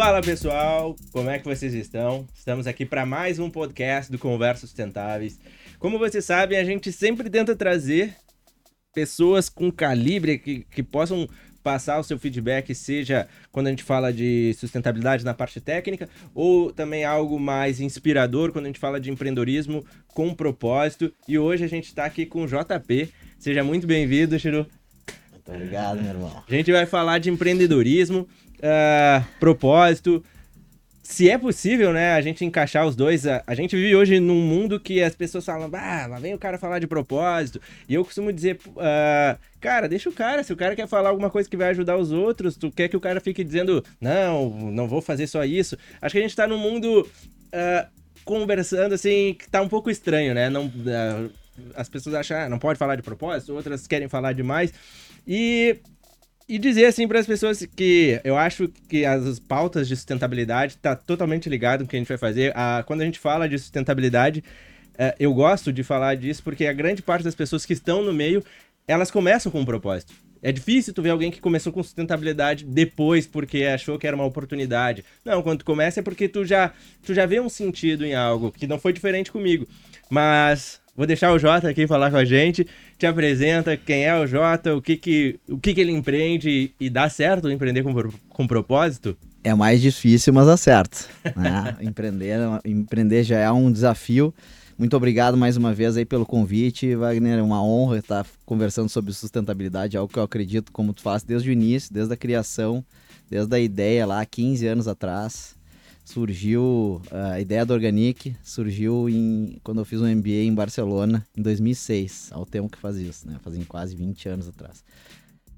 Fala 0.00 0.22
pessoal, 0.22 0.96
como 1.12 1.28
é 1.28 1.38
que 1.38 1.44
vocês 1.44 1.74
estão? 1.74 2.26
Estamos 2.34 2.66
aqui 2.66 2.86
para 2.86 3.04
mais 3.04 3.38
um 3.38 3.50
podcast 3.50 4.10
do 4.10 4.18
Conversas 4.18 4.70
Sustentáveis. 4.70 5.38
Como 5.78 5.98
vocês 5.98 6.24
sabem, 6.24 6.58
a 6.58 6.64
gente 6.64 6.90
sempre 6.90 7.28
tenta 7.28 7.54
trazer 7.54 8.16
pessoas 8.94 9.50
com 9.50 9.70
calibre 9.70 10.38
que, 10.38 10.60
que 10.70 10.82
possam 10.82 11.28
passar 11.62 11.98
o 11.98 12.02
seu 12.02 12.18
feedback, 12.18 12.74
seja 12.74 13.28
quando 13.52 13.66
a 13.66 13.70
gente 13.70 13.84
fala 13.84 14.10
de 14.10 14.54
sustentabilidade 14.54 15.22
na 15.22 15.34
parte 15.34 15.60
técnica, 15.60 16.08
ou 16.34 16.72
também 16.72 17.04
algo 17.04 17.38
mais 17.38 17.78
inspirador 17.78 18.52
quando 18.52 18.64
a 18.64 18.68
gente 18.68 18.80
fala 18.80 18.98
de 18.98 19.10
empreendedorismo 19.10 19.84
com 20.14 20.32
propósito. 20.32 21.12
E 21.28 21.38
hoje 21.38 21.62
a 21.62 21.68
gente 21.68 21.88
está 21.88 22.06
aqui 22.06 22.24
com 22.24 22.44
o 22.44 22.46
JP. 22.46 23.12
Seja 23.38 23.62
muito 23.62 23.86
bem-vindo, 23.86 24.38
Chiru. 24.38 24.66
Muito 25.30 25.52
obrigado, 25.52 26.00
meu 26.00 26.10
irmão. 26.10 26.42
A 26.48 26.50
gente 26.50 26.72
vai 26.72 26.86
falar 26.86 27.18
de 27.18 27.28
empreendedorismo, 27.28 28.26
uh, 28.60 29.24
propósito, 29.38 30.22
se 31.10 31.28
é 31.28 31.36
possível, 31.36 31.92
né, 31.92 32.12
a 32.12 32.20
gente 32.20 32.44
encaixar 32.44 32.86
os 32.86 32.94
dois, 32.94 33.26
a, 33.26 33.42
a, 33.44 33.52
gente 33.52 33.74
vive 33.74 33.96
hoje 33.96 34.20
num 34.20 34.40
mundo 34.40 34.78
que 34.78 35.02
as 35.02 35.12
pessoas 35.12 35.44
falam, 35.44 35.68
ah, 35.72 36.06
lá 36.08 36.20
vem 36.20 36.34
o 36.34 36.38
cara 36.38 36.56
falar 36.56 36.78
de 36.78 36.86
propósito. 36.86 37.60
E 37.88 37.94
eu 37.94 38.04
costumo 38.04 38.32
dizer, 38.32 38.60
uh, 38.68 39.36
cara, 39.60 39.88
deixa 39.88 40.08
o 40.08 40.12
cara, 40.12 40.44
se 40.44 40.52
o 40.52 40.56
cara 40.56 40.76
quer 40.76 40.86
falar 40.86 41.08
alguma 41.08 41.28
coisa 41.28 41.50
que 41.50 41.56
vai 41.56 41.70
ajudar 41.70 41.96
os 41.96 42.12
outros, 42.12 42.56
tu 42.56 42.70
quer 42.70 42.86
que 42.86 42.96
o 42.96 43.00
cara 43.00 43.20
fique 43.20 43.42
dizendo, 43.42 43.84
não, 44.00 44.50
não 44.70 44.86
vou 44.86 45.02
fazer 45.02 45.26
só 45.26 45.44
isso. 45.44 45.76
Acho 46.00 46.12
que 46.12 46.18
a 46.18 46.22
gente 46.22 46.36
tá 46.36 46.46
num 46.46 46.58
mundo 46.58 47.00
uh, 47.02 47.88
conversando 48.24 48.94
assim, 48.94 49.34
que 49.36 49.50
tá 49.50 49.60
um 49.60 49.68
pouco 49.68 49.90
estranho, 49.90 50.32
né? 50.32 50.48
Não, 50.48 50.66
uh, 50.66 51.30
as 51.74 51.88
pessoas 51.88 52.14
acham, 52.14 52.36
ah, 52.36 52.48
não 52.48 52.58
pode 52.60 52.78
falar 52.78 52.94
de 52.94 53.02
propósito, 53.02 53.52
outras 53.52 53.84
querem 53.84 54.06
falar 54.06 54.32
demais. 54.32 54.72
E 55.26 55.80
e 56.50 56.58
dizer 56.58 56.86
assim 56.86 57.06
para 57.06 57.20
as 57.20 57.28
pessoas 57.28 57.64
que 57.76 58.20
eu 58.24 58.36
acho 58.36 58.66
que 58.88 59.04
as 59.04 59.38
pautas 59.38 59.86
de 59.86 59.94
sustentabilidade 59.94 60.76
tá 60.78 60.96
totalmente 60.96 61.48
ligado 61.48 61.82
com 61.82 61.84
o 61.84 61.88
que 61.88 61.94
a 61.94 61.98
gente 62.00 62.08
vai 62.08 62.18
fazer. 62.18 62.52
Ah, 62.56 62.82
quando 62.84 63.02
a 63.02 63.04
gente 63.04 63.20
fala 63.20 63.48
de 63.48 63.56
sustentabilidade, 63.56 64.42
é, 64.98 65.14
eu 65.20 65.32
gosto 65.32 65.72
de 65.72 65.84
falar 65.84 66.16
disso 66.16 66.42
porque 66.42 66.66
a 66.66 66.72
grande 66.72 67.02
parte 67.02 67.22
das 67.22 67.36
pessoas 67.36 67.64
que 67.64 67.72
estão 67.72 68.02
no 68.02 68.12
meio, 68.12 68.42
elas 68.88 69.12
começam 69.12 69.52
com 69.52 69.60
um 69.60 69.64
propósito. 69.64 70.12
É 70.42 70.50
difícil 70.50 70.92
tu 70.92 71.00
ver 71.00 71.10
alguém 71.10 71.30
que 71.30 71.40
começou 71.40 71.72
com 71.72 71.84
sustentabilidade 71.84 72.64
depois 72.64 73.28
porque 73.28 73.62
achou 73.62 73.96
que 73.96 74.06
era 74.08 74.16
uma 74.16 74.24
oportunidade. 74.24 75.04
Não, 75.24 75.42
quando 75.42 75.60
tu 75.60 75.64
começa 75.64 76.00
é 76.00 76.02
porque 76.02 76.28
tu 76.28 76.44
já, 76.44 76.72
tu 77.04 77.14
já 77.14 77.26
vê 77.26 77.38
um 77.38 77.48
sentido 77.48 78.04
em 78.04 78.16
algo, 78.16 78.50
que 78.50 78.66
não 78.66 78.78
foi 78.78 78.92
diferente 78.92 79.30
comigo. 79.30 79.68
Mas 80.10 80.80
Vou 81.00 81.06
deixar 81.06 81.32
o 81.32 81.38
Jota 81.38 81.66
aqui 81.66 81.86
falar 81.86 82.10
com 82.10 82.18
a 82.18 82.26
gente. 82.26 82.66
Te 82.98 83.06
apresenta 83.06 83.74
quem 83.74 84.04
é 84.04 84.14
o 84.14 84.26
Jota, 84.26 84.76
o 84.76 84.82
que 84.82 84.98
que, 84.98 85.40
o 85.48 85.56
que, 85.56 85.72
que 85.72 85.80
ele 85.80 85.92
empreende 85.92 86.74
e 86.78 86.90
dá 86.90 87.08
certo 87.08 87.50
empreender 87.50 87.82
com, 87.82 87.94
com 88.28 88.46
propósito? 88.46 89.16
É 89.42 89.54
mais 89.54 89.80
difícil, 89.80 90.34
mas 90.34 90.46
dá 90.46 90.58
certo. 90.58 91.08
Né? 91.34 91.74
empreender, 91.80 92.38
empreender 92.66 93.24
já 93.24 93.38
é 93.38 93.50
um 93.50 93.72
desafio. 93.72 94.34
Muito 94.76 94.94
obrigado 94.94 95.38
mais 95.38 95.56
uma 95.56 95.72
vez 95.72 95.96
aí 95.96 96.04
pelo 96.04 96.26
convite, 96.26 96.94
Wagner. 96.94 97.38
É 97.38 97.42
uma 97.42 97.64
honra 97.64 97.96
estar 97.96 98.26
conversando 98.44 98.90
sobre 98.90 99.14
sustentabilidade, 99.14 99.96
algo 99.96 100.12
que 100.12 100.18
eu 100.18 100.22
acredito, 100.22 100.70
como 100.70 100.92
tu 100.92 101.00
faz 101.00 101.22
desde 101.22 101.48
o 101.48 101.52
início, 101.52 101.94
desde 101.94 102.12
a 102.12 102.16
criação, 102.16 102.84
desde 103.30 103.56
a 103.56 103.58
ideia 103.58 104.04
lá 104.04 104.22
15 104.26 104.66
anos 104.66 104.86
atrás 104.86 105.58
surgiu 106.04 107.00
a 107.10 107.40
ideia 107.40 107.64
do 107.64 107.72
Organic 107.72 108.36
surgiu 108.42 109.08
em 109.08 109.58
quando 109.62 109.78
eu 109.78 109.84
fiz 109.84 110.00
um 110.00 110.14
MBA 110.14 110.44
em 110.44 110.54
Barcelona 110.54 111.26
em 111.36 111.42
2006, 111.42 112.30
ao 112.32 112.44
tempo 112.44 112.68
que 112.68 112.78
faz 112.78 112.96
isso, 112.96 113.28
né? 113.28 113.38
Fazem 113.42 113.62
quase 113.64 113.94
20 113.94 114.28
anos 114.28 114.48
atrás. 114.48 114.84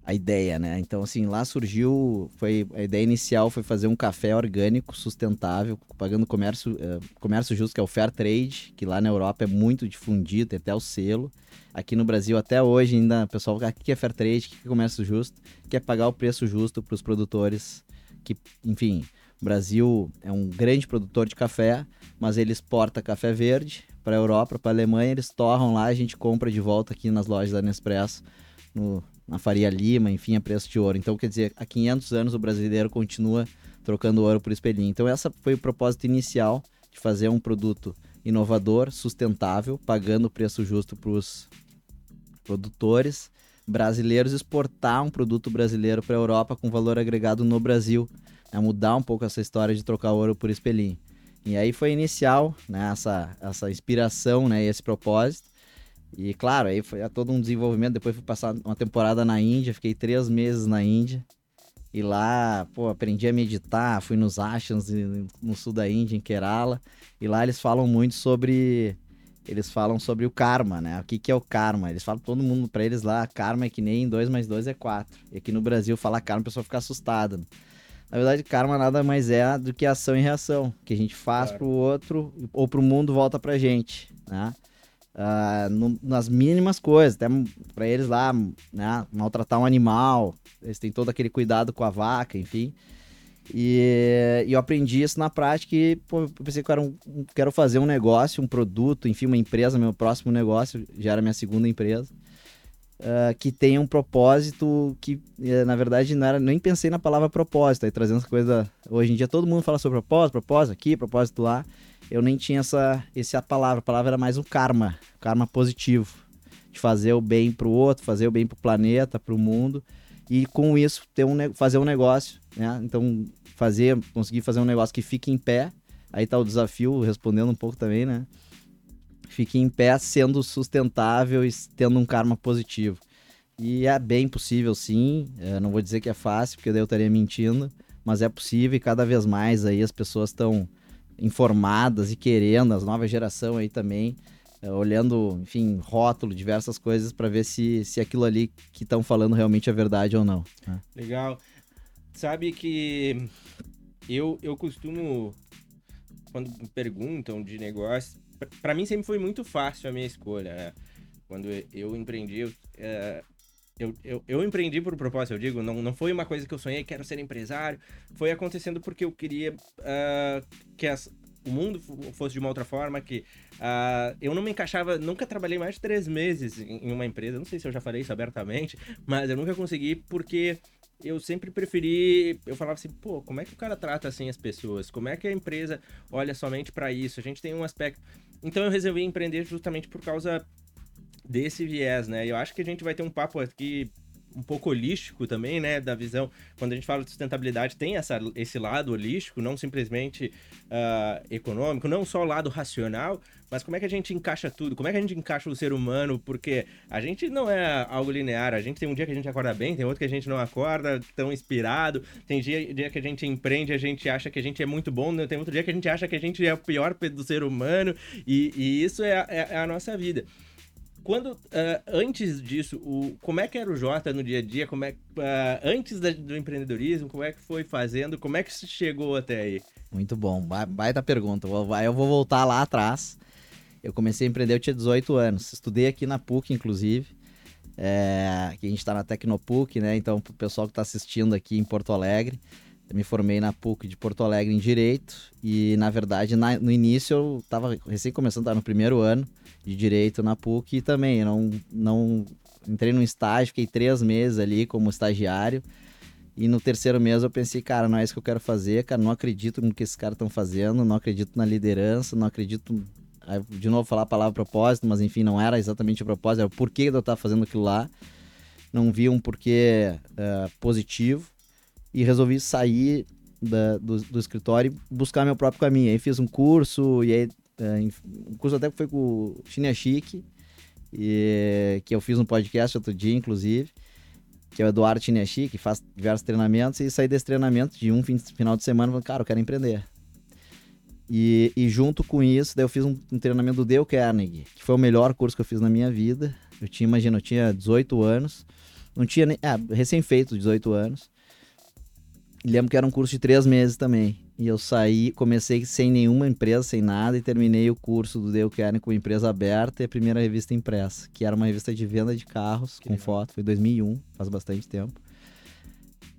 A 0.05 0.13
ideia, 0.13 0.59
né? 0.59 0.79
Então 0.81 1.03
assim, 1.03 1.27
lá 1.27 1.45
surgiu, 1.45 2.31
foi 2.37 2.67
a 2.75 2.83
ideia 2.83 3.03
inicial 3.03 3.51
foi 3.51 3.63
fazer 3.63 3.87
um 3.87 3.97
café 3.97 4.35
orgânico 4.35 4.97
sustentável, 4.97 5.79
pagando 5.97 6.27
comércio, 6.27 6.73
uh, 6.73 7.01
comércio 7.21 7.55
justo, 7.55 7.75
que 7.75 7.81
é 7.81 7.83
o 7.83 7.87
Fair 7.87 8.11
Trade, 8.11 8.75
que 8.77 8.85
lá 8.85 9.01
na 9.01 9.09
Europa 9.09 9.45
é 9.45 9.47
muito 9.47 9.89
difundido, 9.89 10.51
tem 10.51 10.57
até 10.57 10.75
o 10.75 10.81
selo. 10.81 11.33
Aqui 11.73 11.97
no 11.97 12.05
Brasil 12.05 12.37
até 12.37 12.63
hoje 12.63 12.97
ainda 12.97 13.25
o 13.25 13.29
pessoal, 13.29 13.57
o 13.57 13.73
que 13.83 13.93
é 13.93 13.97
Fair 13.97 14.13
Trade, 14.13 14.47
o 14.47 14.51
que 14.51 14.57
é 14.67 14.69
comércio 14.69 15.05
justo? 15.05 15.41
Quer 15.71 15.81
pagar 15.81 16.09
o 16.09 16.13
preço 16.13 16.47
justo 16.47 16.83
para 16.83 16.95
os 16.95 17.01
produtores 17.01 17.83
que, 18.23 18.37
enfim, 18.65 19.05
o 19.43 19.45
Brasil 19.45 20.09
é 20.23 20.31
um 20.31 20.49
grande 20.49 20.87
produtor 20.87 21.29
de 21.29 21.35
café, 21.35 21.85
mas 22.21 22.39
ele 22.39 22.53
exporta 22.53 23.03
café 23.03 23.33
verde 23.33 23.83
para 24.05 24.15
a 24.15 24.19
Europa, 24.19 24.57
para 24.57 24.71
a 24.71 24.75
Alemanha, 24.75 25.11
eles 25.11 25.31
torram 25.31 25.75
lá, 25.75 25.87
a 25.87 25.95
gente 25.95 26.17
compra 26.17 26.49
de 26.49 26.61
volta 26.61 26.93
aqui 26.93 27.11
nas 27.11 27.27
lojas 27.27 27.51
da 27.51 27.61
Nespresso, 27.61 28.23
no, 28.73 29.03
na 29.27 29.41
Faria 29.41 29.69
Lima, 29.69 30.13
enfim, 30.13 30.37
a 30.37 30.41
preço 30.41 30.71
de 30.71 30.79
ouro. 30.79 30.97
Então, 30.97 31.17
quer 31.17 31.29
dizer, 31.29 31.53
há 31.57 31.67
500 31.67 32.13
anos 32.13 32.35
o 32.35 32.39
brasileiro 32.39 32.89
continua 32.89 33.45
trocando 33.83 34.23
ouro 34.23 34.41
por 34.41 34.53
espelhinho. 34.53 34.91
Então, 34.91 35.09
essa 35.09 35.29
foi 35.43 35.55
o 35.55 35.59
propósito 35.59 36.05
inicial 36.05 36.63
de 36.93 37.01
fazer 37.01 37.29
um 37.29 37.41
produto 37.41 37.97
inovador, 38.25 38.93
sustentável, 38.93 39.77
pagando 39.85 40.27
o 40.27 40.31
preço 40.31 40.65
justo 40.65 40.95
para 40.95 41.11
os 41.11 41.49
produtores 42.45 43.29
brasileiros, 43.67 44.33
exportar 44.33 45.03
um 45.03 45.11
produto 45.11 45.51
brasileiro 45.51 46.01
para 46.01 46.15
a 46.15 46.21
Europa 46.21 46.55
com 46.55 46.71
valor 46.71 46.97
agregado 46.97 47.45
no 47.45 47.59
Brasil 47.59 48.09
a 48.53 48.61
mudar 48.61 48.95
um 48.97 49.03
pouco 49.03 49.25
essa 49.25 49.41
história 49.41 49.75
de 49.75 49.83
trocar 49.83 50.13
ouro 50.13 50.37
por 50.37 50.51
espelhinho. 50.51 50.99
E 51.45 51.57
aí 51.57 51.73
foi 51.73 51.91
inicial, 51.93 52.55
né, 52.69 52.91
essa, 52.93 53.37
essa 53.41 53.71
inspiração, 53.71 54.49
né, 54.49 54.63
esse 54.63 54.83
propósito. 54.83 55.51
E 56.17 56.35
claro, 56.35 56.69
aí 56.69 56.83
foi 56.83 57.01
todo 57.09 57.33
um 57.33 57.41
desenvolvimento. 57.41 57.95
Depois 57.95 58.15
fui 58.15 58.25
passar 58.25 58.55
uma 58.65 58.77
temporada 58.77 59.25
na 59.25 59.41
Índia, 59.41 59.75
fiquei 59.75 59.95
três 59.95 60.29
meses 60.29 60.67
na 60.67 60.83
Índia. 60.83 61.25
E 61.93 62.03
lá, 62.03 62.67
pô, 62.75 62.89
aprendi 62.89 63.27
a 63.29 63.33
meditar, 63.33 64.01
fui 64.01 64.17
nos 64.17 64.39
ashrams 64.39 64.91
no 65.43 65.55
sul 65.55 65.73
da 65.73 65.89
Índia, 65.89 66.17
em 66.17 66.21
Kerala. 66.21 66.81
E 67.21 67.29
lá 67.29 67.43
eles 67.43 67.61
falam 67.61 67.87
muito 67.87 68.15
sobre. 68.15 68.97
Eles 69.47 69.71
falam 69.71 69.99
sobre 69.99 70.25
o 70.25 70.31
karma, 70.31 70.81
né? 70.81 71.01
O 71.01 71.05
que, 71.05 71.19
que 71.19 71.31
é 71.31 71.35
o 71.35 71.41
karma? 71.41 71.91
Eles 71.91 72.05
falam 72.05 72.21
todo 72.21 72.43
mundo, 72.43 72.69
para 72.69 72.85
eles 72.85 73.03
lá, 73.03 73.27
karma 73.27 73.65
é 73.65 73.71
que 73.71 73.83
nem 73.83 74.09
2 74.09 74.29
mais 74.29 74.47
2 74.47 74.69
é 74.69 74.75
4. 74.75 75.19
E 75.33 75.39
aqui 75.39 75.51
no 75.51 75.61
Brasil, 75.61 75.97
falar 75.97 76.21
karma, 76.21 76.43
a 76.43 76.45
pessoa 76.45 76.63
fica 76.63 76.79
assustada. 76.79 77.37
Né? 77.37 77.45
Na 78.13 78.19
verdade, 78.19 78.43
karma 78.43 78.77
nada 78.77 79.03
mais 79.03 79.31
é 79.31 79.57
do 79.57 79.73
que 79.73 79.87
ação 79.87 80.15
e 80.15 80.21
reação. 80.21 80.73
Que 80.85 80.93
a 80.93 80.97
gente 80.97 81.15
faz 81.15 81.49
claro. 81.49 81.59
pro 81.59 81.67
outro 81.67 82.35
ou 82.53 82.69
pro 82.69 82.83
mundo 82.83 83.15
volta 83.15 83.39
pra 83.39 83.57
gente, 83.57 84.15
né? 84.29 84.53
Uh, 85.15 85.71
no, 85.71 85.99
nas 86.03 86.29
mínimas 86.29 86.79
coisas, 86.79 87.15
até 87.15 87.27
para 87.75 87.87
eles 87.87 88.09
lá, 88.09 88.35
né, 88.73 89.07
maltratar 89.13 89.59
um 89.61 89.67
animal, 89.67 90.35
eles 90.63 90.79
têm 90.79 90.91
todo 90.91 91.11
aquele 91.11 91.29
cuidado 91.29 91.71
com 91.73 91.85
a 91.85 91.91
vaca, 91.91 92.39
enfim. 92.39 92.73
E, 93.53 94.45
e 94.47 94.53
eu 94.53 94.59
aprendi 94.59 95.03
isso 95.03 95.19
na 95.19 95.29
prática 95.29 95.77
e 95.77 95.97
pô, 95.97 96.23
eu 96.23 96.29
pensei 96.31 96.63
que 96.63 96.71
eu 96.71 96.77
quero, 96.77 96.99
quero 97.35 97.53
fazer 97.53 97.79
um 97.79 97.85
negócio, 97.85 98.43
um 98.43 98.47
produto, 98.47 99.07
enfim, 99.09 99.27
uma 99.27 99.37
empresa, 99.37 99.79
meu 99.79 99.93
próximo 99.93 100.33
negócio, 100.33 100.87
já 100.99 101.13
era 101.13 101.21
minha 101.21 101.35
segunda 101.35 101.69
empresa 101.69 102.09
uh, 103.03 103.37
que 103.39 103.51
tenha 103.53 103.81
um 103.81 103.87
propósito 103.87 104.97
que, 105.01 105.15
uh, 105.15 105.67
na 105.67 105.77
verdade, 105.77 106.15
não 106.15 106.27
era, 106.27 106.41
nem 106.41 106.59
pensei 106.59 106.91
na 106.91 106.99
palavra 106.99 107.29
propósito, 107.29 107.85
aí 107.85 107.91
trazendo 107.91 108.19
essa 108.19 108.29
coisa. 108.29 108.71
Hoje 108.89 109.13
em 109.13 109.17
dia 109.17 109.29
todo 109.29 109.47
mundo 109.47 109.63
fala 109.63 109.79
sobre 109.79 110.01
propósito, 110.01 110.33
propósito 110.33 110.73
aqui, 110.73 110.97
propósito 110.97 111.43
lá. 111.43 111.65
Eu 112.11 112.23
nem 112.23 112.37
tinha 112.37 112.61
essa, 112.61 113.03
essa 113.15 113.43
palavra, 113.43 113.79
a 113.79 113.83
palavra 113.83 114.11
era 114.11 114.19
mais 114.19 114.37
um 114.39 114.43
karma, 114.43 114.99
karma 115.21 115.47
positivo, 115.47 116.15
de 116.71 116.79
fazer 116.79 117.13
o 117.13 117.21
bem 117.21 117.51
para 117.53 117.67
o 117.67 117.71
outro, 117.71 118.05
fazer 118.05 118.27
o 118.27 118.31
bem 118.31 118.47
para 118.47 118.55
o 118.55 118.61
planeta, 118.61 119.19
para 119.19 119.35
o 119.35 119.39
mundo, 119.39 119.83
e 120.29 120.47
com 120.47 120.77
isso 120.77 121.03
ter 121.15 121.25
um, 121.25 121.37
fazer 121.55 121.79
um 121.79 121.85
negócio, 121.85 122.41
né? 122.57 122.81
Então, 122.83 123.25
fazer, 123.57 123.99
conseguir 124.13 124.41
fazer 124.41 124.61
um 124.61 124.65
negócio 124.65 124.95
que 124.95 125.03
fique 125.03 125.31
em 125.31 125.39
pé, 125.39 125.73
aí 126.13 126.27
tá 126.27 126.39
o 126.39 126.45
desafio, 126.45 127.01
respondendo 127.01 127.51
um 127.51 127.55
pouco 127.55 127.77
também, 127.77 128.05
né? 128.05 128.27
Fique 129.33 129.59
em 129.59 129.69
pé 129.69 129.99
sendo 129.99 130.43
sustentável 130.43 131.45
e 131.45 131.51
tendo 131.77 131.99
um 131.99 132.07
karma 132.07 132.37
positivo. 132.37 132.99
E 133.59 133.87
é 133.87 133.99
bem 133.99 134.29
possível, 134.29 134.75
sim. 134.75 135.29
Eu 135.39 135.61
não 135.61 135.71
vou 135.71 135.83
dizer 135.83 136.01
que 136.01 136.09
é 136.09 136.15
fácil, 136.15 136.57
porque 136.59 136.73
daí 136.73 136.81
eu 136.81 136.85
estaria 136.85 137.11
mentindo, 137.11 137.71
mas 138.05 138.23
é 138.23 138.29
possível 138.29 138.77
e 138.77 138.81
cada 138.81 139.05
vez 139.05 139.27
mais 139.27 139.65
aí 139.65 139.83
as 139.83 139.93
pessoas 139.93 140.31
estão 140.31 140.69
informadas 141.19 142.11
e 142.11 142.17
querendo, 142.17 142.75
as 142.75 142.83
nova 142.83 143.07
geração 143.07 143.57
aí 143.57 143.69
também, 143.69 144.17
é, 144.61 144.71
olhando, 144.71 145.39
enfim, 145.43 145.79
rótulo, 145.83 146.35
diversas 146.35 146.79
coisas 146.79 147.13
para 147.13 147.29
ver 147.29 147.45
se, 147.45 147.85
se 147.85 148.01
aquilo 148.01 148.25
ali 148.25 148.51
que 148.73 148.85
estão 148.85 149.03
falando 149.03 149.35
realmente 149.35 149.69
é 149.69 149.73
verdade 149.73 150.17
ou 150.17 150.25
não. 150.25 150.45
Né? 150.67 150.81
Legal. 150.97 151.39
Sabe 152.15 152.53
que 152.53 153.29
eu, 154.09 154.39
eu 154.43 154.57
costumo, 154.57 155.35
quando 156.31 156.51
me 156.51 156.69
perguntam 156.69 157.43
de 157.43 157.59
negócio, 157.59 158.22
para 158.61 158.75
mim 158.75 158.87
sempre 158.87 159.07
foi 159.07 159.19
muito 159.19 159.45
fácil 159.45 159.89
a 159.89 159.93
minha 159.93 160.07
escolha. 160.07 160.55
Né? 160.55 160.73
Quando 161.27 161.49
eu 161.73 161.97
empreendi, 161.97 162.41
eu, 162.41 162.53
é, 162.77 163.23
eu, 163.79 163.95
eu, 164.05 164.25
eu, 164.29 164.45
empreendi 164.45 164.81
por 164.81 164.97
propósito, 164.97 165.35
eu 165.35 165.39
digo, 165.39 165.63
não, 165.63 165.83
não 165.83 165.95
foi 165.95 166.13
uma 166.13 166.27
coisa 166.27 166.47
que 166.47 166.53
eu 166.53 166.59
sonhei, 166.59 166.85
quero 166.85 167.05
ser 167.05 167.19
empresário. 167.19 167.79
Foi 168.15 168.31
acontecendo 168.31 168.81
porque 168.81 169.05
eu 169.05 169.13
queria 169.13 169.53
uh, 169.53 170.47
que 170.77 170.87
as, 170.87 171.11
o 171.45 171.51
mundo 171.51 171.81
fosse 172.13 172.35
de 172.35 172.39
uma 172.39 172.49
outra 172.49 172.65
forma, 172.65 173.01
que 173.01 173.25
uh, 173.55 174.17
eu 174.21 174.35
não 174.35 174.43
me 174.43 174.51
encaixava, 174.51 174.99
nunca 174.99 175.27
trabalhei 175.27 175.59
mais 175.59 175.77
de 175.77 175.81
três 175.81 176.07
meses 176.07 176.59
em 176.59 176.93
uma 176.93 177.07
empresa, 177.07 177.39
não 177.39 177.45
sei 177.45 177.59
se 177.59 177.67
eu 177.67 177.73
já 177.73 177.81
falei 177.81 178.03
isso 178.03 178.13
abertamente, 178.13 178.79
mas 179.07 179.29
eu 179.31 179.37
nunca 179.37 179.55
consegui 179.55 179.97
porque 179.97 180.59
eu 181.05 181.19
sempre 181.19 181.51
preferi, 181.51 182.41
eu 182.47 182.55
falava 182.55 182.75
assim, 182.75 182.89
pô, 182.89 183.23
como 183.23 183.41
é 183.41 183.45
que 183.45 183.53
o 183.53 183.57
cara 183.57 183.77
trata 183.77 184.09
assim 184.09 184.29
as 184.29 184.37
pessoas? 184.37 184.91
Como 184.91 185.09
é 185.09 185.17
que 185.17 185.27
a 185.27 185.33
empresa 185.33 185.81
olha 186.11 186.35
somente 186.35 186.71
para 186.71 186.93
isso? 186.93 187.19
A 187.19 187.23
gente 187.23 187.43
tem 187.43 187.55
um 187.55 187.65
aspecto. 187.65 188.01
Então 188.43 188.65
eu 188.65 188.71
resolvi 188.71 189.03
empreender 189.03 189.45
justamente 189.45 189.89
por 189.89 190.01
causa 190.01 190.45
desse 191.25 191.65
viés, 191.65 192.09
né? 192.09 192.27
Eu 192.27 192.37
acho 192.37 192.55
que 192.55 192.63
a 192.63 192.65
gente 192.65 192.83
vai 192.83 192.95
ter 192.95 193.03
um 193.03 193.11
papo 193.11 193.39
aqui 193.39 193.91
um 194.37 194.43
pouco 194.43 194.71
holístico 194.71 195.27
também, 195.27 195.61
né, 195.61 195.81
da 195.81 195.95
visão. 195.95 196.31
Quando 196.59 196.73
a 196.73 196.75
gente 196.75 196.87
fala 196.87 197.05
de 197.05 197.11
sustentabilidade, 197.11 197.77
tem 197.77 197.97
essa, 197.97 198.21
esse 198.35 198.59
lado 198.59 198.93
holístico, 198.93 199.41
não 199.41 199.57
simplesmente 199.57 200.33
uh, 200.67 201.27
econômico, 201.31 201.89
não 201.89 202.05
só 202.05 202.23
o 202.23 202.25
lado 202.25 202.49
racional, 202.49 203.21
mas 203.53 203.63
como 203.63 203.77
é 203.77 203.81
que 203.81 203.85
a 203.85 203.91
gente 203.91 204.15
encaixa 204.15 204.51
tudo? 204.51 204.75
Como 204.75 204.89
é 204.89 204.93
que 204.93 204.97
a 204.97 205.01
gente 205.01 205.15
encaixa 205.15 205.51
o 205.51 205.55
ser 205.55 205.75
humano? 205.75 206.19
Porque 206.19 206.65
a 206.89 207.03
gente 207.03 207.29
não 207.29 207.51
é 207.51 207.87
algo 207.91 208.11
linear. 208.11 208.55
A 208.55 208.63
gente 208.63 208.81
tem 208.81 208.89
um 208.89 208.95
dia 208.95 209.05
que 209.05 209.13
a 209.13 209.15
gente 209.15 209.29
acorda 209.29 209.53
bem, 209.53 209.77
tem 209.77 209.85
outro 209.85 209.99
que 209.99 210.07
a 210.07 210.09
gente 210.09 210.27
não 210.27 210.39
acorda 210.39 210.99
tão 211.15 211.31
inspirado. 211.31 212.03
Tem 212.27 212.41
dia, 212.41 212.73
dia 212.73 212.89
que 212.89 212.99
a 212.99 213.03
gente 213.03 213.27
empreende, 213.27 213.71
a 213.75 213.77
gente 213.77 214.09
acha 214.09 214.31
que 214.31 214.39
a 214.39 214.43
gente 214.43 214.63
é 214.63 214.67
muito 214.67 214.91
bom, 214.91 215.13
né? 215.13 215.27
tem 215.27 215.37
outro 215.37 215.53
dia 215.53 215.63
que 215.63 215.71
a 215.71 215.75
gente 215.75 215.87
acha 215.87 216.09
que 216.09 216.17
a 216.17 216.19
gente 216.19 216.45
é 216.47 216.55
o 216.55 216.57
pior 216.57 216.95
do 216.95 217.23
ser 217.23 217.43
humano. 217.43 217.95
E, 218.27 218.55
e 218.57 218.85
isso 218.85 219.05
é, 219.05 219.27
é, 219.29 219.49
é 219.51 219.59
a 219.59 219.67
nossa 219.67 219.99
vida. 219.99 220.25
Quando, 221.05 221.33
uh, 221.33 221.39
antes 221.87 222.41
disso, 222.41 222.77
o, 222.77 223.17
como 223.21 223.41
é 223.41 223.49
que 223.49 223.59
era 223.59 223.71
o 223.71 223.77
Jota 223.77 224.13
no 224.13 224.23
dia 224.23 224.39
a 224.39 224.43
dia? 224.43 224.67
Como 224.67 224.85
é, 224.85 224.91
uh, 224.91 224.95
antes 225.65 225.99
da, 225.99 226.11
do 226.11 226.37
empreendedorismo, 226.37 227.09
como 227.09 227.23
é 227.23 227.33
que 227.33 227.41
foi 227.41 227.65
fazendo? 227.65 228.19
Como 228.19 228.37
é 228.37 228.43
que 228.43 228.53
se 228.53 228.67
chegou 228.67 229.17
até 229.17 229.41
aí? 229.41 229.63
Muito 229.91 230.17
bom, 230.17 230.41
baita 230.41 231.03
pergunta. 231.03 231.47
Eu 231.47 231.93
vou 231.93 232.09
voltar 232.09 232.45
lá 232.45 232.63
atrás. 232.63 233.19
Eu 233.83 233.93
comecei 233.93 234.27
a 234.27 234.31
empreender, 234.31 234.55
eu 234.55 234.61
tinha 234.61 234.75
18 234.75 235.15
anos. 235.17 235.53
Estudei 235.53 235.87
aqui 235.87 236.07
na 236.07 236.19
PUC, 236.19 236.55
inclusive. 236.55 237.07
É, 237.77 238.51
aqui 238.53 238.67
a 238.67 238.71
gente 238.71 238.79
está 238.79 238.95
na 238.95 239.03
Tecnopuc, 239.03 239.81
né? 239.81 239.97
Então, 239.97 240.21
para 240.21 240.31
o 240.31 240.35
pessoal 240.35 240.67
que 240.67 240.73
está 240.73 240.83
assistindo 240.83 241.35
aqui 241.35 241.59
em 241.59 241.65
Porto 241.65 241.93
Alegre, 241.93 242.39
me 242.93 243.03
formei 243.03 243.41
na 243.41 243.53
PUC 243.53 243.89
de 243.89 243.97
Porto 243.97 244.23
Alegre 244.23 244.55
em 244.55 244.59
Direito. 244.59 245.17
E, 245.43 245.77
na 245.77 245.91
verdade, 245.91 246.37
na, 246.37 246.59
no 246.59 246.71
início 246.71 247.15
eu 247.15 247.39
estava 247.43 247.79
recém 247.87 248.13
começando, 248.13 248.43
estava 248.43 248.55
no 248.55 248.63
primeiro 248.63 249.01
ano 249.01 249.27
de 249.65 249.77
direito 249.77 250.23
na 250.23 250.35
PUC 250.35 250.77
e 250.77 250.83
também 250.83 251.25
não, 251.25 251.51
não 251.71 252.27
entrei 252.67 252.93
num 252.93 253.03
estágio, 253.03 253.49
fiquei 253.49 253.67
três 253.67 254.03
meses 254.03 254.39
ali 254.39 254.67
como 254.67 254.91
estagiário. 254.91 255.63
E 256.37 256.49
no 256.49 256.61
terceiro 256.61 257.01
mês 257.01 257.23
eu 257.23 257.31
pensei, 257.31 257.61
cara, 257.61 257.89
não 257.89 257.99
é 257.99 258.05
isso 258.05 258.15
que 258.15 258.19
eu 258.19 258.23
quero 258.23 258.41
fazer, 258.41 258.85
cara, 258.85 259.01
não 259.01 259.11
acredito 259.11 259.61
no 259.61 259.73
que 259.75 259.83
esses 259.83 259.97
caras 259.97 260.15
estão 260.15 260.31
fazendo, 260.31 260.85
não 260.85 260.97
acredito 260.97 261.33
na 261.37 261.45
liderança, 261.45 262.17
não 262.17 262.27
acredito. 262.27 262.83
De 263.49 263.69
novo 263.69 263.89
falar 263.89 264.03
a 264.03 264.07
palavra 264.07 264.33
propósito, 264.33 264.87
mas 264.87 265.01
enfim, 265.01 265.23
não 265.23 265.41
era 265.41 265.59
exatamente 265.59 266.03
o 266.03 266.07
propósito, 266.07 266.41
era 266.41 266.47
o 266.49 266.51
porquê 266.51 266.91
de 266.91 266.97
eu 266.97 267.01
estar 267.01 267.15
fazendo 267.15 267.45
aquilo 267.45 267.63
lá. 267.63 267.89
Não 268.73 268.91
vi 268.91 269.09
um 269.09 269.21
porquê 269.21 269.95
uh, 270.13 270.51
positivo 270.59 271.32
e 271.93 272.05
resolvi 272.05 272.41
sair 272.41 273.07
da, 273.41 273.79
do, 273.79 273.99
do, 273.99 274.19
escritório 274.19 274.73
e 274.73 274.95
buscar 274.95 275.25
meu 275.25 275.37
próprio 275.37 275.61
caminho. 275.61 275.91
Aí 275.91 275.99
fiz 275.99 276.19
um 276.19 276.27
curso, 276.27 277.03
e 277.05 277.13
aí 277.13 277.29
é, 277.59 277.89
um 278.29 278.37
curso 278.37 278.57
até 278.57 278.71
que 278.71 278.77
foi 278.77 278.87
com 278.87 278.97
o 278.97 279.43
China 279.45 279.73
Chique, 279.75 280.25
e, 280.93 281.83
que 281.85 281.95
eu 281.95 282.01
fiz 282.01 282.19
um 282.19 282.25
podcast 282.25 282.77
outro 282.77 282.93
dia, 282.93 283.15
inclusive, 283.15 283.71
que 284.51 284.63
é 284.63 284.67
o 284.67 284.69
Eduardo 284.69 285.03
Chinechi, 285.03 285.49
que 285.49 285.59
faz 285.59 285.83
diversos 285.97 286.23
treinamentos, 286.23 286.79
e 286.81 286.91
saí 286.91 287.09
desse 287.09 287.25
treinamento 287.25 287.79
de 287.79 287.91
um 287.91 288.03
fim, 288.03 288.19
final 288.19 288.57
de 288.57 288.63
semana 288.63 288.93
falando, 288.93 289.05
cara, 289.05 289.23
eu 289.23 289.27
quero 289.27 289.41
empreender. 289.41 289.85
E, 291.09 291.53
e 291.57 291.69
junto 291.69 292.05
com 292.05 292.23
isso, 292.23 292.55
daí 292.57 292.65
eu 292.65 292.69
fiz 292.69 292.85
um, 292.85 292.97
um, 293.11 293.19
treinamento 293.19 293.57
do 293.57 293.65
Dale 293.65 293.85
Carnegie, 293.85 294.47
que 294.55 294.63
foi 294.63 294.75
o 294.75 294.79
melhor 294.79 295.13
curso 295.15 295.37
que 295.37 295.41
eu 295.41 295.45
fiz 295.45 295.61
na 295.61 295.69
minha 295.69 295.91
vida. 295.91 296.35
Eu 296.61 296.69
tinha, 296.69 296.87
imagina, 296.87 297.19
eu 297.19 297.21
tinha 297.21 297.53
18 297.53 298.03
anos, 298.03 298.47
não 298.95 299.05
tinha 299.05 299.27
nem, 299.27 299.39
é, 299.43 299.75
recém-feito, 299.75 300.39
18 300.39 300.73
anos. 300.73 301.11
Lembro 302.45 302.71
que 302.71 302.77
era 302.77 302.87
um 302.87 302.91
curso 302.91 303.13
de 303.13 303.19
três 303.19 303.47
meses 303.47 303.77
também. 303.77 304.17
E 304.37 304.47
eu 304.47 304.59
saí, 304.59 305.13
comecei 305.13 305.65
sem 305.65 305.91
nenhuma 305.91 306.27
empresa, 306.27 306.65
sem 306.65 306.83
nada, 306.83 307.17
e 307.17 307.23
terminei 307.23 307.71
o 307.71 307.77
curso 307.77 308.19
do 308.19 308.33
Dale 308.33 308.51
Kern 308.51 308.81
com 308.81 308.93
empresa 308.93 309.31
aberta 309.31 309.83
e 309.83 309.87
a 309.87 309.89
primeira 309.89 310.21
revista 310.21 310.53
impressa, 310.53 311.09
que 311.13 311.25
era 311.25 311.37
uma 311.37 311.47
revista 311.47 311.73
de 311.73 311.87
venda 311.87 312.17
de 312.17 312.27
carros 312.27 312.81
que 312.81 312.89
com 312.89 312.95
legal. 312.95 313.05
foto. 313.05 313.35
Foi 313.35 313.43
2001, 313.43 314.01
faz 314.15 314.29
bastante 314.29 314.67
tempo. 314.67 315.01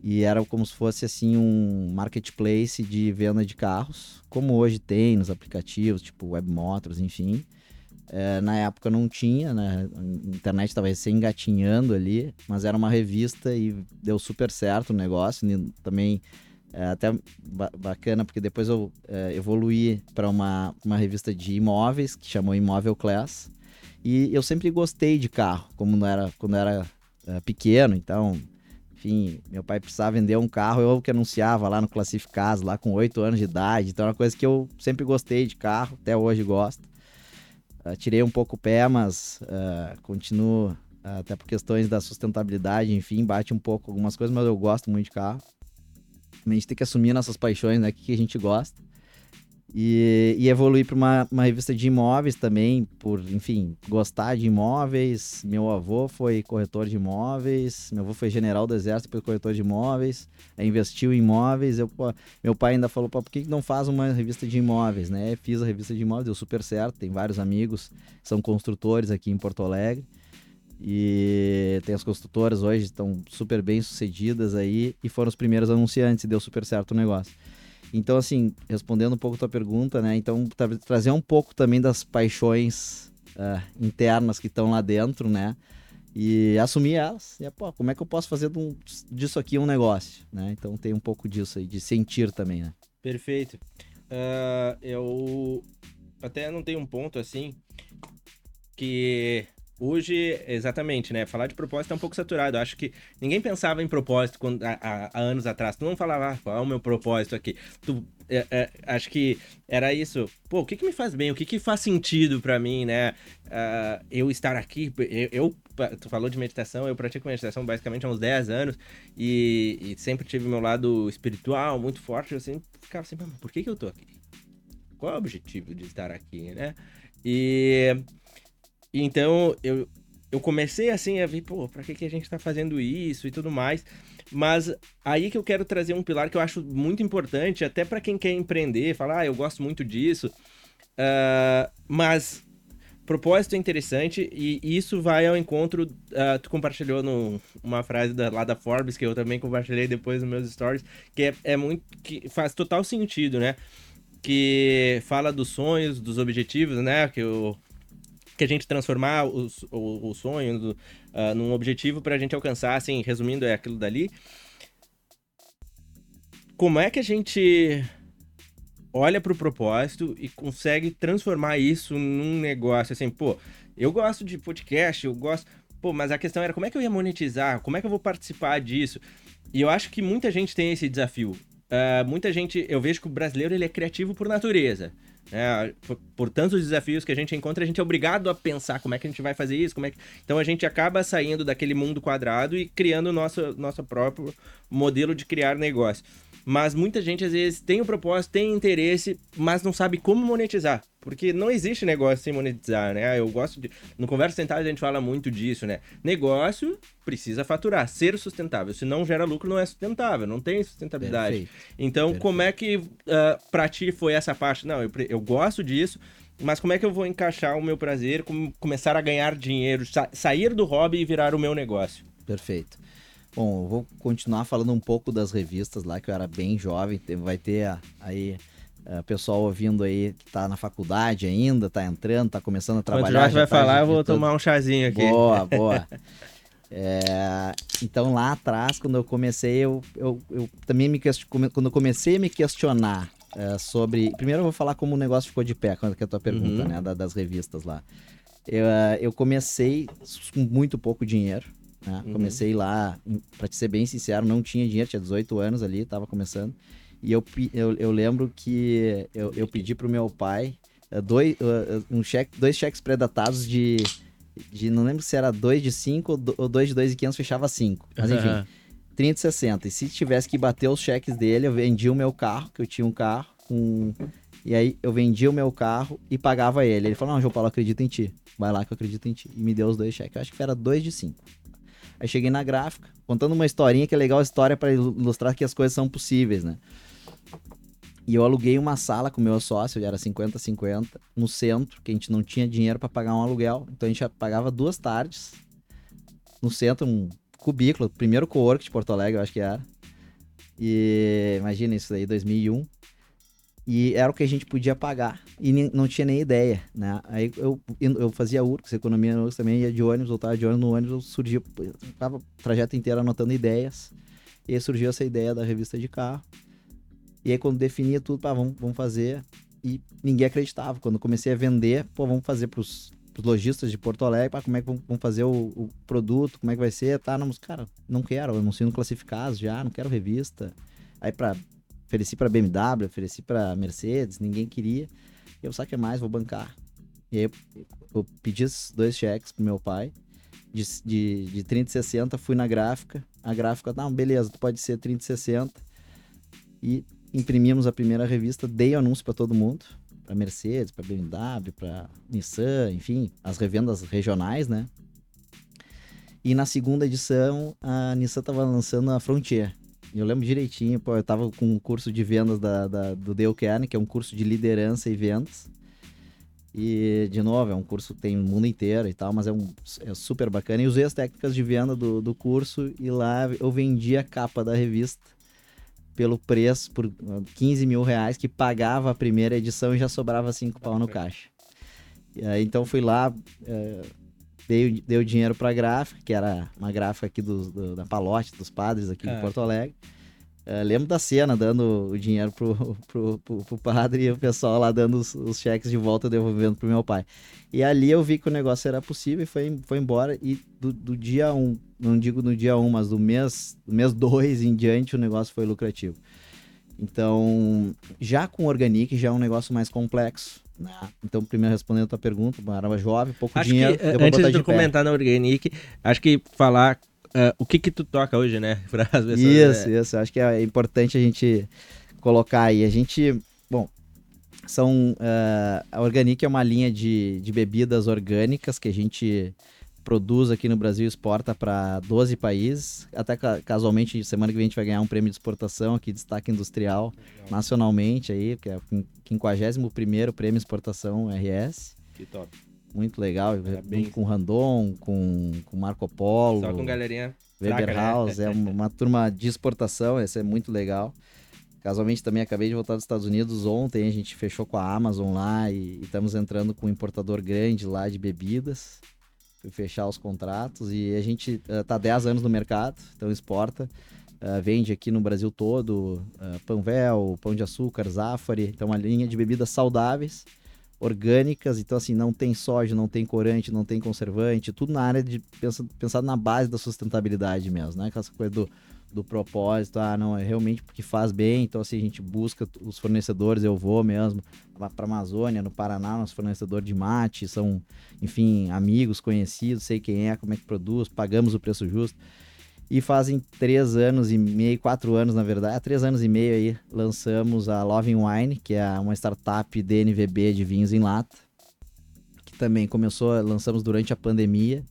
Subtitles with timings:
[0.02, 5.18] E era como se fosse assim um marketplace de venda de carros, como hoje tem
[5.18, 7.44] nos aplicativos, tipo Web Motors, enfim.
[8.10, 9.90] É, na época não tinha, né?
[9.96, 14.94] A internet estava recém engatinhando ali, mas era uma revista e deu super certo o
[14.94, 15.48] negócio.
[15.82, 16.22] Também
[16.74, 17.16] é até
[17.78, 22.96] bacana, porque depois eu é, evoluí para uma, uma revista de imóveis, que chamou Imóvel
[22.96, 23.52] Class.
[24.04, 26.86] E eu sempre gostei de carro, como não era, quando era
[27.26, 28.38] é, pequeno, então,
[28.92, 32.92] enfim, meu pai precisava vender um carro, eu que anunciava lá no Classificados, lá com
[32.92, 33.90] 8 anos de idade.
[33.90, 36.93] Então, é uma coisa que eu sempre gostei de carro, até hoje gosto.
[37.86, 42.94] Uh, tirei um pouco o pé, mas uh, continuo, uh, até por questões da sustentabilidade,
[42.94, 45.42] enfim, bate um pouco algumas coisas, mas eu gosto muito de carro.
[46.46, 47.90] A gente tem que assumir nossas paixões, né?
[47.90, 48.82] O que a gente gosta.
[49.76, 55.44] E, e para uma, uma revista de imóveis também, por, enfim, gostar de imóveis.
[55.44, 59.62] Meu avô foi corretor de imóveis, meu avô foi general do exército, depois corretor de
[59.62, 60.30] imóveis,
[60.60, 61.80] investiu em imóveis.
[61.80, 61.90] Eu,
[62.44, 65.36] meu pai ainda falou, por que não faz uma revista de imóveis, né?
[65.38, 67.90] Fiz a revista de imóveis, deu super certo, tem vários amigos
[68.24, 70.06] são construtores aqui em Porto Alegre.
[70.82, 76.26] E tem as construtoras hoje, estão super bem sucedidas aí e foram os primeiros anunciantes
[76.26, 77.34] deu super certo o negócio.
[77.94, 80.16] Então, assim, respondendo um pouco a tua pergunta, né?
[80.16, 80.48] Então,
[80.84, 85.56] trazer um pouco também das paixões uh, internas que estão lá dentro, né?
[86.16, 87.40] E assumir elas.
[87.40, 88.52] E, pô, como é que eu posso fazer
[89.12, 90.52] disso aqui um negócio, né?
[90.58, 92.74] Então, tem um pouco disso aí, de sentir também, né?
[93.00, 93.60] Perfeito.
[94.06, 95.64] Uh, eu
[96.22, 97.56] até não tenho um ponto assim
[98.76, 99.46] que
[99.80, 101.26] Hoje, exatamente, né?
[101.26, 102.58] Falar de propósito é um pouco saturado.
[102.58, 105.76] Eu acho que ninguém pensava em propósito quando, há, há anos atrás.
[105.76, 107.56] Tu não falava, ah, qual é o meu propósito aqui?
[107.82, 110.30] Tu, é, é, acho que era isso.
[110.48, 111.32] Pô, o que, que me faz bem?
[111.32, 113.16] O que, que faz sentido para mim, né?
[113.48, 114.94] Uh, eu estar aqui.
[114.98, 118.78] Eu, eu, tu falou de meditação, eu pratico meditação basicamente há uns 10 anos
[119.18, 122.34] e, e sempre tive meu lado espiritual muito forte.
[122.34, 124.08] Eu sempre ficava assim, por que, que eu tô aqui?
[124.98, 126.76] Qual é o objetivo de estar aqui, né?
[127.26, 127.98] E
[129.02, 129.88] então eu,
[130.32, 133.32] eu comecei assim a ver, pô, pra que, que a gente tá fazendo isso e
[133.32, 133.86] tudo mais.
[134.32, 134.74] Mas
[135.06, 138.18] aí que eu quero trazer um pilar que eu acho muito importante, até para quem
[138.18, 140.28] quer empreender, falar, ah, eu gosto muito disso.
[140.98, 142.44] Uh, mas
[143.06, 145.84] propósito é interessante e isso vai ao encontro.
[145.84, 150.22] Uh, tu compartilhou no, uma frase da, lá da Forbes, que eu também compartilhei depois
[150.22, 150.84] nos meus stories,
[151.16, 151.84] que é, é muito.
[152.02, 153.56] que faz total sentido, né?
[154.22, 157.08] Que fala dos sonhos, dos objetivos, né?
[157.10, 157.56] Que o
[158.38, 162.76] que a gente transformar os, o, o sonho uh, num objetivo para a gente alcançar,
[162.76, 164.10] assim, resumindo, é aquilo dali.
[166.58, 167.84] como é que a gente
[168.94, 173.38] olha para o propósito e consegue transformar isso num negócio assim, pô,
[173.76, 175.50] eu gosto de podcast, eu gosto,
[175.82, 177.90] pô, mas a questão era como é que eu ia monetizar, como é que eu
[177.90, 179.00] vou participar disso?
[179.52, 181.32] E eu acho que muita gente tem esse desafio.
[181.32, 184.94] Uh, muita gente, eu vejo que o brasileiro ele é criativo por natureza.
[185.32, 185.74] É,
[186.16, 189.00] por, tantos desafios que a gente encontra, a gente é obrigado a pensar como é
[189.00, 189.98] que a gente vai fazer isso, como é que...
[190.24, 194.34] Então a gente acaba saindo daquele mundo quadrado e criando o nosso, nosso próprio
[194.70, 196.04] modelo de criar negócio.
[196.46, 200.82] Mas muita gente às vezes tem o propósito, tem interesse, mas não sabe como monetizar.
[201.00, 203.20] Porque não existe negócio sem monetizar, né?
[203.20, 203.70] Eu gosto de.
[203.98, 205.80] No Conversa Sentada a gente fala muito disso, né?
[206.02, 208.74] Negócio precisa faturar, ser sustentável.
[208.74, 211.40] Se não gera lucro, não é sustentável, não tem sustentabilidade.
[211.40, 211.52] Perfeito.
[211.78, 212.22] Então, Perfeito.
[212.22, 212.88] como é que uh,
[213.52, 214.66] pra ti foi essa parte?
[214.66, 216.00] Não, eu, eu gosto disso,
[216.42, 219.86] mas como é que eu vou encaixar o meu prazer, como começar a ganhar dinheiro,
[219.86, 222.06] sa sair do hobby e virar o meu negócio?
[222.26, 222.78] Perfeito.
[223.36, 227.02] Bom, eu vou continuar falando um pouco das revistas lá, que eu era bem jovem.
[227.18, 228.38] Vai ter aí
[228.86, 233.22] uh, pessoal ouvindo aí que tá na faculdade ainda, tá entrando, tá começando a trabalhar.
[233.22, 235.02] Quando o vai tá falar, eu vou tomar um chazinho aqui.
[235.10, 235.88] Boa, boa.
[236.70, 237.52] É,
[237.84, 242.20] então lá atrás, quando eu comecei, eu, eu, eu também me quando eu comecei a
[242.20, 244.12] me questionar é, sobre.
[244.16, 246.20] Primeiro eu vou falar como o negócio ficou de pé, quando que é a tua
[246.20, 246.68] pergunta, uhum.
[246.68, 246.82] né?
[246.82, 247.82] Da, das revistas lá.
[248.48, 248.66] Eu,
[249.00, 249.88] eu comecei
[250.34, 251.46] com muito pouco dinheiro.
[251.86, 252.04] Né?
[252.06, 252.14] Uhum.
[252.14, 252.98] Comecei lá,
[253.38, 256.54] para te ser bem sincero, não tinha dinheiro, tinha 18 anos ali, tava começando.
[257.02, 257.24] E eu,
[257.54, 260.56] eu, eu lembro que eu, eu pedi pro meu pai
[260.90, 263.78] uh, dois, uh, um cheque, dois cheques predatados de,
[264.50, 264.70] de.
[264.70, 267.90] Não lembro se era 2 de 5 ou 2 de 2,500 fechava 5.
[267.98, 268.46] Mas enfim, uhum.
[268.96, 269.68] 30 e 60.
[269.68, 272.66] E se tivesse que bater os cheques dele, eu vendia o meu carro, que eu
[272.66, 273.94] tinha um carro, um,
[274.46, 276.88] e aí eu vendia o meu carro e pagava ele.
[276.88, 278.14] Ele falou: Não, João Paulo, acredito em ti.
[278.38, 279.30] Vai lá que eu acredito em ti.
[279.36, 280.16] E me deu os dois cheques.
[280.16, 281.24] Eu acho que era 2 de 5.
[282.04, 285.42] Aí cheguei na gráfica, contando uma historinha que é legal a história para ilustrar que
[285.42, 286.58] as coisas são possíveis, né?
[288.06, 292.12] E eu aluguei uma sala com meu sócio, era 50-50, no centro, que a gente
[292.12, 293.66] não tinha dinheiro para pagar um aluguel.
[293.72, 295.32] Então a gente pagava duas tardes
[296.42, 297.08] no centro, um
[297.38, 299.62] cubículo, primeiro co-work de Porto Alegre, eu acho que era.
[300.60, 302.68] E imagina isso aí, 2001.
[303.66, 305.22] E era o que a gente podia pagar.
[305.40, 307.00] E não tinha nem ideia, né?
[307.06, 310.62] Aí eu, eu fazia URCS, economia no URCS também, ia de ônibus, voltava de ônibus,
[310.62, 311.42] no ônibus surgia,
[311.80, 313.94] ficava o trajeto inteiro anotando ideias.
[314.48, 316.22] E aí surgiu essa ideia da revista de carro.
[317.24, 319.24] E aí quando definia tudo, pá, vamos, vamos fazer.
[319.64, 320.78] E ninguém acreditava.
[320.82, 324.58] Quando comecei a vender, pô, vamos fazer pros, pros lojistas de Porto Alegre, pá, como
[324.58, 327.18] é que vamos fazer o, o, produto, como é que vai ser, tá?
[327.18, 330.54] Não, mas, cara, não quero, eu não sendo classificados já, não quero revista.
[331.00, 331.34] Aí pra
[331.94, 334.90] Ofereci para BMW, ofereci para Mercedes, ninguém queria.
[335.44, 336.56] Eu saquei mais, vou bancar.
[337.12, 337.30] E aí
[337.94, 339.94] eu, pedi esses dois cheques pro meu pai,
[340.52, 343.06] de, de, de 30 e 60, fui na gráfica.
[343.22, 345.62] A gráfica, não, beleza, pode ser 30 e 60.
[346.64, 349.64] E imprimimos a primeira revista, dei anúncio para todo mundo,
[350.04, 354.68] para Mercedes, para BMW, para Nissan, enfim, as revendas regionais, né?
[356.24, 359.56] E na segunda edição, a Nissan tava lançando a Frontier.
[359.96, 363.34] Eu lembro direitinho, pô, eu tava com um curso de vendas da, da do Dale
[363.34, 365.48] Carnegie, que é um curso de liderança e vendas.
[366.56, 369.32] E, de novo, é um curso que tem no mundo inteiro e tal, mas é,
[369.32, 370.64] um, é super bacana.
[370.64, 374.44] E usei as técnicas de venda do, do curso e lá eu vendi a capa
[374.44, 375.02] da revista
[375.96, 376.92] pelo preço, por
[377.36, 381.28] 15 mil reais, que pagava a primeira edição e já sobrava 5 pau no caixa.
[382.16, 383.14] E então fui lá,
[383.46, 383.82] é,
[384.54, 387.86] dei, dei o dinheiro para a gráfica, que era uma gráfica aqui do, do, da
[387.86, 389.16] Palote, dos padres aqui é.
[389.16, 389.76] de Porto Alegre.
[390.46, 394.60] Uh, lembro da cena, dando o dinheiro pro, pro, pro, pro, padre e o pessoal
[394.60, 397.06] lá dando os, os, cheques de volta, devolvendo pro meu pai.
[397.52, 400.18] E ali eu vi que o negócio era possível e foi, foi embora.
[400.22, 403.58] E do, do dia 1, um, não digo no dia 1, um, mas do mês
[403.66, 405.96] 2 mês dois em diante, o negócio foi lucrativo.
[406.78, 410.43] Então, já com o Organic já é um negócio mais complexo.
[410.60, 410.72] Né?
[411.04, 413.78] Então, primeiro respondendo a tua pergunta, era jovem, pouco acho dinheiro.
[413.78, 415.52] Que, antes de, de comentar na Organic,
[415.84, 418.60] acho que falar uh, o que que tu toca hoje, né?
[418.70, 419.20] Para as pessoas.
[419.20, 419.80] Isso, é...
[419.80, 419.98] isso.
[419.98, 421.48] Acho que é importante a gente
[422.00, 422.64] colocar aí.
[422.64, 423.20] A gente,
[423.50, 423.68] bom,
[424.46, 429.34] são uh, a Organic é uma linha de, de bebidas orgânicas que a gente
[429.84, 432.88] produz aqui no Brasil e exporta para 12 países.
[432.96, 436.32] Até casualmente, semana que vem a gente vai ganhar um prêmio de exportação aqui, destaque
[436.32, 437.32] industrial, Legal.
[437.32, 438.62] nacionalmente aí, que é o
[439.08, 441.76] 51 prêmio de exportação RS.
[441.94, 442.30] Que top.
[442.74, 446.42] Muito legal, bem com Randon, com, com Marco Polo.
[446.42, 447.16] Só com galerinha.
[447.40, 447.80] Weber fraca, né?
[447.80, 448.26] House, né?
[448.26, 450.94] é uma, uma turma de exportação, esse é muito legal.
[451.62, 455.14] Casualmente também acabei de voltar dos Estados Unidos ontem, a gente fechou com a Amazon
[455.14, 458.82] lá e, e estamos entrando com um importador grande lá de bebidas
[459.52, 463.70] fechar os contratos e a gente está uh, 10 anos no mercado, então exporta.
[464.22, 469.06] Uh, vende aqui no Brasil todo, uh, Panvel, Pão de Açúcar, Zafari, então uma linha
[469.06, 470.26] de bebidas saudáveis,
[470.80, 475.04] orgânicas, então assim, não tem soja, não tem corante, não tem conservante, tudo na área
[475.04, 475.20] de
[475.78, 477.90] pensado na base da sustentabilidade mesmo, né?
[477.90, 478.50] Aquela coisa do,
[478.94, 482.78] do propósito, ah, não, é realmente porque faz bem, então assim, a gente busca os
[482.78, 484.22] fornecedores, eu vou mesmo
[484.60, 487.62] lá para Amazônia, no Paraná, nosso fornecedor de mate, são,
[488.02, 491.98] enfim, amigos, conhecidos, sei quem é, como é que produz, pagamos o preço justo.
[492.70, 496.58] E fazem três anos e meio, quatro anos, na verdade, três anos e meio aí,
[496.72, 501.16] lançamos a Loving Wine, que é uma startup DNVB de vinhos em lata,
[502.26, 504.64] que também começou, lançamos durante a pandemia,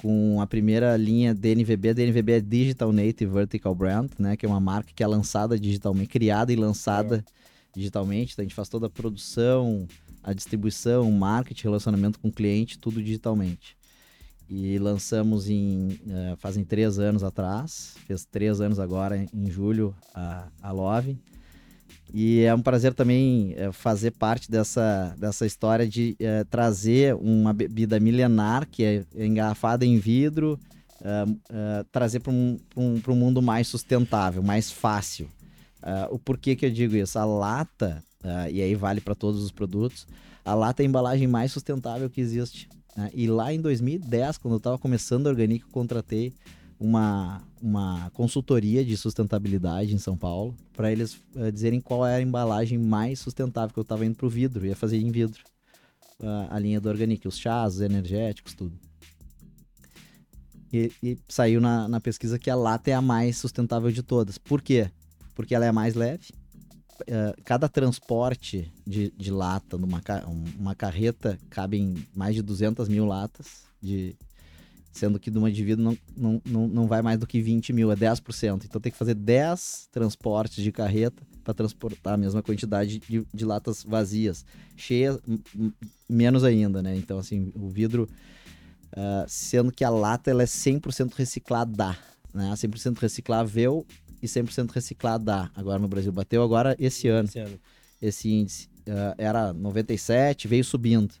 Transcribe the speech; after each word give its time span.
com 0.00 0.40
a 0.40 0.46
primeira 0.46 0.96
linha 0.96 1.34
DNVB. 1.34 1.90
A 1.90 1.92
DNVB 1.92 2.32
é 2.32 2.40
Digital 2.40 2.92
Native 2.92 3.26
Vertical 3.26 3.74
Brand, 3.74 4.10
né, 4.18 4.36
que 4.36 4.46
é 4.46 4.48
uma 4.48 4.60
marca 4.60 4.92
que 4.94 5.02
é 5.02 5.06
lançada 5.06 5.58
digitalmente, 5.58 6.08
criada 6.08 6.52
e 6.52 6.56
lançada 6.56 7.24
digitalmente. 7.74 8.32
Então 8.32 8.42
a 8.42 8.46
gente 8.46 8.54
faz 8.54 8.68
toda 8.68 8.86
a 8.86 8.90
produção, 8.90 9.86
a 10.22 10.32
distribuição, 10.32 11.10
marketing, 11.10 11.64
relacionamento 11.64 12.18
com 12.18 12.28
o 12.28 12.32
cliente, 12.32 12.78
tudo 12.78 13.02
digitalmente 13.02 13.76
e 14.48 14.78
lançamos 14.78 15.50
em 15.50 15.88
uh, 15.88 16.36
fazem 16.38 16.64
três 16.64 16.98
anos 16.98 17.24
atrás, 17.24 17.96
fez 18.06 18.24
três 18.24 18.60
anos 18.60 18.78
agora 18.78 19.26
em 19.34 19.50
julho 19.50 19.94
a, 20.14 20.48
a 20.62 20.72
Love. 20.72 21.18
E 22.18 22.40
é 22.40 22.54
um 22.54 22.62
prazer 22.62 22.94
também 22.94 23.54
uh, 23.58 23.70
fazer 23.74 24.10
parte 24.12 24.50
dessa, 24.50 25.14
dessa 25.18 25.44
história 25.44 25.86
de 25.86 26.16
uh, 26.18 26.46
trazer 26.46 27.14
uma 27.14 27.52
bebida 27.52 28.00
milenar 28.00 28.66
que 28.66 28.82
é 28.82 29.04
engarrafada 29.14 29.84
em 29.84 29.98
vidro, 29.98 30.58
trazer 31.92 32.20
para 32.20 32.32
um, 32.32 32.58
um, 32.74 32.98
um 33.06 33.14
mundo 33.14 33.42
mais 33.42 33.68
sustentável, 33.68 34.42
mais 34.42 34.72
fácil. 34.72 35.28
o 36.10 36.18
porquê 36.18 36.56
que 36.56 36.64
eu 36.64 36.70
digo 36.70 36.96
isso? 36.96 37.18
A 37.18 37.24
lata, 37.26 38.02
e 38.50 38.62
aí 38.62 38.74
vale 38.74 39.02
para 39.02 39.14
todos 39.14 39.44
os 39.44 39.52
produtos, 39.52 40.06
a 40.42 40.54
lata 40.54 40.82
é 40.82 40.84
a 40.84 40.88
embalagem 40.88 41.28
mais 41.28 41.52
sustentável 41.52 42.08
que 42.08 42.20
existe. 42.20 42.66
Né? 42.96 43.10
E 43.12 43.26
lá 43.28 43.52
em 43.52 43.60
2010, 43.60 44.38
quando 44.38 44.54
eu 44.54 44.58
estava 44.58 44.78
começando 44.78 45.26
a 45.26 45.30
Organic, 45.30 45.64
eu 45.66 45.70
contratei 45.70 46.32
uma, 46.78 47.42
uma 47.60 48.10
consultoria 48.10 48.84
de 48.84 48.96
sustentabilidade 48.96 49.94
em 49.94 49.98
São 49.98 50.16
Paulo 50.16 50.54
para 50.72 50.92
eles 50.92 51.14
uh, 51.34 51.50
dizerem 51.52 51.80
qual 51.80 52.06
era 52.06 52.18
a 52.18 52.22
embalagem 52.22 52.78
mais 52.78 53.18
sustentável 53.18 53.72
que 53.72 53.78
eu 53.78 53.82
estava 53.82 54.04
indo 54.04 54.16
para 54.16 54.26
o 54.26 54.30
vidro, 54.30 54.66
ia 54.66 54.76
fazer 54.76 54.98
em 54.98 55.10
vidro. 55.10 55.42
Uh, 56.20 56.48
a 56.50 56.58
linha 56.58 56.80
do 56.80 56.88
Organic, 56.88 57.26
os 57.26 57.38
chás, 57.38 57.74
os 57.74 57.80
energéticos, 57.80 58.54
tudo. 58.54 58.78
E, 60.72 60.92
e 61.02 61.18
saiu 61.28 61.60
na, 61.60 61.88
na, 61.88 62.00
pesquisa 62.00 62.38
que 62.38 62.50
a 62.50 62.54
lata 62.54 62.90
é 62.90 62.94
a 62.94 63.00
mais 63.00 63.38
sustentável 63.38 63.90
de 63.90 64.02
todas. 64.02 64.36
Por 64.36 64.60
quê? 64.60 64.90
Porque 65.34 65.54
ela 65.54 65.64
é 65.64 65.72
mais 65.72 65.94
leve, 65.94 66.28
uh, 67.02 67.42
cada 67.44 67.68
transporte 67.68 68.72
de, 68.86 69.10
de 69.16 69.30
lata 69.30 69.78
numa 69.78 70.02
uma 70.58 70.74
carreta 70.74 71.38
cabem 71.48 71.94
mais 72.14 72.34
de 72.34 72.42
200 72.42 72.88
mil 72.88 73.06
latas, 73.06 73.64
de, 73.80 74.16
sendo 74.96 75.20
que 75.20 75.30
de 75.30 75.38
uma 75.38 75.50
vidro 75.50 75.82
não, 75.82 75.98
não, 76.16 76.42
não, 76.44 76.68
não 76.68 76.86
vai 76.86 77.02
mais 77.02 77.18
do 77.18 77.26
que 77.26 77.40
20 77.40 77.72
mil, 77.72 77.92
é 77.92 77.96
10%. 77.96 78.64
Então 78.64 78.80
tem 78.80 78.90
que 78.90 78.98
fazer 78.98 79.14
10 79.14 79.88
transportes 79.92 80.62
de 80.62 80.72
carreta 80.72 81.22
para 81.44 81.54
transportar 81.54 82.14
a 82.14 82.16
mesma 82.16 82.42
quantidade 82.42 82.98
de, 82.98 83.26
de 83.32 83.44
latas 83.44 83.84
vazias. 83.84 84.44
Cheias, 84.76 85.18
menos 86.08 86.42
ainda, 86.44 86.82
né? 86.82 86.96
Então, 86.96 87.18
assim, 87.18 87.52
o 87.54 87.68
vidro, 87.68 88.08
uh, 88.92 89.24
sendo 89.28 89.70
que 89.70 89.84
a 89.84 89.90
lata 89.90 90.30
ela 90.30 90.42
é 90.42 90.46
100% 90.46 91.12
reciclada, 91.14 91.96
né? 92.34 92.52
100% 92.52 92.98
reciclável 92.98 93.86
e 94.22 94.26
100% 94.26 94.72
reciclada 94.72 95.50
agora 95.54 95.78
no 95.78 95.88
Brasil. 95.88 96.10
Bateu 96.10 96.42
agora 96.42 96.74
esse 96.78 97.06
ano. 97.06 97.28
Esse, 97.28 97.38
ano. 97.38 97.58
esse 98.00 98.28
índice. 98.28 98.68
Uh, 98.88 99.14
era 99.18 99.52
97, 99.52 100.48
veio 100.48 100.64
subindo. 100.64 101.14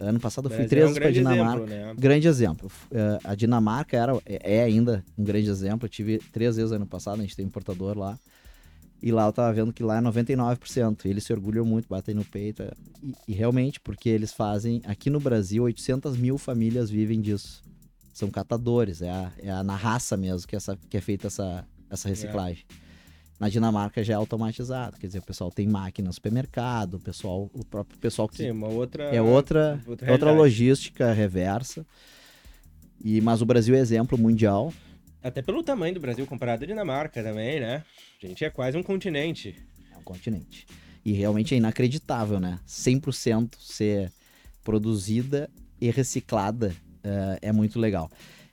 Ano 0.00 0.18
passado 0.18 0.48
eu 0.48 0.56
fui 0.56 0.64
três 0.64 0.86
vezes 0.86 0.96
é 0.96 0.98
um 0.98 1.02
para 1.02 1.10
Dinamarca. 1.12 1.64
Exemplo, 1.64 1.86
né? 1.86 1.94
Grande 1.98 2.26
exemplo. 2.26 2.72
Uh, 2.90 3.20
a 3.22 3.34
Dinamarca 3.34 3.96
era, 3.96 4.16
é, 4.24 4.56
é 4.56 4.62
ainda 4.62 5.04
um 5.16 5.22
grande 5.22 5.50
exemplo. 5.50 5.86
Eu 5.86 5.90
tive 5.90 6.18
três 6.32 6.56
vezes 6.56 6.72
ano 6.72 6.86
passado, 6.86 7.18
a 7.18 7.22
gente 7.22 7.36
tem 7.36 7.44
importador 7.44 7.98
lá. 7.98 8.18
E 9.02 9.12
lá 9.12 9.26
eu 9.26 9.32
tava 9.32 9.52
vendo 9.52 9.72
que 9.72 9.82
lá 9.82 9.98
é 9.98 10.00
99%. 10.00 11.04
Eles 11.04 11.24
se 11.24 11.32
orgulham 11.32 11.64
muito, 11.64 11.86
batem 11.88 12.14
no 12.14 12.24
peito. 12.24 12.62
E, 13.02 13.14
e, 13.28 13.32
realmente, 13.34 13.78
porque 13.78 14.08
eles 14.08 14.32
fazem. 14.32 14.80
Aqui 14.86 15.10
no 15.10 15.20
Brasil, 15.20 15.62
800 15.64 16.16
mil 16.16 16.38
famílias 16.38 16.90
vivem 16.90 17.20
disso. 17.20 17.62
São 18.12 18.30
catadores, 18.30 19.02
é, 19.02 19.10
a, 19.10 19.32
é 19.38 19.50
a, 19.50 19.62
na 19.62 19.76
raça 19.76 20.16
mesmo 20.16 20.46
que, 20.46 20.56
essa, 20.56 20.78
que 20.88 20.96
é 20.96 21.00
feita 21.00 21.26
essa, 21.26 21.64
essa 21.90 22.08
reciclagem. 22.08 22.64
É. 22.68 22.79
Na 23.40 23.48
Dinamarca 23.48 24.04
já 24.04 24.12
é 24.12 24.16
automatizado, 24.16 24.98
quer 24.98 25.06
dizer, 25.06 25.20
o 25.20 25.22
pessoal 25.22 25.50
tem 25.50 25.66
máquina 25.66 26.08
no 26.08 26.12
supermercado, 26.12 26.94
o 26.94 27.00
pessoal, 27.00 27.50
o 27.54 27.64
próprio 27.64 27.98
pessoal 27.98 28.28
que 28.28 28.36
Sim, 28.36 28.50
uma 28.50 28.68
outra 28.68 29.04
é 29.04 29.22
outra 29.22 29.80
outra, 29.86 30.12
outra 30.12 30.30
logística 30.30 31.10
reversa. 31.10 31.86
E 33.02 33.18
mas 33.22 33.40
o 33.40 33.46
Brasil 33.46 33.74
é 33.74 33.78
exemplo 33.78 34.18
mundial. 34.18 34.74
Até 35.22 35.40
pelo 35.40 35.62
tamanho 35.62 35.94
do 35.94 36.00
Brasil 36.00 36.26
comparado 36.26 36.64
à 36.64 36.66
Dinamarca 36.66 37.22
também, 37.22 37.60
né? 37.60 37.82
A 38.22 38.26
gente 38.26 38.44
é 38.44 38.50
quase 38.50 38.76
um 38.76 38.82
continente. 38.82 39.56
É 39.90 39.96
um 39.96 40.02
continente. 40.02 40.66
E 41.02 41.12
realmente 41.12 41.54
é 41.54 41.56
inacreditável, 41.56 42.38
né? 42.38 42.60
100% 42.68 43.54
ser 43.58 44.12
produzida 44.62 45.48
e 45.80 45.90
reciclada 45.90 46.74
uh, 46.98 47.38
é 47.40 47.50
muito 47.52 47.78
legal. 47.78 48.10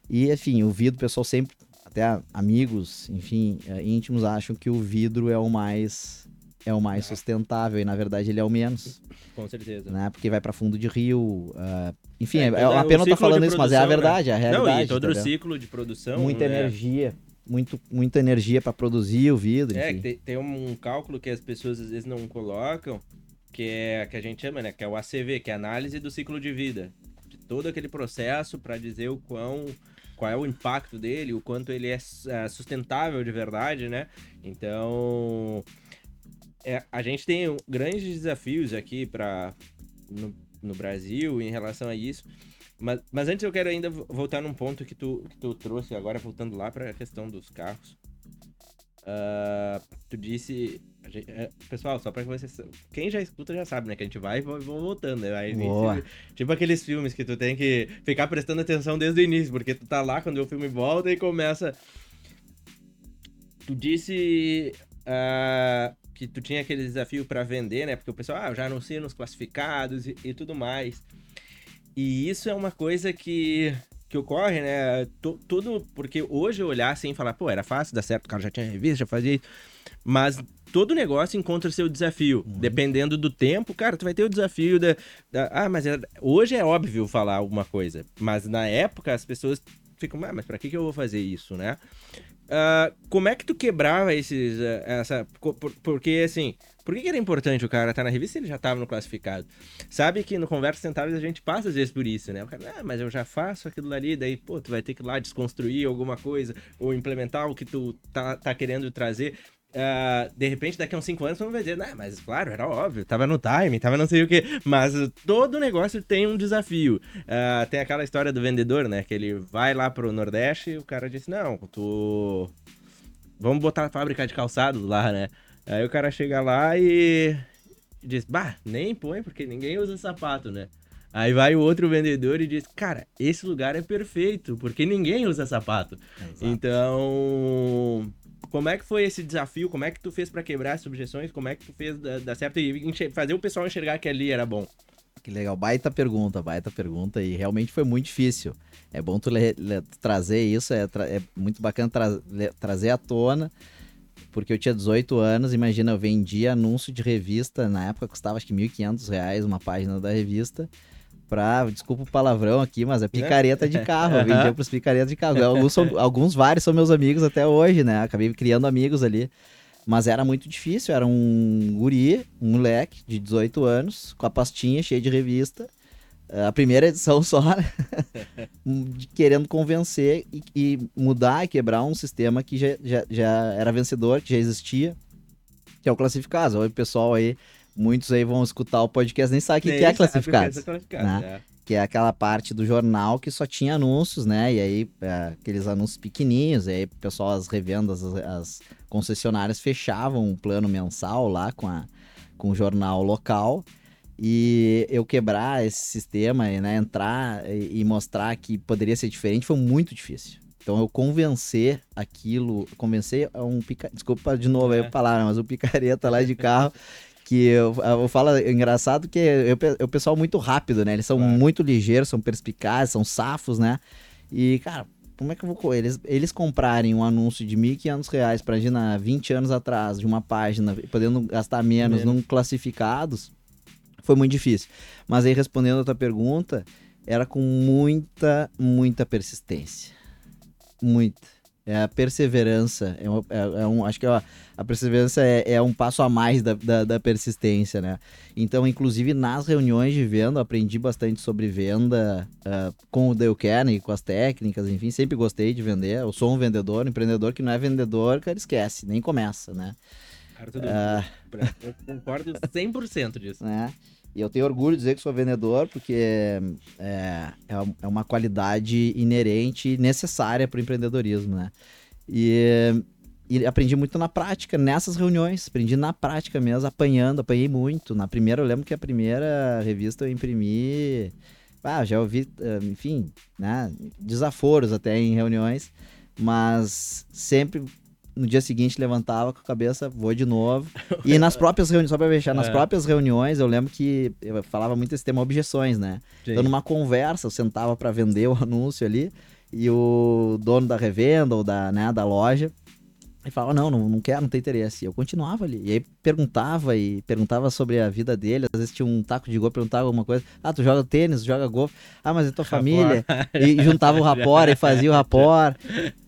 E, 0.10 0.32
enfim, 0.32 0.64
o 0.64 0.72
vidro, 0.72 0.96
o 0.96 1.00
pessoal 1.02 1.26
sempre 1.26 1.56
até 1.98 2.22
amigos, 2.32 3.10
enfim, 3.10 3.58
é, 3.68 3.82
íntimos 3.82 4.24
acham 4.24 4.56
que 4.56 4.70
o 4.70 4.80
vidro 4.80 5.30
é 5.30 5.38
o 5.38 5.50
mais 5.50 6.28
é 6.64 6.74
o 6.74 6.82
mais 6.82 7.06
sustentável 7.06 7.80
e 7.80 7.86
na 7.86 7.96
verdade 7.96 8.30
ele 8.30 8.40
é 8.40 8.44
o 8.44 8.50
menos. 8.50 9.02
Com 9.34 9.48
certeza. 9.48 9.90
Né? 9.90 10.10
Porque 10.10 10.30
vai 10.30 10.42
para 10.42 10.52
fundo 10.52 10.78
de 10.78 10.88
rio, 10.88 11.54
uh, 11.56 11.96
enfim, 12.20 12.40
é, 12.40 12.48
é, 12.50 12.62
é 12.62 12.68
uma 12.68 12.84
pena 12.84 13.04
estar 13.04 13.16
falando 13.16 13.46
isso, 13.46 13.58
mas 13.58 13.72
é 13.72 13.78
a 13.78 13.82
né? 13.82 13.88
verdade, 13.88 14.30
né? 14.30 14.34
é 14.34 14.36
a 14.36 14.40
realidade. 14.40 14.78
Não, 14.78 14.84
e 14.84 14.88
todo 14.88 15.08
o 15.08 15.16
ciclo 15.16 15.58
de 15.58 15.66
produção. 15.66 16.20
Muita 16.20 16.48
né? 16.48 16.60
energia, 16.60 17.16
muito, 17.48 17.80
muita 17.90 18.20
energia 18.20 18.62
para 18.62 18.74
produzir 18.74 19.32
o 19.32 19.38
vidro. 19.38 19.78
É, 19.78 19.94
tem, 19.94 20.18
tem 20.18 20.38
um 20.38 20.76
cálculo 20.76 21.20
que 21.20 21.30
as 21.30 21.40
pessoas 21.40 21.80
às 21.80 21.90
vezes 21.90 22.06
não 22.06 22.28
colocam, 22.28 23.00
que 23.54 23.64
é 23.64 24.06
que 24.12 24.18
a 24.18 24.22
gente 24.22 24.42
chama, 24.42 24.62
né, 24.62 24.74
que 24.74 24.84
é 24.84 24.88
o 24.88 24.96
ACV, 24.98 25.40
que 25.40 25.50
é 25.50 25.54
a 25.54 25.58
análise 25.58 26.00
do 26.00 26.12
ciclo 26.12 26.38
de 26.38 26.52
vida, 26.52 26.92
de 27.30 27.38
todo 27.38 27.68
aquele 27.70 27.88
processo 27.88 28.60
para 28.60 28.78
dizer 28.78 29.08
o 29.08 29.18
quão 29.18 29.68
qual 30.18 30.32
é 30.32 30.36
o 30.36 30.46
impacto 30.46 30.98
dele, 30.98 31.34
o 31.34 31.40
quanto 31.40 31.72
ele 31.72 31.88
é, 31.88 31.98
é 32.28 32.48
sustentável 32.50 33.24
de 33.24 33.32
verdade, 33.32 33.88
né? 33.88 34.08
Então, 34.44 35.64
é, 36.66 36.84
a 36.92 37.02
gente 37.02 37.26
tem 37.26 37.56
grandes 37.68 38.04
desafios 38.04 38.74
aqui 38.74 39.06
para 39.06 39.54
no, 40.10 40.36
no, 40.62 40.74
Brasil 40.74 41.40
em 41.40 41.52
relação 41.52 41.88
a 41.88 41.96
isso. 41.96 42.24
Mas, 42.80 43.00
mas 43.12 43.30
antes 43.30 43.44
eu 43.44 43.52
quero 43.52 43.70
ainda 43.70 43.90
voltar 43.90 44.42
num 44.42 44.54
ponto 44.54 44.84
que 44.84 44.96
tu, 44.96 45.24
que 45.30 45.38
tu 45.38 45.54
trouxe 45.54 45.96
agora, 45.96 46.20
voltando 46.20 46.58
lá 46.58 46.72
para 46.72 46.90
a 46.90 46.94
questão 46.94 47.30
dos 47.30 47.50
carros. 47.50 47.98
Uh, 49.04 49.82
tu 50.10 50.18
disse. 50.18 50.82
Gente, 51.10 51.32
é, 51.32 51.50
pessoal, 51.70 52.00
só 52.00 52.12
pra 52.12 52.24
que 52.24 52.30
vocês. 52.30 52.60
Quem 52.92 53.10
já 53.10 53.22
escuta 53.22 53.54
já 53.54 53.66
sabe, 53.66 53.88
né? 53.88 53.96
Que 53.96 54.04
a 54.04 54.06
gente 54.06 54.20
vai 54.20 54.40
e 54.40 54.42
vai 54.42 54.60
voltando. 54.60 55.22
Né? 55.22 55.34
Aí, 55.36 55.54
tipo 56.36 56.52
aqueles 56.52 56.84
filmes 56.84 57.14
que 57.14 57.24
tu 57.24 57.38
tem 57.38 57.56
que 57.56 57.88
ficar 58.04 58.28
prestando 58.28 58.62
atenção 58.62 58.98
desde 58.98 59.22
o 59.22 59.24
início, 59.24 59.52
porque 59.52 59.74
tu 59.74 59.86
tá 59.86 60.02
lá 60.02 60.22
quando 60.22 60.38
o 60.40 60.48
filme 60.48 60.68
volta 60.68 61.12
e 61.12 61.18
começa. 61.18 61.74
Tu 63.66 63.76
disse. 63.76 64.74
Uh, 65.02 65.96
que 66.14 66.28
tu 66.28 66.42
tinha 66.42 66.62
aquele 66.62 66.84
desafio 66.84 67.24
para 67.26 67.44
vender, 67.44 67.86
né? 67.86 67.96
Porque 67.96 68.10
o 68.10 68.14
pessoal 68.14 68.40
ah, 68.42 68.54
já 68.54 68.66
anuncia 68.66 69.00
nos 69.00 69.14
classificados 69.14 70.08
e, 70.08 70.16
e 70.24 70.34
tudo 70.34 70.56
mais. 70.56 71.02
E 71.96 72.28
isso 72.28 72.50
é 72.50 72.56
uma 72.56 72.72
coisa 72.72 73.14
que 73.14 73.74
que 74.10 74.18
ocorre, 74.18 74.62
né? 74.62 75.06
tudo. 75.48 75.86
Porque 75.94 76.26
hoje 76.28 76.64
eu 76.64 76.68
olhar 76.68 76.92
assim 76.92 77.12
e 77.12 77.16
falar, 77.16 77.34
pô, 77.34 77.50
era 77.50 77.64
fácil, 77.64 77.94
dá 77.94 78.02
certo, 78.02 78.26
o 78.26 78.30
cara 78.30 78.42
já 78.42 78.50
tinha 78.50 78.66
revista, 78.66 78.98
já 78.98 79.06
fazia 79.06 79.36
isso. 79.36 79.44
Mas 80.10 80.42
todo 80.72 80.96
negócio 80.96 81.38
encontra 81.38 81.70
seu 81.70 81.90
desafio. 81.90 82.46
Uhum. 82.48 82.60
Dependendo 82.60 83.18
do 83.18 83.30
tempo, 83.30 83.74
cara, 83.74 83.98
tu 83.98 84.06
vai 84.06 84.14
ter 84.14 84.24
o 84.24 84.30
desafio 84.30 84.80
da. 84.80 84.96
da 85.30 85.50
ah, 85.52 85.68
mas 85.68 85.86
é, 85.86 86.00
hoje 86.22 86.56
é 86.56 86.64
óbvio 86.64 87.06
falar 87.10 87.36
alguma 87.36 87.66
coisa. 87.66 88.06
Mas 88.18 88.48
na 88.48 88.66
época 88.66 89.14
as 89.14 89.26
pessoas 89.26 89.62
ficam, 89.98 90.24
ah, 90.24 90.32
mas 90.32 90.46
pra 90.46 90.58
que, 90.58 90.70
que 90.70 90.78
eu 90.78 90.84
vou 90.84 90.94
fazer 90.94 91.20
isso, 91.20 91.58
né? 91.58 91.78
Uh, 92.46 92.96
como 93.10 93.28
é 93.28 93.36
que 93.36 93.46
tu 93.46 93.54
quebrava 93.54 94.14
esses. 94.14 94.58
Uh, 94.58 94.84
essa. 94.86 95.28
Porque, 95.84 96.24
assim. 96.24 96.56
Por 96.86 96.96
que, 96.96 97.02
que 97.02 97.10
era 97.10 97.18
importante 97.18 97.66
o 97.66 97.70
cara 97.70 97.92
estar 97.92 98.00
tá 98.00 98.06
na 98.06 98.10
revista 98.10 98.32
se 98.32 98.40
ele 98.40 98.48
já 98.48 98.56
estava 98.56 98.80
no 98.80 98.88
classificado? 98.88 99.46
Sabe 99.90 100.24
que 100.24 100.38
no 100.38 100.48
Conversa 100.48 100.80
Centavos 100.80 101.14
a 101.14 101.20
gente 101.20 101.42
passa 101.42 101.68
às 101.68 101.76
vezes 101.76 101.92
por 101.92 102.08
isso, 102.08 102.32
né? 102.32 102.42
O 102.42 102.48
cara, 102.48 102.76
ah, 102.78 102.82
mas 102.82 103.02
eu 103.02 103.10
já 103.10 103.26
faço 103.26 103.68
aquilo 103.68 103.94
ali, 103.94 104.16
daí, 104.16 104.38
pô, 104.38 104.62
tu 104.62 104.72
vai 104.72 104.82
ter 104.82 104.94
que 104.94 105.02
ir 105.02 105.06
lá 105.06 105.20
desconstruir 105.20 105.86
alguma 105.86 106.16
coisa 106.16 106.56
ou 106.80 106.94
implementar 106.94 107.46
o 107.50 107.54
que 107.54 107.66
tu 107.66 107.92
tá, 108.14 108.38
tá 108.38 108.56
querendo 108.56 108.90
trazer. 108.90 109.38
Uh, 109.70 110.34
de 110.36 110.48
repente, 110.48 110.78
daqui 110.78 110.96
a 110.96 110.98
uns 110.98 111.06
5 111.06 111.26
anos, 111.26 111.38
vai 111.40 111.62
dizer, 111.62 111.78
nah, 111.78 111.94
mas 111.94 112.20
claro, 112.20 112.52
era 112.52 112.68
óbvio, 112.68 113.06
tava 113.06 113.28
no 113.28 113.38
time, 113.38 113.80
tava 113.80 113.98
não 113.98 114.08
sei 114.08 114.24
o 114.24 114.28
que. 114.28 114.44
Mas 114.64 114.94
todo 115.26 115.60
negócio 115.60 116.02
tem 116.02 116.26
um 116.26 116.38
desafio. 116.38 117.02
Uh, 117.16 117.70
tem 117.70 117.80
aquela 117.80 118.04
história 118.04 118.32
do 118.32 118.42
vendedor, 118.42 118.88
né? 118.88 119.04
Que 119.04 119.14
ele 119.14 119.34
vai 119.36 119.74
lá 119.74 119.90
pro 119.90 120.12
Nordeste 120.12 120.72
e 120.72 120.78
o 120.78 120.84
cara 120.84 121.10
disse, 121.10 121.30
não, 121.30 121.58
tu. 121.58 122.50
Vamos 123.40 123.62
botar 123.62 123.86
a 123.86 123.90
fábrica 123.90 124.26
de 124.26 124.34
calçados 124.34 124.82
lá, 124.82 125.12
né? 125.12 125.28
Aí 125.66 125.86
o 125.86 125.90
cara 125.90 126.10
chega 126.10 126.42
lá 126.42 126.78
e 126.78 127.38
diz, 128.02 128.26
bah, 128.26 128.56
nem 128.66 128.96
põe, 128.96 129.22
porque 129.22 129.46
ninguém 129.46 129.78
usa 129.78 129.98
sapato, 129.98 130.50
né? 130.50 130.70
Aí 131.14 131.34
vai 131.34 131.56
o 131.56 131.60
outro 131.60 131.90
vendedor 131.90 132.42
e 132.42 132.48
diz, 132.48 132.66
cara, 132.76 133.06
esse 133.20 133.46
lugar 133.46 133.76
é 133.76 133.82
perfeito, 133.82 134.58
porque 134.58 134.86
ninguém 134.86 135.28
usa 135.28 135.46
sapato. 135.46 135.98
Exato. 136.20 136.46
Então, 136.46 138.14
como 138.50 138.70
é 138.70 138.78
que 138.78 138.86
foi 138.86 139.04
esse 139.04 139.24
desafio? 139.24 139.70
Como 139.70 139.84
é 139.84 139.92
que 139.92 140.00
tu 140.00 140.12
fez 140.12 140.30
para 140.30 140.44
quebrar 140.44 140.74
as 140.74 140.86
objeções? 140.86 141.32
Como 141.32 141.48
é 141.48 141.56
que 141.56 141.66
tu 141.66 141.74
fez 141.74 141.98
dar 142.24 142.36
certo 142.36 142.60
e 142.60 142.94
fazer 143.12 143.34
o 143.34 143.40
pessoal 143.40 143.66
enxergar 143.68 143.98
que 144.00 144.08
ali 144.08 144.32
era 144.32 144.46
bom? 144.46 144.68
Que 145.22 145.32
legal, 145.32 145.58
baita 145.58 145.92
pergunta, 145.92 146.42
baita 146.42 146.72
pergunta 146.72 147.22
e 147.22 147.36
realmente 147.36 147.72
foi 147.72 147.84
muito 147.84 148.06
difícil. 148.06 148.54
É 148.94 149.02
bom 149.02 149.20
tu 149.20 149.30
le, 149.30 149.54
le, 149.58 149.82
trazer 150.00 150.42
isso, 150.42 150.74
é, 150.74 150.88
tra, 150.88 151.06
é, 151.06 151.22
muito 151.36 151.62
bacana 151.62 151.90
tra, 151.90 152.08
le, 152.08 152.50
trazer 152.60 152.92
à 152.92 152.98
tona, 152.98 153.52
porque 154.32 154.54
eu 154.54 154.58
tinha 154.58 154.74
18 154.74 155.20
anos, 155.20 155.54
imagina, 155.54 155.92
eu 155.92 155.98
vendia 155.98 156.54
anúncio 156.54 156.94
de 156.94 157.02
revista, 157.02 157.68
na 157.68 157.90
época 157.90 158.08
custava 158.08 158.38
acho 158.38 158.48
que 158.48 158.54
R$ 158.54 158.70
1.500 158.70 159.44
uma 159.44 159.60
página 159.60 160.00
da 160.00 160.12
revista, 160.12 160.70
pra, 161.30 161.66
desculpa 161.66 162.04
o 162.04 162.06
palavrão 162.06 162.62
aqui, 162.62 162.86
mas 162.86 163.04
é 163.04 163.08
picareta 163.08 163.68
de 163.68 163.80
carro. 163.80 164.18
Eu 164.18 164.26
vendia 164.26 164.54
pros 164.54 164.70
picaretas 164.70 165.10
de 165.10 165.16
carro. 165.16 165.44
Alguns, 165.44 165.74
são, 165.74 166.00
alguns 166.00 166.34
vários 166.34 166.64
são 166.64 166.74
meus 166.74 166.90
amigos 166.90 167.24
até 167.24 167.46
hoje, 167.46 167.84
né? 167.84 168.02
Acabei 168.02 168.32
criando 168.34 168.68
amigos 168.68 169.04
ali. 169.04 169.30
Mas 169.86 170.06
era 170.06 170.26
muito 170.26 170.50
difícil, 170.50 170.94
era 170.94 171.08
um 171.08 171.76
guri, 171.78 172.26
um 172.42 172.52
moleque 172.52 173.04
de 173.08 173.18
18 173.20 173.64
anos, 173.64 174.14
com 174.18 174.26
a 174.26 174.30
pastinha 174.30 174.84
cheia 174.84 175.00
de 175.00 175.10
revista. 175.10 175.68
A 176.30 176.52
primeira 176.52 176.88
edição 176.88 177.24
só, 177.24 177.42
né? 177.42 177.72
querendo 179.16 179.48
convencer 179.48 180.26
e, 180.32 180.44
e, 180.54 180.80
mudar 180.94 181.46
e 181.46 181.48
quebrar 181.48 181.84
um 181.84 181.96
sistema 181.96 182.44
que 182.44 182.58
já, 182.58 182.78
já, 182.84 183.06
já 183.10 183.54
era 183.54 183.72
vencedor, 183.72 184.22
que 184.22 184.34
já 184.34 184.38
existia, 184.38 184.94
que 185.82 185.88
é 185.88 185.92
o 185.92 185.96
classificado. 185.96 186.62
O 186.62 186.70
pessoal 186.70 187.14
aí 187.14 187.38
muitos 187.78 188.12
aí 188.12 188.24
vão 188.24 188.44
escutar 188.44 188.82
o 188.82 188.90
podcast 188.90 189.32
nem 189.32 189.40
sabem 189.40 189.60
o 189.60 189.62
que, 189.62 189.78
que, 189.78 189.86
é 189.86 189.94
classificado. 189.94 190.60
É 190.90 191.04
né? 191.04 191.22
É. 191.24 191.42
Que 191.64 191.74
é 191.76 191.82
aquela 191.82 192.12
parte 192.12 192.54
do 192.54 192.66
jornal 192.66 193.20
que 193.20 193.30
só 193.30 193.46
tinha 193.46 193.76
anúncios, 193.76 194.26
né? 194.26 194.54
E 194.54 194.60
aí, 194.60 194.90
é, 195.02 195.34
aqueles 195.40 195.68
anúncios 195.68 195.98
pequenininhos, 195.98 196.68
e 196.68 196.72
aí 196.72 196.84
o 196.86 196.90
pessoal, 197.00 197.32
as 197.32 197.48
revendas, 197.48 198.04
as, 198.04 198.16
as, 198.16 198.62
concessionárias 198.90 199.60
fechavam 199.60 200.30
um 200.30 200.36
plano 200.36 200.68
mensal 200.70 201.28
lá 201.28 201.52
com, 201.52 201.68
a, 201.68 201.86
com 202.38 202.50
o 202.50 202.56
jornal 202.56 203.04
local. 203.04 203.64
E 204.18 204.88
eu 204.90 205.06
quebrar 205.06 205.64
esse 205.64 205.78
sistema, 205.78 206.50
né? 206.50 206.78
Entrar 206.78 207.48
e, 207.48 207.82
e 207.82 207.84
mostrar 207.84 208.36
que 208.38 208.58
poderia 208.58 208.96
ser 208.96 209.10
diferente 209.10 209.46
foi 209.46 209.58
muito 209.58 209.94
difícil. 209.94 210.40
Então 210.68 210.80
eu 210.80 210.90
convencer 210.90 211.82
aquilo, 211.96 212.68
convencer 212.76 213.30
um 213.34 213.62
pica... 213.62 213.90
desculpa 213.94 214.38
de 214.38 214.50
novo 214.50 214.74
é. 214.74 214.82
aí 214.82 214.86
a 214.86 214.90
palavra, 214.90 215.24
mas 215.24 215.38
o 215.38 215.44
picareta 215.44 216.10
lá 216.10 216.22
de 216.22 216.36
carro 216.36 216.74
que 217.28 217.48
eu, 217.48 217.76
eu 217.84 218.08
falo 218.08 218.30
é 218.30 218.50
engraçado 218.50 219.06
que 219.06 219.20
é 219.20 219.84
o 219.84 219.88
pessoal 219.90 220.16
muito 220.16 220.38
rápido, 220.38 220.86
né? 220.86 220.94
Eles 220.94 221.06
são 221.06 221.20
muito 221.20 221.62
ligeiros, 221.62 222.08
são 222.08 222.22
perspicazes, 222.22 222.94
são 222.94 223.04
safos, 223.04 223.60
né? 223.60 223.82
E, 224.32 224.60
cara, 224.64 224.88
como 225.18 225.34
é 225.34 225.36
que 225.36 225.44
eu 225.44 225.54
vou. 225.54 225.74
Eles, 225.74 226.00
eles 226.06 226.32
comprarem 226.32 226.96
um 226.96 227.04
anúncio 227.04 227.46
de 227.46 227.58
R$ 227.58 227.76
1.500 227.76 228.44
para 228.44 228.56
imagina 228.56 228.98
20 228.98 229.34
anos 229.34 229.52
atrás 229.52 230.00
de 230.00 230.06
uma 230.06 230.22
página, 230.22 230.74
podendo 230.90 231.20
gastar 231.20 231.62
menos, 231.62 232.00
menos. 232.00 232.16
num 232.16 232.22
classificados, 232.22 233.30
foi 234.04 234.16
muito 234.16 234.32
difícil. 234.32 234.70
Mas 235.06 235.26
aí, 235.26 235.34
respondendo 235.34 235.82
a 235.82 235.84
tua 235.84 235.96
pergunta, 235.96 236.64
era 237.06 237.26
com 237.26 237.42
muita, 237.42 238.50
muita 238.58 239.06
persistência. 239.06 239.94
Muita 240.82 241.37
é 241.68 241.84
a 241.84 241.88
perseverança. 241.88 242.98
É, 243.00 243.10
uma, 243.10 243.26
é, 243.30 243.62
é 243.62 243.68
um, 243.68 243.86
acho 243.86 244.00
que 244.00 244.06
a, 244.06 244.24
a 244.58 244.64
perseverança 244.64 245.22
é, 245.22 245.44
é, 245.54 245.62
um 245.62 245.74
passo 245.74 246.02
a 246.02 246.08
mais 246.08 246.42
da, 246.42 246.54
da, 246.54 246.86
da, 246.86 247.00
persistência, 247.00 247.82
né? 247.82 248.00
Então, 248.36 248.66
inclusive 248.66 249.14
nas 249.14 249.46
reuniões 249.46 249.94
de 249.94 250.06
venda, 250.06 250.40
aprendi 250.40 250.80
bastante 250.80 251.20
sobre 251.20 251.48
venda 251.50 252.26
uh, 252.46 252.74
com 252.90 253.10
o 253.10 253.16
Dale 253.16 253.36
Carnegie, 253.36 253.82
com 253.82 253.92
as 253.92 254.00
técnicas, 254.00 254.70
enfim, 254.70 254.90
sempre 254.90 255.18
gostei 255.18 255.54
de 255.54 255.62
vender. 255.62 256.00
Eu 256.00 256.14
sou 256.14 256.34
um 256.34 256.38
vendedor, 256.38 256.86
um 256.86 256.90
empreendedor 256.90 257.34
que 257.34 257.44
não 257.44 257.52
é 257.52 257.58
vendedor, 257.58 258.22
cara, 258.22 258.38
esquece, 258.38 258.86
nem 258.86 259.02
começa, 259.02 259.54
né? 259.54 259.76
Cara, 260.38 260.52
tudo 260.52 260.66
uh... 260.66 261.04
Eu 261.62 261.74
concordo 261.86 262.32
100% 262.34 263.20
disso. 263.20 263.44
É. 263.46 263.72
E 264.16 264.22
eu 264.22 264.30
tenho 264.30 264.46
orgulho 264.46 264.76
de 264.76 264.82
dizer 264.82 264.96
que 264.96 265.02
sou 265.02 265.14
vendedor, 265.14 265.68
porque 265.68 265.94
é, 265.94 266.42
é, 266.80 267.56
é 267.82 267.88
uma 267.88 268.04
qualidade 268.04 268.92
inerente 268.96 269.70
e 269.70 269.78
necessária 269.78 270.48
para 270.48 270.58
o 270.58 270.62
empreendedorismo, 270.62 271.36
né? 271.36 271.52
E, 272.10 272.84
e, 273.30 273.46
aprendi 273.46 273.76
muito 273.76 274.00
na 274.00 274.10
prática, 274.10 274.58
nessas 274.58 274.96
reuniões. 274.96 275.48
Aprendi 275.48 275.76
na 275.76 275.94
prática 275.94 276.40
mesmo, 276.40 276.68
apanhando, 276.68 277.20
apanhei 277.20 277.48
muito. 277.48 277.94
Na 277.94 278.08
primeira, 278.08 278.42
eu 278.42 278.46
lembro 278.46 278.66
que 278.66 278.74
a 278.74 278.78
primeira 278.78 279.62
revista 279.64 280.06
eu 280.06 280.12
imprimi. 280.12 281.12
Ah, 281.64 281.84
já 281.84 282.00
ouvi, 282.00 282.30
eh, 282.40 282.60
enfim, 282.64 283.12
né, 283.38 283.70
desaforos 284.00 284.72
até 284.72 284.98
em 284.98 285.14
reuniões, 285.16 285.70
mas 286.18 287.06
sempre 287.12 287.62
no 288.18 288.28
dia 288.28 288.42
seguinte 288.42 288.80
levantava 288.80 289.32
com 289.32 289.40
a 289.40 289.44
cabeça, 289.44 289.90
vou 289.90 290.14
de 290.14 290.26
novo. 290.26 290.70
E 291.06 291.18
nas 291.18 291.38
próprias 291.38 291.70
reuniões, 291.70 291.90
só 291.90 291.98
pra 291.98 292.10
fechar, 292.10 292.34
nas 292.34 292.48
é. 292.48 292.52
próprias 292.52 292.86
reuniões, 292.86 293.40
eu 293.40 293.48
lembro 293.48 293.72
que 293.72 294.12
eu 294.22 294.44
falava 294.44 294.76
muito 294.76 294.94
esse 294.94 295.04
tema 295.04 295.22
objeções, 295.22 295.78
né? 295.78 296.02
Sim. 296.26 296.32
Então, 296.32 296.44
numa 296.44 296.62
conversa, 296.62 297.28
eu 297.28 297.32
sentava 297.32 297.76
para 297.76 297.92
vender 297.92 298.28
o 298.28 298.34
anúncio 298.42 298.86
ali, 298.86 299.12
e 299.54 299.70
o 299.70 300.38
dono 300.42 300.68
da 300.68 300.76
revenda 300.76 301.36
ou 301.36 301.44
da, 301.44 301.72
né, 301.72 301.94
da 301.94 302.04
loja 302.04 302.52
e 303.26 303.32
falava, 303.32 303.54
não, 303.54 303.70
não, 303.70 303.90
não 303.90 304.00
quero, 304.00 304.22
não 304.22 304.30
tem 304.30 304.40
interesse. 304.40 304.86
E 304.86 304.88
eu 304.88 304.94
continuava 304.94 305.44
ali. 305.44 305.62
E 305.66 305.72
aí 305.74 305.80
perguntava 306.02 306.76
e 306.78 307.02
perguntava 307.02 307.50
sobre 307.50 307.80
a 307.80 307.90
vida 307.90 308.16
dele. 308.16 308.48
Às 308.52 308.60
vezes 308.60 308.74
tinha 308.74 308.86
um 308.86 309.04
taco 309.04 309.30
de 309.30 309.38
golfe, 309.38 309.56
perguntava 309.56 309.86
alguma 309.86 310.06
coisa. 310.06 310.24
Ah, 310.42 310.54
tu 310.54 310.64
joga 310.64 310.84
tênis, 310.84 311.26
joga 311.26 311.46
golfe. 311.48 311.76
Ah, 312.04 312.14
mas 312.14 312.28
é 312.28 312.32
tua 312.32 312.46
família. 312.46 313.06
e 313.34 313.62
juntava 313.62 314.00
o 314.00 314.02
rapor 314.02 314.48
e 314.48 314.56
fazia 314.56 314.90
o 314.90 314.94
rapor. 314.94 315.56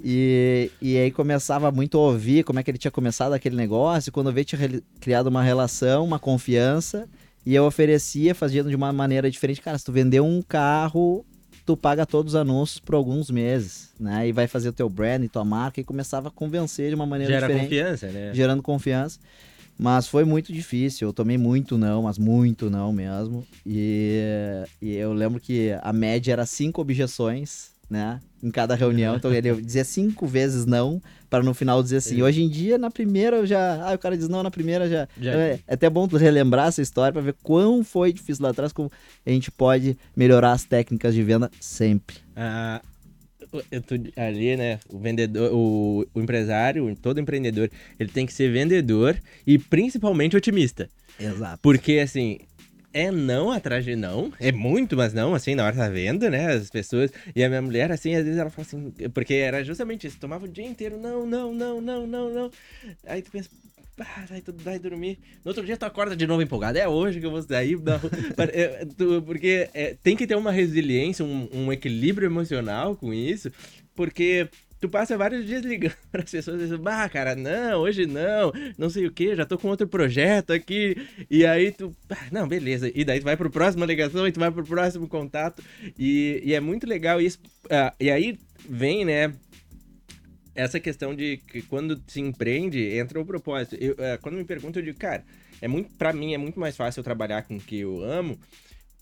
E, 0.01 0.71
e 0.81 0.97
aí 0.97 1.11
começava 1.11 1.71
muito 1.71 1.97
a 1.97 2.01
ouvir 2.01 2.43
como 2.43 2.59
é 2.59 2.63
que 2.63 2.71
ele 2.71 2.77
tinha 2.77 2.91
começado 2.91 3.33
aquele 3.33 3.55
negócio. 3.55 4.11
Quando 4.11 4.27
eu 4.27 4.33
vi, 4.33 4.45
tinha 4.45 4.81
criado 5.01 5.27
uma 5.27 5.43
relação, 5.43 6.05
uma 6.05 6.19
confiança. 6.19 7.07
E 7.45 7.55
eu 7.55 7.65
oferecia, 7.65 8.35
fazia 8.35 8.63
de 8.63 8.75
uma 8.75 8.93
maneira 8.93 9.29
diferente. 9.29 9.61
Cara, 9.61 9.77
se 9.77 9.83
tu 9.83 9.91
vender 9.91 10.21
um 10.21 10.41
carro, 10.41 11.25
tu 11.69 11.77
paga 11.77 12.03
todos 12.03 12.33
os 12.33 12.35
anúncios 12.35 12.79
por 12.79 12.95
alguns 12.95 13.29
meses, 13.29 13.91
né? 13.99 14.27
E 14.27 14.31
vai 14.31 14.47
fazer 14.47 14.69
o 14.69 14.73
teu 14.73 14.89
brand, 14.89 15.23
tua 15.27 15.45
marca 15.45 15.79
e 15.79 15.83
começava 15.83 16.29
a 16.29 16.31
convencer 16.31 16.89
de 16.89 16.95
uma 16.95 17.05
maneira 17.05 17.31
Gera 17.31 17.45
diferente. 17.45 17.69
confiança, 17.69 18.07
né? 18.07 18.31
Gerando 18.33 18.63
confiança. 18.63 19.19
Mas 19.77 20.07
foi 20.07 20.25
muito 20.25 20.51
difícil, 20.51 21.07
eu 21.07 21.13
tomei 21.13 21.37
muito 21.37 21.77
não, 21.77 22.01
mas 22.01 22.17
muito 22.17 22.71
não 22.71 22.91
mesmo. 22.91 23.45
E, 23.63 24.19
e 24.81 24.95
eu 24.95 25.13
lembro 25.13 25.39
que 25.39 25.69
a 25.83 25.93
média 25.93 26.33
era 26.33 26.43
cinco 26.47 26.81
objeções 26.81 27.69
né? 27.89 28.19
Em 28.41 28.51
cada 28.51 28.75
reunião. 28.75 29.15
Então 29.15 29.33
ele 29.33 29.61
dizia 29.61 29.83
cinco 29.83 30.25
vezes 30.25 30.65
não, 30.65 31.01
para 31.29 31.43
no 31.43 31.53
final 31.53 31.81
dizer 31.83 31.97
assim. 31.97 32.21
Hoje 32.21 32.41
em 32.41 32.49
dia, 32.49 32.77
na 32.77 32.89
primeira, 32.89 33.37
eu 33.37 33.45
já. 33.45 33.83
Ah, 33.83 33.93
o 33.93 33.97
cara 33.97 34.17
diz 34.17 34.29
não, 34.29 34.43
na 34.43 34.51
primeira 34.51 34.87
já. 34.87 35.07
já. 35.19 35.31
É, 35.31 35.59
é 35.67 35.73
até 35.73 35.89
bom 35.89 36.05
relembrar 36.05 36.67
essa 36.67 36.81
história 36.81 37.11
para 37.11 37.21
ver 37.21 37.35
quão 37.43 37.83
foi 37.83 38.13
difícil 38.13 38.43
lá 38.43 38.51
atrás, 38.51 38.71
como 38.71 38.91
a 39.25 39.29
gente 39.29 39.51
pode 39.51 39.97
melhorar 40.15 40.53
as 40.53 40.63
técnicas 40.63 41.13
de 41.13 41.23
venda 41.23 41.51
sempre. 41.59 42.17
Ah. 42.35 42.81
ali, 44.15 44.55
né? 44.55 44.79
O 44.89 44.99
vendedor, 44.99 45.51
o, 45.53 46.07
o 46.13 46.21
empresário, 46.21 46.95
todo 47.01 47.19
empreendedor, 47.19 47.69
ele 47.99 48.09
tem 48.09 48.25
que 48.25 48.33
ser 48.33 48.51
vendedor 48.51 49.17
e 49.45 49.57
principalmente 49.57 50.37
otimista. 50.37 50.89
Exato. 51.19 51.59
Porque, 51.61 51.99
assim, 51.99 52.39
é 52.93 53.11
não 53.11 53.51
atrás 53.51 53.85
de 53.85 53.95
não. 53.95 54.31
É 54.39 54.51
muito, 54.51 54.97
mas 54.97 55.13
não, 55.13 55.33
assim, 55.33 55.55
na 55.55 55.65
hora 55.65 55.75
da 55.75 55.89
venda, 55.89 56.29
né? 56.29 56.53
As 56.53 56.69
pessoas. 56.69 57.11
E 57.35 57.43
a 57.43 57.49
minha 57.49 57.61
mulher, 57.61 57.91
assim, 57.91 58.15
às 58.15 58.23
vezes 58.23 58.39
ela 58.39 58.49
fala 58.49 58.67
assim. 58.67 58.91
Porque 59.13 59.35
era 59.35 59.63
justamente 59.63 60.07
isso. 60.07 60.19
Tomava 60.19 60.45
o 60.45 60.47
dia 60.47 60.65
inteiro, 60.65 60.97
não, 60.97 61.25
não, 61.25 61.53
não, 61.53 61.81
não, 61.81 62.07
não, 62.07 62.29
não. 62.29 62.51
Aí 63.05 63.21
tu 63.21 63.31
pensa. 63.31 63.49
Ah, 63.99 64.25
aí 64.29 64.41
tu 64.41 64.53
vai 64.57 64.79
dormir. 64.79 65.19
No 65.43 65.49
outro 65.49 65.65
dia 65.65 65.75
tu 65.75 65.83
acorda 65.83 66.15
de 66.15 66.25
novo 66.25 66.41
empolgado. 66.41 66.77
É 66.77 66.87
hoje 66.87 67.19
que 67.19 67.25
eu 67.25 67.31
vou 67.31 67.41
sair. 67.41 67.77
Porque 69.25 69.69
é, 69.73 69.95
tem 70.01 70.15
que 70.15 70.25
ter 70.25 70.35
uma 70.35 70.51
resiliência, 70.51 71.23
um, 71.23 71.49
um 71.51 71.73
equilíbrio 71.73 72.25
emocional 72.25 72.95
com 72.95 73.13
isso. 73.13 73.51
Porque 73.93 74.47
tu 74.79 74.87
passa 74.87 75.17
vários 75.17 75.45
dias 75.45 75.63
ligando 75.63 75.95
para 76.11 76.23
as 76.23 76.31
pessoas 76.31 76.59
dizendo, 76.59 76.81
bah, 76.81 77.07
cara, 77.09 77.35
não, 77.35 77.81
hoje 77.81 78.05
não, 78.05 78.51
não 78.77 78.89
sei 78.89 79.05
o 79.05 79.11
que, 79.11 79.35
já 79.35 79.45
tô 79.45 79.57
com 79.57 79.67
outro 79.67 79.87
projeto 79.87 80.53
aqui. 80.53 80.95
E 81.29 81.45
aí 81.45 81.71
tu, 81.71 81.95
ah, 82.09 82.27
não, 82.31 82.47
beleza. 82.47 82.91
E 82.93 83.03
daí 83.03 83.19
tu 83.19 83.23
vai 83.23 83.35
pro 83.35 83.49
próximo 83.49 83.85
ligação 83.85 84.27
e 84.27 84.31
tu 84.31 84.39
vai 84.39 84.51
pro 84.51 84.63
próximo 84.63 85.07
contato. 85.07 85.63
E, 85.97 86.41
e 86.43 86.53
é 86.53 86.59
muito 86.59 86.87
legal 86.87 87.19
isso. 87.19 87.39
Uh, 87.65 87.93
e 87.99 88.09
aí 88.09 88.39
vem, 88.67 89.03
né, 89.05 89.33
essa 90.55 90.79
questão 90.79 91.15
de 91.15 91.37
que 91.37 91.61
quando 91.61 92.01
se 92.07 92.21
empreende, 92.21 92.79
entra 92.97 93.19
o 93.19 93.25
propósito. 93.25 93.75
Eu, 93.75 93.93
uh, 93.93 94.19
quando 94.21 94.35
me 94.35 94.45
perguntam, 94.45 94.81
eu 94.81 94.85
digo, 94.85 94.97
cara, 94.97 95.23
é 95.61 95.67
muito, 95.67 95.91
mim 96.15 96.33
é 96.33 96.37
muito 96.37 96.59
mais 96.59 96.75
fácil 96.77 97.03
trabalhar 97.03 97.43
com 97.43 97.57
o 97.57 97.59
que 97.59 97.79
eu 97.79 98.01
amo, 98.01 98.39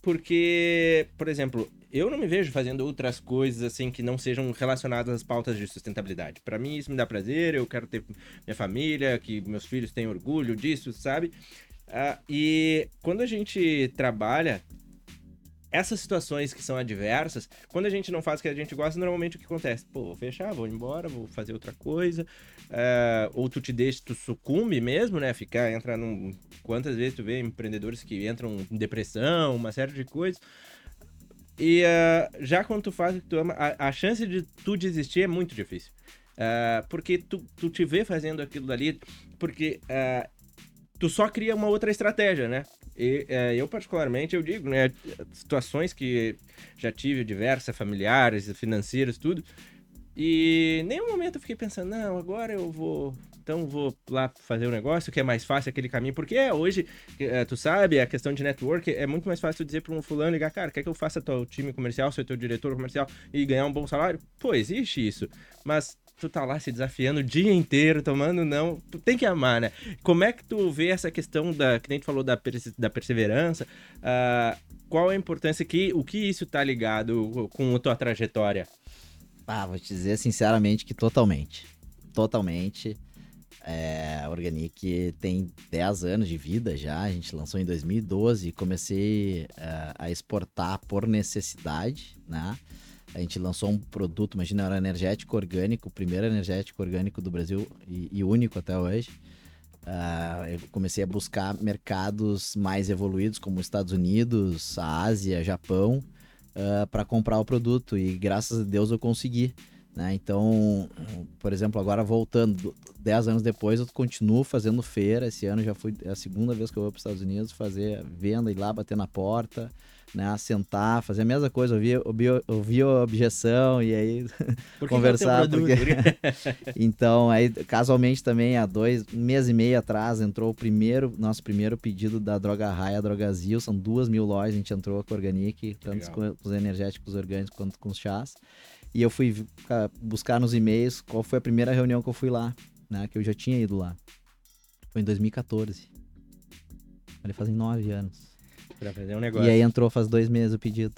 porque, 0.02 1.06
por 1.16 1.28
exemplo, 1.28 1.70
eu 1.92 2.10
não 2.10 2.18
me 2.18 2.26
vejo 2.26 2.52
fazendo 2.52 2.82
outras 2.82 3.18
coisas 3.18 3.62
assim 3.62 3.90
que 3.90 4.02
não 4.02 4.18
sejam 4.18 4.50
relacionadas 4.52 5.14
às 5.14 5.22
pautas 5.22 5.56
de 5.56 5.66
sustentabilidade. 5.66 6.40
Para 6.40 6.58
mim 6.58 6.76
isso 6.76 6.90
me 6.90 6.96
dá 6.96 7.06
prazer, 7.06 7.54
eu 7.54 7.66
quero 7.66 7.86
ter 7.86 8.04
minha 8.46 8.54
família, 8.54 9.18
que 9.18 9.40
meus 9.42 9.64
filhos 9.64 9.92
tenham 9.92 10.10
orgulho 10.10 10.54
disso, 10.54 10.92
sabe? 10.92 11.32
Uh, 11.88 12.18
e 12.28 12.88
quando 13.02 13.22
a 13.22 13.26
gente 13.26 13.90
trabalha 13.96 14.62
essas 15.70 16.00
situações 16.00 16.54
que 16.54 16.62
são 16.62 16.76
adversas, 16.76 17.48
quando 17.68 17.86
a 17.86 17.90
gente 17.90 18.10
não 18.10 18.22
faz 18.22 18.40
o 18.40 18.42
que 18.42 18.48
a 18.48 18.54
gente 18.54 18.74
gosta, 18.74 18.98
normalmente 18.98 19.36
o 19.36 19.38
que 19.38 19.44
acontece? 19.44 19.84
Pô, 19.86 20.04
vou 20.04 20.16
fechar, 20.16 20.52
vou 20.54 20.66
embora, 20.66 21.08
vou 21.08 21.26
fazer 21.26 21.52
outra 21.52 21.72
coisa. 21.72 22.26
Uh, 22.70 23.30
ou 23.34 23.48
tu 23.48 23.60
te 23.60 23.72
deixa, 23.72 24.02
tu 24.04 24.14
sucumbe 24.14 24.80
mesmo, 24.80 25.20
né? 25.20 25.32
Ficar, 25.34 25.70
entrar 25.72 25.96
num. 25.96 26.34
Quantas 26.62 26.96
vezes 26.96 27.14
tu 27.14 27.22
vê 27.22 27.40
empreendedores 27.40 28.02
que 28.02 28.26
entram 28.26 28.56
em 28.70 28.76
depressão, 28.76 29.56
uma 29.56 29.72
série 29.72 29.92
de 29.92 30.04
coisas. 30.04 30.40
E 31.58 31.82
uh, 31.82 32.44
já 32.44 32.62
quando 32.62 32.84
tu 32.84 32.92
faz 32.92 33.16
o 33.16 33.20
que 33.20 33.26
tu 33.26 33.38
ama, 33.38 33.54
a, 33.54 33.88
a 33.88 33.92
chance 33.92 34.24
de 34.26 34.42
tu 34.64 34.76
desistir 34.76 35.22
é 35.22 35.26
muito 35.26 35.54
difícil. 35.54 35.92
Uh, 36.34 36.86
porque 36.88 37.18
tu, 37.18 37.44
tu 37.56 37.68
te 37.68 37.84
vê 37.84 38.04
fazendo 38.04 38.40
aquilo 38.40 38.66
dali, 38.66 39.00
porque 39.38 39.80
uh, 39.84 40.28
tu 40.98 41.08
só 41.08 41.28
cria 41.28 41.56
uma 41.56 41.66
outra 41.66 41.90
estratégia, 41.90 42.48
né? 42.48 42.64
E 42.96 43.28
eu, 43.56 43.68
particularmente, 43.68 44.34
eu 44.34 44.42
digo, 44.42 44.68
né? 44.68 44.92
Situações 45.32 45.92
que 45.92 46.34
já 46.76 46.90
tive 46.90 47.22
diversas, 47.22 47.76
familiares, 47.76 48.50
financeiras, 48.58 49.16
tudo. 49.16 49.44
E 50.16 50.82
nenhum 50.84 51.08
momento 51.08 51.36
eu 51.36 51.40
fiquei 51.40 51.54
pensando, 51.54 51.90
não, 51.90 52.18
agora 52.18 52.52
eu 52.52 52.72
vou 52.72 53.14
então 53.48 53.66
vou 53.66 53.96
lá 54.10 54.30
fazer 54.40 54.66
o 54.66 54.68
um 54.68 54.72
negócio 54.72 55.10
que 55.10 55.18
é 55.18 55.22
mais 55.22 55.42
fácil 55.42 55.70
aquele 55.70 55.88
caminho, 55.88 56.12
porque 56.12 56.36
é, 56.36 56.52
hoje, 56.52 56.86
é, 57.18 57.46
tu 57.46 57.56
sabe, 57.56 57.98
a 57.98 58.06
questão 58.06 58.34
de 58.34 58.42
network 58.42 58.94
é 58.94 59.06
muito 59.06 59.26
mais 59.26 59.40
fácil 59.40 59.64
dizer 59.64 59.80
para 59.80 59.94
um 59.94 60.02
fulano 60.02 60.32
ligar, 60.32 60.50
cara, 60.50 60.70
quer 60.70 60.82
que 60.82 60.88
eu 60.88 60.92
faça 60.92 61.18
teu 61.18 61.46
time 61.46 61.72
comercial, 61.72 62.12
ser 62.12 62.24
teu 62.24 62.36
diretor 62.36 62.74
comercial 62.74 63.06
e 63.32 63.46
ganhar 63.46 63.64
um 63.64 63.72
bom 63.72 63.86
salário? 63.86 64.20
Pô, 64.38 64.54
existe 64.54 65.06
isso, 65.06 65.26
mas 65.64 65.96
tu 66.20 66.28
tá 66.28 66.44
lá 66.44 66.60
se 66.60 66.70
desafiando 66.70 67.20
o 67.20 67.22
dia 67.22 67.50
inteiro, 67.50 68.02
tomando 68.02 68.44
não, 68.44 68.82
tu 68.90 68.98
tem 68.98 69.16
que 69.16 69.24
amar, 69.24 69.62
né? 69.62 69.72
Como 70.02 70.24
é 70.24 70.30
que 70.30 70.44
tu 70.44 70.70
vê 70.70 70.88
essa 70.88 71.10
questão 71.10 71.50
da, 71.50 71.80
que 71.80 71.88
nem 71.88 71.98
tu 71.98 72.04
falou 72.04 72.22
da, 72.22 72.38
da 72.76 72.90
perseverança, 72.90 73.66
uh, 73.96 74.58
qual 74.90 75.08
a 75.08 75.16
importância 75.16 75.64
que, 75.64 75.90
o 75.94 76.04
que 76.04 76.18
isso 76.18 76.44
tá 76.44 76.62
ligado 76.62 77.48
com 77.54 77.74
a 77.74 77.78
tua 77.78 77.96
trajetória? 77.96 78.68
Ah, 79.46 79.64
vou 79.64 79.78
te 79.78 79.88
dizer 79.88 80.18
sinceramente 80.18 80.84
que 80.84 80.92
totalmente. 80.92 81.66
Totalmente. 82.12 82.96
É, 83.70 84.22
a 84.24 84.30
Organic 84.30 85.14
tem 85.20 85.52
10 85.70 86.04
anos 86.04 86.26
de 86.26 86.38
vida 86.38 86.74
já, 86.74 87.02
a 87.02 87.12
gente 87.12 87.36
lançou 87.36 87.60
em 87.60 87.66
2012 87.66 88.48
e 88.48 88.52
comecei 88.52 89.46
é, 89.58 89.92
a 89.98 90.10
exportar 90.10 90.80
por 90.86 91.06
necessidade, 91.06 92.16
né? 92.26 92.56
A 93.14 93.20
gente 93.20 93.38
lançou 93.38 93.68
um 93.68 93.78
produto, 93.78 94.36
imagina, 94.36 94.64
era 94.64 94.78
energético 94.78 95.36
orgânico, 95.36 95.88
o 95.88 95.90
primeiro 95.90 96.26
energético 96.26 96.82
orgânico 96.82 97.20
do 97.20 97.30
Brasil 97.30 97.68
e, 97.86 98.08
e 98.10 98.24
único 98.24 98.58
até 98.58 98.78
hoje. 98.78 99.10
Uh, 99.82 100.48
eu 100.48 100.60
comecei 100.72 101.04
a 101.04 101.06
buscar 101.06 101.54
mercados 101.60 102.56
mais 102.56 102.88
evoluídos, 102.88 103.38
como 103.38 103.60
Estados 103.60 103.92
Unidos, 103.92 104.78
a 104.78 105.02
Ásia, 105.02 105.44
Japão, 105.44 106.02
uh, 106.56 106.86
para 106.86 107.04
comprar 107.04 107.38
o 107.38 107.44
produto 107.44 107.98
e 107.98 108.16
graças 108.16 108.60
a 108.60 108.64
Deus 108.64 108.90
eu 108.90 108.98
consegui. 108.98 109.54
Né? 109.94 110.14
Então, 110.14 110.88
por 111.40 111.52
exemplo, 111.52 111.80
agora 111.80 112.04
voltando, 112.04 112.74
10 113.00 113.28
anos 113.28 113.42
depois 113.42 113.80
eu 113.80 113.86
continuo 113.92 114.44
fazendo 114.44 114.82
feira. 114.82 115.26
Esse 115.26 115.46
ano 115.46 115.62
já 115.62 115.74
foi 115.74 115.94
é 116.04 116.10
a 116.10 116.16
segunda 116.16 116.54
vez 116.54 116.70
que 116.70 116.76
eu 116.76 116.84
vou 116.84 116.92
para 116.92 116.98
os 116.98 117.00
Estados 117.00 117.22
Unidos 117.22 117.50
fazer 117.50 118.04
venda, 118.04 118.50
ir 118.50 118.58
lá 118.58 118.72
bater 118.72 118.96
na 118.96 119.08
porta, 119.08 119.70
né? 120.14 120.36
sentar, 120.38 121.02
fazer 121.02 121.22
a 121.22 121.24
mesma 121.24 121.50
coisa, 121.50 121.74
ouvir, 121.74 122.00
ouvir, 122.04 122.42
ouvir 122.46 122.82
a 122.82 123.02
objeção 123.02 123.82
e 123.82 123.94
aí 123.94 124.26
Por 124.78 124.88
conversar. 124.88 125.48
Porque... 125.48 125.74
então, 126.76 127.30
aí 127.30 127.50
casualmente 127.50 128.22
também, 128.22 128.56
há 128.56 128.66
dois, 128.66 129.04
um 129.12 129.18
mês 129.18 129.48
e 129.48 129.52
meio 129.52 129.78
atrás, 129.78 130.20
entrou 130.20 130.50
o 130.50 130.54
primeiro, 130.54 131.12
nosso 131.18 131.42
primeiro 131.42 131.76
pedido 131.76 132.20
da 132.20 132.38
Droga 132.38 132.70
Raia, 132.70 133.02
Drogazil, 133.02 133.60
são 133.60 133.74
duas 133.74 134.08
mil 134.08 134.24
lojas, 134.24 134.54
a 134.54 134.56
gente 134.56 134.72
entrou 134.72 135.02
com 135.02 135.14
a 135.14 135.16
Organic, 135.16 135.74
tanto 135.80 136.10
com 136.10 136.36
os 136.44 136.52
energéticos 136.52 137.14
orgânicos 137.14 137.56
quanto 137.56 137.78
com 137.78 137.88
os 137.88 137.98
chás. 137.98 138.34
E 138.94 139.02
eu 139.02 139.10
fui 139.10 139.46
buscar 140.00 140.40
nos 140.40 140.54
e-mails 140.54 141.00
qual 141.00 141.22
foi 141.22 141.38
a 141.38 141.42
primeira 141.42 141.72
reunião 141.72 142.02
que 142.02 142.08
eu 142.08 142.12
fui 142.12 142.30
lá, 142.30 142.54
né? 142.88 143.06
Que 143.08 143.18
eu 143.18 143.22
já 143.22 143.34
tinha 143.34 143.58
ido 143.58 143.76
lá. 143.76 143.96
Foi 144.90 145.02
em 145.02 145.04
2014. 145.04 145.88
Falei, 147.20 147.34
fazem 147.34 147.54
nove 147.54 147.90
anos. 147.90 148.28
Pra 148.78 148.92
fazer 148.92 149.16
um 149.16 149.20
negócio. 149.20 149.46
E 149.46 149.50
aí 149.50 149.60
entrou 149.60 149.90
faz 149.90 150.08
dois 150.08 150.28
meses 150.28 150.54
o 150.54 150.58
pedido. 150.58 150.94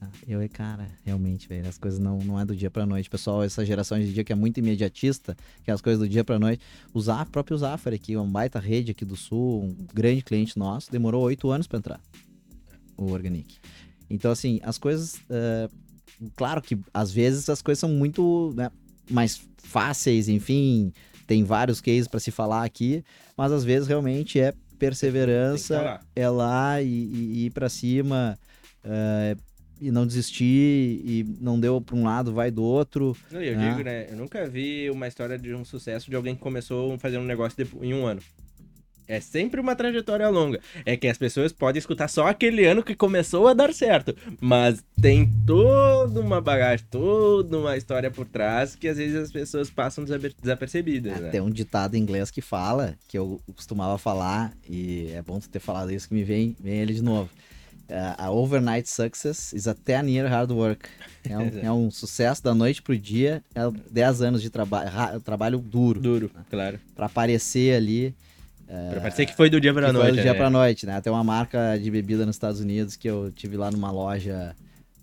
Ah, 0.00 0.08
eu, 0.26 0.46
cara, 0.50 0.86
realmente, 1.04 1.48
velho, 1.48 1.68
as 1.68 1.78
coisas 1.78 1.98
não, 1.98 2.18
não 2.18 2.38
é 2.38 2.44
do 2.44 2.54
dia 2.54 2.70
pra 2.70 2.86
noite. 2.86 3.08
Pessoal, 3.08 3.42
essa 3.42 3.64
geração 3.64 3.98
de 3.98 4.12
dia 4.12 4.24
que 4.24 4.32
é 4.32 4.36
muito 4.36 4.58
imediatista, 4.58 5.36
que 5.62 5.70
é 5.70 5.74
as 5.74 5.80
coisas 5.80 6.00
do 6.00 6.08
dia 6.08 6.24
pra 6.24 6.38
noite. 6.38 6.62
O 6.92 7.00
Zaf, 7.00 7.30
próprio 7.30 7.56
Zafari 7.56 7.96
aqui, 7.96 8.16
uma 8.16 8.26
baita 8.26 8.58
rede 8.58 8.90
aqui 8.92 9.04
do 9.04 9.16
Sul, 9.16 9.64
um 9.64 9.86
grande 9.92 10.22
cliente 10.22 10.58
nosso, 10.58 10.90
demorou 10.90 11.22
oito 11.22 11.50
anos 11.50 11.66
para 11.66 11.78
entrar. 11.78 12.00
O 12.96 13.10
Organic. 13.10 13.58
Então, 14.08 14.30
assim, 14.30 14.60
as 14.62 14.78
coisas 14.78 15.16
uh, 15.16 15.70
claro 16.36 16.60
que 16.60 16.78
às 16.92 17.12
vezes 17.12 17.48
as 17.48 17.62
coisas 17.62 17.80
são 17.80 17.88
muito 17.88 18.52
né, 18.56 18.70
mais 19.10 19.40
fáceis, 19.58 20.28
enfim, 20.28 20.92
tem 21.26 21.44
vários 21.44 21.80
cases 21.80 22.08
para 22.08 22.20
se 22.20 22.30
falar 22.30 22.64
aqui, 22.64 23.04
mas 23.36 23.52
às 23.52 23.64
vezes 23.64 23.88
realmente 23.88 24.38
é 24.38 24.52
perseverança, 24.78 26.00
é 26.14 26.28
lá 26.28 26.82
e, 26.82 26.86
e, 26.86 27.32
e 27.34 27.46
ir 27.46 27.50
para 27.50 27.68
cima. 27.68 28.38
Uh, 28.84 29.40
e 29.80 29.90
não 29.90 30.06
desistir 30.06 31.02
e 31.04 31.26
não 31.40 31.58
deu 31.58 31.80
para 31.80 31.96
um 31.96 32.04
lado, 32.04 32.32
vai 32.32 32.50
do 32.50 32.62
outro. 32.62 33.16
Eu 33.30 33.56
né? 33.56 33.68
digo, 33.68 33.82
né? 33.82 34.06
Eu 34.10 34.16
nunca 34.16 34.48
vi 34.48 34.88
uma 34.90 35.06
história 35.06 35.38
de 35.38 35.54
um 35.54 35.64
sucesso 35.64 36.08
de 36.08 36.16
alguém 36.16 36.34
que 36.34 36.40
começou 36.40 36.96
fazendo 36.98 37.22
um 37.22 37.26
negócio 37.26 37.66
em 37.82 37.92
um 37.92 38.06
ano. 38.06 38.22
É 39.06 39.20
sempre 39.20 39.60
uma 39.60 39.76
trajetória 39.76 40.28
longa. 40.28 40.60
É 40.84 40.96
que 40.96 41.06
as 41.06 41.18
pessoas 41.18 41.52
podem 41.52 41.78
escutar 41.78 42.08
só 42.08 42.26
aquele 42.26 42.64
ano 42.64 42.82
que 42.82 42.94
começou 42.94 43.48
a 43.48 43.54
dar 43.54 43.72
certo. 43.72 44.16
Mas 44.40 44.82
tem 45.00 45.30
toda 45.46 46.20
uma 46.20 46.40
bagagem, 46.40 46.86
toda 46.90 47.58
uma 47.58 47.76
história 47.76 48.10
por 48.10 48.26
trás 48.26 48.74
que 48.74 48.88
às 48.88 48.96
vezes 48.96 49.16
as 49.16 49.32
pessoas 49.32 49.70
passam 49.70 50.04
desapercebidas. 50.04 51.20
Né? 51.20 51.30
Tem 51.30 51.40
um 51.40 51.50
ditado 51.50 51.94
em 51.94 52.00
inglês 52.00 52.30
que 52.30 52.40
fala, 52.40 52.94
que 53.08 53.18
eu 53.18 53.40
costumava 53.54 53.98
falar, 53.98 54.52
e 54.68 55.10
é 55.12 55.22
bom 55.22 55.38
tu 55.38 55.48
ter 55.48 55.60
falado 55.60 55.92
isso 55.92 56.08
que 56.08 56.14
me 56.14 56.24
vem, 56.24 56.56
vem 56.60 56.74
ele 56.74 56.94
de 56.94 57.02
novo. 57.02 57.28
Uh, 57.86 58.16
a 58.16 58.30
overnight 58.30 58.88
success 58.88 59.52
is 59.52 59.68
a 59.68 59.74
10 59.74 60.08
year 60.08 60.26
hard 60.26 60.50
work. 60.50 60.88
É 61.28 61.36
um, 61.36 61.50
é 61.62 61.72
um 61.72 61.90
sucesso 61.90 62.42
da 62.42 62.54
noite 62.54 62.80
pro 62.80 62.96
dia, 62.96 63.44
é 63.54 63.60
10 63.90 64.22
anos 64.22 64.42
de 64.42 64.48
trabalho, 64.48 65.20
trabalho 65.20 65.58
duro. 65.58 66.00
Duro, 66.00 66.30
né? 66.34 66.44
claro. 66.48 66.80
Para 66.96 67.06
aparecer 67.06 67.76
ali. 67.76 68.14
Pra 68.66 69.00
parecer 69.00 69.26
que 69.26 69.34
foi 69.34 69.50
do 69.50 69.60
dia 69.60 69.72
pra 69.72 69.92
noite. 69.92 70.06
Foi 70.06 70.16
do 70.16 70.22
dia 70.22 70.32
né? 70.32 70.38
pra 70.38 70.50
noite, 70.50 70.86
né? 70.86 71.00
Tem 71.00 71.12
uma 71.12 71.24
marca 71.24 71.76
de 71.76 71.90
bebida 71.90 72.24
nos 72.24 72.36
Estados 72.36 72.60
Unidos 72.60 72.96
que 72.96 73.08
eu 73.08 73.30
tive 73.30 73.56
lá 73.56 73.70
numa 73.70 73.90
loja 73.90 74.54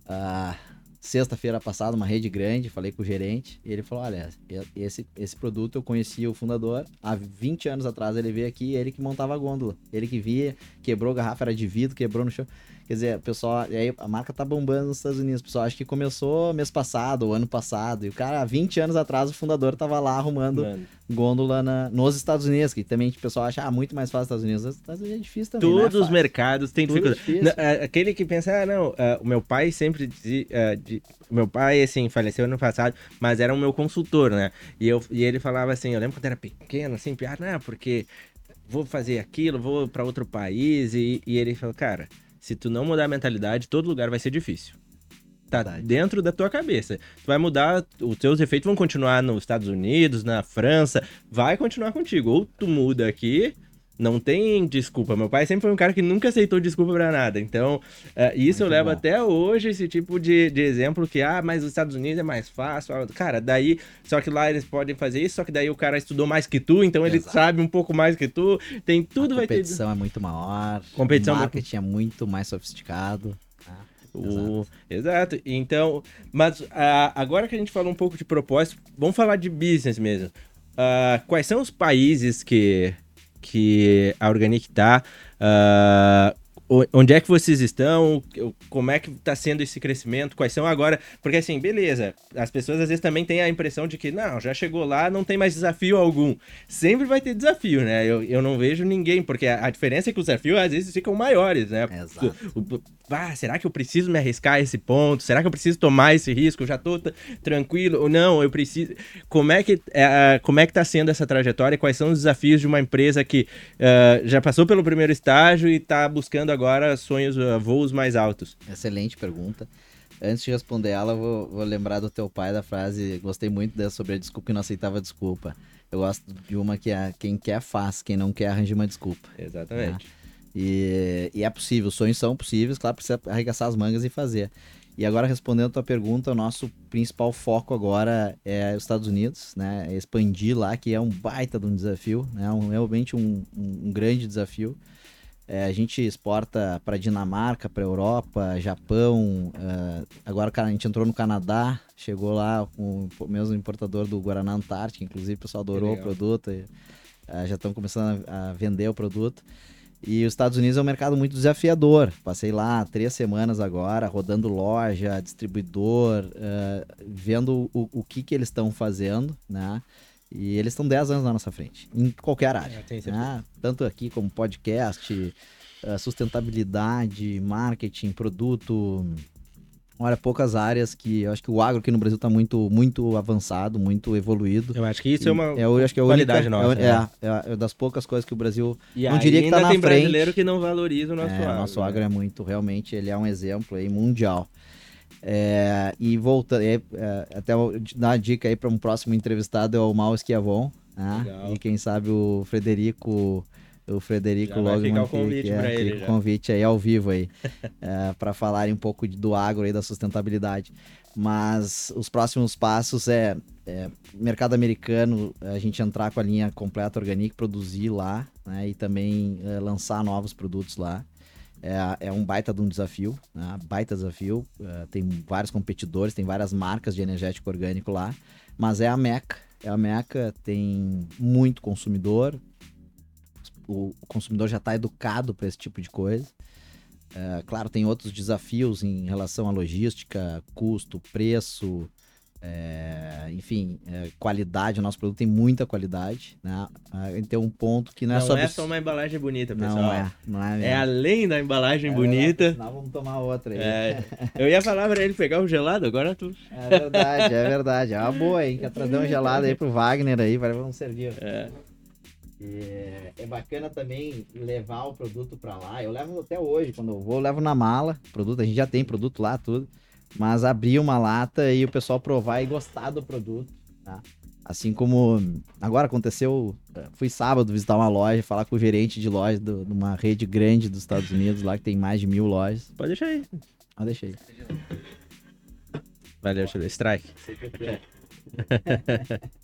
uh, 0.06 0.56
sexta-feira 1.02 1.60
passada, 1.60 1.98
uma 1.98 2.06
rede 2.06 2.30
grande, 2.30 2.70
falei 2.70 2.92
com 2.92 3.02
o 3.02 3.06
gerente, 3.06 3.60
e 3.66 3.74
ele 3.74 3.82
falou: 3.82 4.04
olha, 4.04 4.30
esse, 4.76 5.06
esse 5.18 5.36
produto 5.36 5.78
eu 5.78 5.84
conheci 5.84 6.28
o 6.28 6.34
fundador 6.34 6.86
há 7.02 7.16
20 7.16 7.70
anos 7.70 7.86
atrás. 7.86 8.16
Ele 8.16 8.32
veio 8.32 8.48
aqui, 8.48 8.76
ele 8.76 8.92
que 8.92 9.02
montava 9.02 9.34
a 9.34 9.38
gôndola. 9.38 9.76
Ele 9.92 10.08
que 10.08 10.20
via, 10.20 10.56
quebrou 10.84 11.14
garrafa, 11.14 11.44
era 11.44 11.56
de 11.56 11.66
vidro, 11.66 11.96
quebrou 11.96 12.24
no 12.24 12.32
chão. 12.32 12.46
Quer 12.92 12.96
dizer, 12.96 13.16
o 13.16 13.22
pessoal, 13.22 13.62
aí 13.62 13.94
a 13.98 14.06
marca 14.06 14.34
tá 14.34 14.44
bombando 14.44 14.90
nos 14.90 14.98
Estados 14.98 15.18
Unidos. 15.18 15.40
O 15.40 15.46
pessoal 15.46 15.64
acho 15.64 15.78
que 15.78 15.86
começou 15.86 16.54
mês 16.54 16.70
passado, 16.70 17.24
ou 17.24 17.34
ano 17.34 17.48
passado. 17.48 18.06
E 18.06 18.10
o 18.10 18.12
cara, 18.12 18.42
há 18.42 18.44
20 18.44 18.82
anos 18.82 18.98
atrás, 18.98 19.30
o 19.30 19.34
fundador 19.34 19.78
tava 19.78 19.98
lá 19.98 20.18
arrumando 20.18 20.64
Mano. 20.64 20.86
gôndola 21.10 21.64
na, 21.64 21.90
nos 21.90 22.18
Estados 22.18 22.48
Unidos, 22.48 22.74
que 22.74 22.84
também 22.84 23.08
o 23.08 23.14
pessoal 23.14 23.46
acha 23.46 23.64
ah, 23.64 23.72
muito 23.72 23.96
mais 23.96 24.12
fácil 24.12 24.36
nos 24.36 24.44
Estados 24.44 24.44
Unidos. 24.44 24.66
Nos 24.66 24.76
Estados 24.76 25.00
Unidos 25.00 25.20
é 25.20 25.24
difícil 25.24 25.52
também. 25.54 25.70
Todos 25.70 26.02
é 26.02 26.04
os 26.04 26.10
mercados 26.10 26.74
têm 26.74 26.86
dificuldade. 26.86 27.22
É 27.56 27.86
aquele 27.86 28.14
que 28.14 28.26
pensa, 28.26 28.62
ah, 28.62 28.66
não, 28.66 28.90
uh, 28.90 29.22
o 29.22 29.26
meu 29.26 29.42
pai 29.42 29.72
sempre 29.72 30.06
dizia. 30.06 30.46
Uh, 30.50 30.76
de, 30.76 31.02
meu 31.32 31.48
pai, 31.48 31.82
assim, 31.82 32.10
faleceu 32.10 32.44
ano 32.44 32.60
passado, 32.60 32.94
mas 33.22 33.40
era 33.40 33.54
o 33.54 33.58
meu 33.58 33.72
consultor, 33.72 34.32
né? 34.32 34.52
E, 34.78 34.90
eu, 34.90 35.02
e 35.10 35.24
ele 35.24 35.40
falava 35.40 35.72
assim, 35.72 35.94
eu 35.94 36.00
lembro 36.02 36.18
quando 36.18 36.26
era 36.26 36.36
pequeno, 36.36 36.96
assim, 36.96 37.16
piada, 37.16 37.54
não, 37.54 37.60
porque 37.62 38.06
vou 38.68 38.86
fazer 38.86 39.18
aquilo, 39.18 39.58
vou 39.58 39.88
para 39.88 40.04
outro 40.04 40.26
país. 40.26 40.94
E, 40.94 41.22
e 41.26 41.38
ele 41.38 41.56
falou, 41.56 41.74
cara 41.74 42.10
se 42.42 42.56
tu 42.56 42.70
não 42.70 42.84
mudar 42.84 43.06
a 43.06 43.08
mentalidade, 43.08 43.70
todo 43.70 43.88
lugar 43.88 44.10
vai 44.10 44.20
ser 44.20 44.32
difícil. 44.32 44.74
Tá 45.50 45.64
Verdade. 45.64 45.86
dentro 45.86 46.22
da 46.22 46.32
tua 46.32 46.50
cabeça. 46.50 46.98
Tu 46.98 47.28
vai 47.28 47.38
mudar, 47.38 47.86
os 48.02 48.18
teus 48.18 48.40
efeitos 48.40 48.66
vão 48.66 48.76
continuar 48.76 49.22
nos 49.22 49.44
Estados 49.44 49.68
Unidos, 49.68 50.24
na 50.24 50.42
França, 50.42 51.08
vai 51.30 51.56
continuar 51.56 51.92
contigo. 51.92 52.32
Ou 52.32 52.46
tu 52.46 52.68
muda 52.68 53.08
aqui, 53.08 53.54
não 54.02 54.20
tem 54.20 54.66
desculpa. 54.66 55.16
Meu 55.16 55.30
pai 55.30 55.46
sempre 55.46 55.62
foi 55.62 55.72
um 55.72 55.76
cara 55.76 55.94
que 55.94 56.02
nunca 56.02 56.30
aceitou 56.30 56.60
desculpa 56.60 56.92
pra 56.94 57.12
nada. 57.12 57.40
Então, 57.40 57.80
é, 58.16 58.36
isso 58.36 58.64
eu 58.64 58.66
Muito 58.66 58.72
levo 58.78 58.90
bom. 58.90 58.96
até 58.96 59.22
hoje, 59.22 59.70
esse 59.70 59.88
tipo 59.88 60.20
de, 60.20 60.50
de 60.50 60.62
exemplo 60.62 61.08
que, 61.08 61.22
ah, 61.22 61.42
mas 61.44 61.62
os 61.64 61.70
Estados 61.70 61.96
Unidos 61.96 62.18
é 62.20 62.24
mais 62.24 62.50
fácil. 62.50 62.96
Ah, 62.96 63.06
Cara, 63.14 63.40
daí, 63.40 63.80
só 64.04 64.20
que 64.20 64.30
lá 64.32 64.50
eles 64.50 64.66
podem 64.66 64.96
fazer 64.96 65.22
isso, 65.22 65.36
só 65.36 65.44
que 65.44 65.52
daí 65.52 65.70
o 65.70 65.76
cara 65.76 65.98
estudou 65.98 66.26
mais 66.26 66.48
que 66.48 66.60
tu, 66.60 66.84
então 66.84 67.06
ele 67.06 67.18
Exato. 67.18 67.34
sabe 67.34 67.62
um 67.62 67.68
pouco 67.68 67.94
mais 67.94 68.16
que 68.16 68.28
tu. 68.28 68.60
Tem 68.86 69.04
tudo 69.04 69.36
vai 69.36 69.46
ter. 69.46 69.56
competição 69.58 69.92
é 69.92 69.96
muito 69.96 70.20
maior. 70.20 70.82
Competição 70.96 71.36
o 71.36 71.38
marketing 71.38 71.76
é 71.76 71.80
muito 71.82 72.26
mais 72.26 72.48
sofisticado. 72.48 73.38
tá? 73.64 73.78
O- 74.14 74.66
Exato. 74.90 75.40
Então, 75.46 76.02
mas 76.34 76.64
ah, 76.72 77.12
agora 77.16 77.48
que 77.48 77.54
a 77.56 77.58
gente 77.58 77.72
falou 77.72 77.92
um 77.92 77.96
pouco 77.96 78.18
de 78.18 78.26
propósito, 78.26 78.82
vamos 78.98 79.16
falar 79.16 79.36
de 79.36 79.48
business 79.50 80.00
mesmo. 80.00 80.32
Ah, 80.76 81.22
quais 81.28 81.46
são 81.46 81.62
os 81.62 81.70
países 81.70 82.42
que, 82.44 82.94
que 83.42 84.16
a 84.20 84.30
Organic? 84.30 84.70
Ah, 85.40 86.34
o- 86.36 86.41
onde 86.94 87.14
é 87.14 87.20
que 87.20 87.28
vocês 87.28 87.60
estão? 87.62 88.24
O- 88.38 88.54
Como 88.70 88.90
é 88.92 89.00
que 89.00 89.12
tá 89.12 89.36
sendo 89.36 89.62
esse 89.62 89.80
crescimento? 89.80 90.36
Quais 90.36 90.54
são 90.54 90.66
agora? 90.66 91.00
Porque 91.22 91.38
assim, 91.38 91.60
beleza, 91.60 92.14
as 92.36 92.50
pessoas 92.50 92.80
às 92.80 92.88
vezes 92.90 93.02
também 93.02 93.26
têm 93.26 93.42
a 93.42 93.50
impressão 93.50 93.88
de 93.88 93.98
que, 93.98 94.12
não, 94.12 94.40
já 94.40 94.54
chegou 94.54 94.86
lá, 94.86 95.10
não 95.10 95.24
tem 95.24 95.38
mais 95.38 95.54
desafio 95.54 95.98
algum. 95.98 96.36
Sempre 96.68 97.06
vai 97.06 97.20
ter 97.20 97.34
desafio, 97.34 97.82
né? 97.82 98.06
Eu, 98.06 98.24
eu 98.24 98.42
não 98.42 98.58
vejo 98.58 98.84
ninguém, 98.86 99.22
porque 99.22 99.48
a, 99.48 99.66
a 99.66 99.70
diferença 99.70 100.10
é 100.10 100.14
que 100.14 100.20
os 100.20 100.26
desafios 100.28 100.58
às 100.60 100.72
vezes 100.72 100.94
ficam 100.94 101.14
maiores, 101.16 101.70
né? 101.70 101.88
Exato. 101.92 102.34
O- 102.56 102.82
ah, 103.14 103.36
será 103.36 103.60
que 103.60 103.68
eu 103.68 103.72
preciso 103.72 104.10
me 104.10 104.18
arriscar 104.18 104.54
a 104.54 104.62
esse 104.62 104.78
ponto? 104.78 105.22
Será 105.22 105.42
que 105.42 105.48
eu 105.48 105.52
preciso 105.52 105.78
tomar 105.78 106.16
esse 106.16 106.34
risco? 106.34 106.64
Eu 106.64 106.68
já 106.68 106.78
t- 106.78 107.14
tranquilo 107.44 108.00
ou 108.02 108.08
não? 108.08 108.42
Eu 108.42 108.50
preciso. 108.50 108.94
Como 109.28 109.52
é 109.52 109.62
que 109.64 109.82
é, 109.94 110.40
como 110.42 110.62
é 110.62 110.66
que 110.66 110.72
tá 110.72 110.86
sendo 110.86 111.12
essa 111.12 111.28
trajetória? 111.28 111.78
Quais 111.78 111.98
são 111.98 112.10
os 112.12 112.20
desafios 112.20 112.62
de 112.62 112.68
uma 112.68 112.80
empresa 112.80 113.22
que 113.22 113.46
eh, 113.78 114.22
já 114.24 114.40
passou 114.40 114.66
pelo 114.66 114.82
primeiro 114.82 115.12
estágio 115.12 115.68
e 115.68 115.78
tá 115.78 116.08
buscando 116.08 116.52
agora 116.52 116.61
sonhos, 116.98 117.38
eh, 117.38 117.58
voos 117.58 117.92
mais 117.92 118.16
altos? 118.16 118.56
Excelente 118.72 119.18
pergunta. 119.18 119.68
Antes 120.22 120.44
de 120.44 120.52
responder 120.52 120.90
ela, 120.90 121.16
vou, 121.16 121.48
vou 121.50 121.64
lembrar 121.64 122.00
do 122.00 122.10
teu 122.10 122.30
pai 122.30 122.54
da 122.54 122.62
frase. 122.62 123.20
Gostei 123.24 123.50
muito 123.50 123.76
dessa 123.76 123.96
sobre 123.96 124.14
a 124.14 124.18
desculpa 124.18 124.48
que 124.48 124.54
não 124.54 124.62
aceitava 124.62 125.02
desculpa. 125.02 125.56
Eu 125.92 126.00
gosto 126.00 126.24
de 126.48 126.56
uma 126.56 126.78
que 126.78 126.92
é 126.92 127.14
quem 127.18 127.36
quer 127.38 127.60
faz, 127.62 128.02
quem 128.02 128.16
não 128.16 128.32
quer 128.32 128.48
arranja 128.48 128.76
uma 128.76 128.88
desculpa. 128.88 129.28
Exatamente. 129.38 130.08
E, 130.56 131.32
e 131.34 131.44
é 131.44 131.50
possível, 131.50 131.88
os 131.90 131.96
sonhos 131.96 132.18
são 132.18 132.36
possíveis, 132.36 132.78
claro, 132.78 132.96
precisa 132.96 133.20
arregaçar 133.28 133.68
as 133.68 133.76
mangas 133.76 134.04
e 134.04 134.10
fazer. 134.10 134.52
E 134.98 135.06
agora, 135.06 135.26
respondendo 135.26 135.68
a 135.68 135.70
tua 135.70 135.84
pergunta, 135.84 136.32
o 136.32 136.36
nosso 136.36 136.70
principal 136.90 137.32
foco 137.32 137.74
agora 137.74 138.38
é 138.46 138.76
os 138.76 138.84
Estados 138.84 139.08
Unidos, 139.08 139.54
né? 139.56 139.88
Expandir 139.96 140.56
lá, 140.58 140.76
que 140.78 140.94
é 140.94 141.00
um 141.00 141.10
baita 141.10 141.58
de 141.58 141.66
um 141.66 141.74
desafio, 141.76 142.28
né? 142.34 142.52
Um, 142.52 142.68
realmente 142.70 143.16
um, 143.16 143.44
um- 143.58 143.88
um 143.88 143.92
grande 143.92 144.28
desafio. 144.28 144.78
É, 145.54 145.66
a 145.66 145.72
gente 145.74 146.02
exporta 146.02 146.82
para 146.86 146.96
Dinamarca, 146.96 147.68
para 147.68 147.84
Europa, 147.84 148.58
Japão. 148.58 149.52
é, 149.54 150.06
agora, 150.26 150.50
cara, 150.50 150.70
a 150.70 150.72
gente 150.72 150.88
entrou 150.88 151.06
no 151.06 151.12
Canadá, 151.12 151.78
chegou 151.94 152.32
lá 152.32 152.66
com 152.78 153.10
o 153.20 153.28
mesmo 153.28 153.54
importador 153.54 154.08
do 154.08 154.18
Guaraná 154.22 154.54
Antártica, 154.54 155.04
inclusive 155.04 155.34
o 155.34 155.38
pessoal 155.40 155.62
adorou 155.62 155.96
o 155.96 156.02
produto. 156.02 156.52
e, 156.52 156.64
é, 157.28 157.46
já 157.48 157.56
estão 157.56 157.74
começando 157.74 158.24
a, 158.30 158.52
a 158.52 158.54
vender 158.54 158.88
o 158.88 158.94
produto. 158.94 159.44
E 160.02 160.26
os 160.26 160.32
Estados 160.32 160.58
Unidos 160.58 160.78
é 160.78 160.82
um 160.82 160.86
mercado 160.86 161.18
muito 161.18 161.34
desafiador. 161.34 162.14
Passei 162.24 162.54
lá 162.54 162.86
três 162.86 163.14
semanas 163.14 163.60
agora, 163.60 164.08
rodando 164.08 164.48
loja, 164.48 165.20
distribuidor, 165.20 166.32
eh, 166.34 166.86
vendo 167.06 167.70
o, 167.74 167.90
o 167.92 168.04
que, 168.04 168.24
que 168.24 168.34
eles 168.34 168.48
estão 168.48 168.72
fazendo, 168.72 169.38
né? 169.48 169.82
E 170.34 170.58
eles 170.58 170.74
estão 170.74 170.88
10 170.88 171.12
anos 171.12 171.24
na 171.24 171.34
nossa 171.34 171.52
frente, 171.52 171.90
em 171.94 172.10
qualquer 172.12 172.56
área. 172.56 172.84
É, 172.90 173.12
né? 173.12 173.44
Tanto 173.62 173.84
aqui 173.84 174.10
como 174.10 174.30
podcast, 174.30 175.34
eh, 175.84 175.98
sustentabilidade, 175.98 177.42
marketing, 177.42 178.12
produto. 178.12 179.06
Olha, 180.00 180.18
poucas 180.18 180.56
áreas 180.56 180.96
que 180.96 181.22
eu 181.22 181.32
acho 181.32 181.44
que 181.44 181.52
o 181.52 181.62
agro 181.62 181.80
aqui 181.80 181.92
no 181.92 181.98
Brasil 181.98 182.16
está 182.16 182.30
muito, 182.30 182.70
muito 182.72 183.16
avançado, 183.18 183.78
muito 183.78 184.16
evoluído. 184.16 184.76
Eu 184.76 184.86
acho 184.86 185.02
que 185.02 185.10
isso 185.10 185.28
é 185.28 185.32
uma. 185.32 185.44
eu 185.44 185.78
acho 185.78 185.94
que 185.94 186.00
é 186.00 186.04
qualidade 186.04 186.48
única, 186.48 186.64
nossa, 186.64 186.80
é, 186.80 186.92
né? 186.92 187.10
é, 187.22 187.54
é 187.54 187.56
das 187.56 187.74
poucas 187.74 188.06
coisas 188.06 188.26
que 188.26 188.34
o 188.34 188.36
Brasil 188.36 188.76
E 188.96 189.08
não 189.08 189.20
diria 189.20 189.42
que 189.42 189.46
ainda 189.46 189.58
tá 189.58 189.64
na 189.64 189.70
tem 189.70 189.80
frente. 189.80 190.00
brasileiro 190.00 190.34
que 190.34 190.44
não 190.44 190.60
valoriza 190.60 191.14
o 191.14 191.16
nosso 191.16 191.34
é, 191.34 191.46
agro. 191.46 191.56
nosso 191.56 191.80
né? 191.80 191.86
agro 191.86 192.02
é 192.02 192.10
muito, 192.10 192.42
realmente, 192.42 192.96
ele 192.96 193.10
é 193.10 193.18
um 193.18 193.28
exemplo 193.28 193.78
aí 193.78 193.90
mundial. 193.90 194.50
É, 195.22 195.94
e 196.00 196.18
voltando, 196.18 196.62
é, 196.62 196.82
é, 196.94 197.28
até 197.36 197.54
dar 197.96 198.08
uma 198.10 198.18
dica 198.18 198.48
aí 198.48 198.56
para 198.56 198.70
um 198.70 198.78
próximo 198.78 199.14
entrevistado 199.14 199.78
é 199.78 199.80
o 199.80 199.94
Mal 199.94 200.14
Esquiavon, 200.16 200.72
né? 200.96 201.26
E 201.54 201.60
quem 201.60 201.78
sabe 201.78 202.10
o 202.10 202.44
Frederico, 202.46 203.46
o 203.88 204.00
Frederico 204.00 204.56
Já 204.56 204.62
vai 204.62 204.74
Logman, 204.76 204.92
ficar 204.92 205.04
o 205.04 205.08
convite 205.08 205.44
que 205.44 205.52
é, 205.52 205.76
ele 205.76 205.90
fica 205.92 206.00
já. 206.00 206.06
convite 206.06 206.52
aí 206.52 206.64
ao 206.64 206.78
vivo 206.78 207.10
aí, 207.10 207.30
para 208.18 208.34
falarem 208.34 208.74
um 208.74 208.78
pouco 208.78 209.08
do 209.08 209.36
agro 209.36 209.64
aí, 209.64 209.74
da 209.74 209.82
sustentabilidade. 209.82 210.72
Mas 211.16 211.92
os 211.96 212.08
próximos 212.08 212.56
passos 212.56 213.08
é, 213.08 213.36
é 213.68 213.90
mercado 214.14 214.54
americano, 214.54 215.36
a 215.42 215.60
gente 215.60 215.82
entrar 215.82 216.10
com 216.10 216.20
a 216.20 216.24
linha 216.24 216.52
completa 216.56 217.00
orgânica, 217.00 217.36
produzir 217.36 217.90
lá, 217.90 218.26
né? 218.46 218.70
E 218.70 218.74
também 218.74 219.40
é, 219.44 219.60
lançar 219.60 220.04
novos 220.04 220.34
produtos 220.34 220.78
lá. 220.78 221.04
É, 221.62 222.08
é 222.08 222.12
um 222.12 222.26
baita 222.26 222.54
de 222.54 222.62
um 222.62 222.68
desafio, 222.68 223.18
né? 223.34 223.58
baita 223.66 223.96
desafio. 223.96 224.46
É, 224.60 224.86
tem 224.88 225.08
vários 225.28 225.52
competidores, 225.52 226.14
tem 226.14 226.26
várias 226.26 226.52
marcas 226.52 226.96
de 226.96 227.02
energético 227.02 227.50
orgânico 227.50 227.92
lá, 227.92 228.16
mas 228.58 228.82
é 228.82 228.88
a 228.88 228.98
Meca. 228.98 229.38
É 229.64 229.70
a 229.70 229.78
Meca, 229.78 230.34
tem 230.44 231.08
muito 231.20 231.62
consumidor. 231.62 232.40
O, 233.68 233.94
consumidor 234.08 234.48
já 234.48 234.58
está 234.58 234.74
educado 234.74 235.34
para 235.34 235.48
esse 235.48 235.58
tipo 235.58 235.80
de 235.82 235.90
coisa. 235.90 236.28
É, 237.14 237.44
claro, 237.46 237.70
tem 237.70 237.86
outros 237.86 238.12
desafios 238.12 238.84
em 238.84 239.06
relação 239.06 239.48
à 239.48 239.52
logística, 239.52 240.44
custo, 240.56 241.00
preço, 241.12 241.88
é, 242.42 243.30
enfim, 243.32 243.80
é, 243.88 244.08
qualidade. 244.18 244.80
O 244.80 244.84
nosso 244.84 244.98
produto 244.98 245.18
tem 245.20 245.28
muita 245.28 245.66
qualidade, 245.66 246.38
né? 246.44 246.68
Ah, 246.92 247.08
Tem 247.30 247.38
um 247.38 247.50
ponto 247.50 247.94
que 247.94 248.06
não, 248.08 248.16
Não 248.16 248.22
é 248.22 248.26
só 248.26 248.38
é 248.38 248.48
só 248.48 248.66
uma 248.66 248.78
embalagem 248.78 249.20
bonita, 249.20 249.56
pessoal. 249.56 249.76
não 249.76 249.94
é, 249.94 250.12
não 250.28 250.44
é, 250.44 250.66
É 250.66 250.74
além 250.76 251.28
da 251.28 251.40
embalagem 251.40 251.92
É 251.92 251.94
bonita. 251.94 252.54
vamos 252.58 252.90
tomar 252.92 253.20
outra 253.20 253.54
aí. 253.54 253.60
É, 253.60 254.04
eu 254.40 254.50
ia 254.50 254.62
falar 254.62 254.90
pra 254.90 255.04
ele 255.04 255.14
pegar 255.14 255.40
o 255.40 255.48
gelado, 255.48 255.86
agora 255.86 256.16
tu. 256.16 256.36
É 256.52 256.70
verdade, 256.80 257.34
é 257.34 257.48
verdade. 257.48 257.94
É 257.94 258.00
uma 258.00 258.12
boa, 258.12 258.46
hein? 258.46 258.58
Quer 258.58 258.72
trazer 258.72 258.98
um 258.98 259.08
gelado 259.08 259.46
aí 259.46 259.54
pro 259.56 259.72
Wagner 259.72 260.20
aí, 260.20 260.38
vai 260.38 260.52
vamos 260.52 260.76
servir. 260.76 261.14
É, 261.22 261.50
É, 262.44 263.12
é 263.20 263.26
bacana 263.28 263.70
também 263.70 264.26
levar 264.34 264.86
o 264.86 264.94
produto 264.96 265.38
pra 265.38 265.58
lá. 265.58 265.84
Eu 265.84 265.92
levo 265.92 266.20
até 266.22 266.40
hoje, 266.40 266.74
quando 266.74 266.90
eu 266.92 267.00
vou, 267.00 267.16
eu 267.18 267.22
levo 267.22 267.40
na 267.40 267.54
mala. 267.54 267.98
Produto, 268.12 268.42
a 268.42 268.46
gente 268.46 268.56
já 268.56 268.66
tem 268.66 268.84
produto 268.84 269.22
lá, 269.22 269.38
tudo. 269.38 269.68
Mas 270.18 270.44
abrir 270.44 270.80
uma 270.80 270.98
lata 270.98 271.54
e 271.54 271.64
o 271.64 271.70
pessoal 271.72 272.00
provar 272.00 272.42
e 272.42 272.46
gostar 272.46 272.90
do 272.90 273.02
produto, 273.02 273.52
tá? 273.84 274.02
Assim 274.44 274.74
como 274.74 275.42
agora 275.62 275.86
aconteceu, 275.86 276.56
eh, 276.76 276.88
fui 276.94 277.10
sábado 277.10 277.54
visitar 277.54 277.76
uma 277.78 277.88
loja, 277.88 278.22
falar 278.24 278.44
com 278.44 278.56
o 278.56 278.60
gerente 278.60 279.00
de 279.00 279.08
loja 279.08 279.40
de 279.40 279.52
uma 279.72 279.96
rede 279.96 280.26
grande 280.26 280.68
dos 280.68 280.80
Estados 280.80 281.12
Unidos 281.12 281.42
lá, 281.42 281.58
que 281.58 281.64
tem 281.64 281.78
mais 281.78 282.02
de 282.02 282.08
mil 282.08 282.26
lojas. 282.26 282.72
pode 282.76 282.90
deixar 282.90 283.06
aí. 283.06 283.24
Ah, 283.78 283.86
deixei. 283.86 284.16
Valeu, 286.22 286.44
deixa 286.44 286.58
eu 286.58 286.62
ver. 286.62 286.68
Strike. 286.68 287.10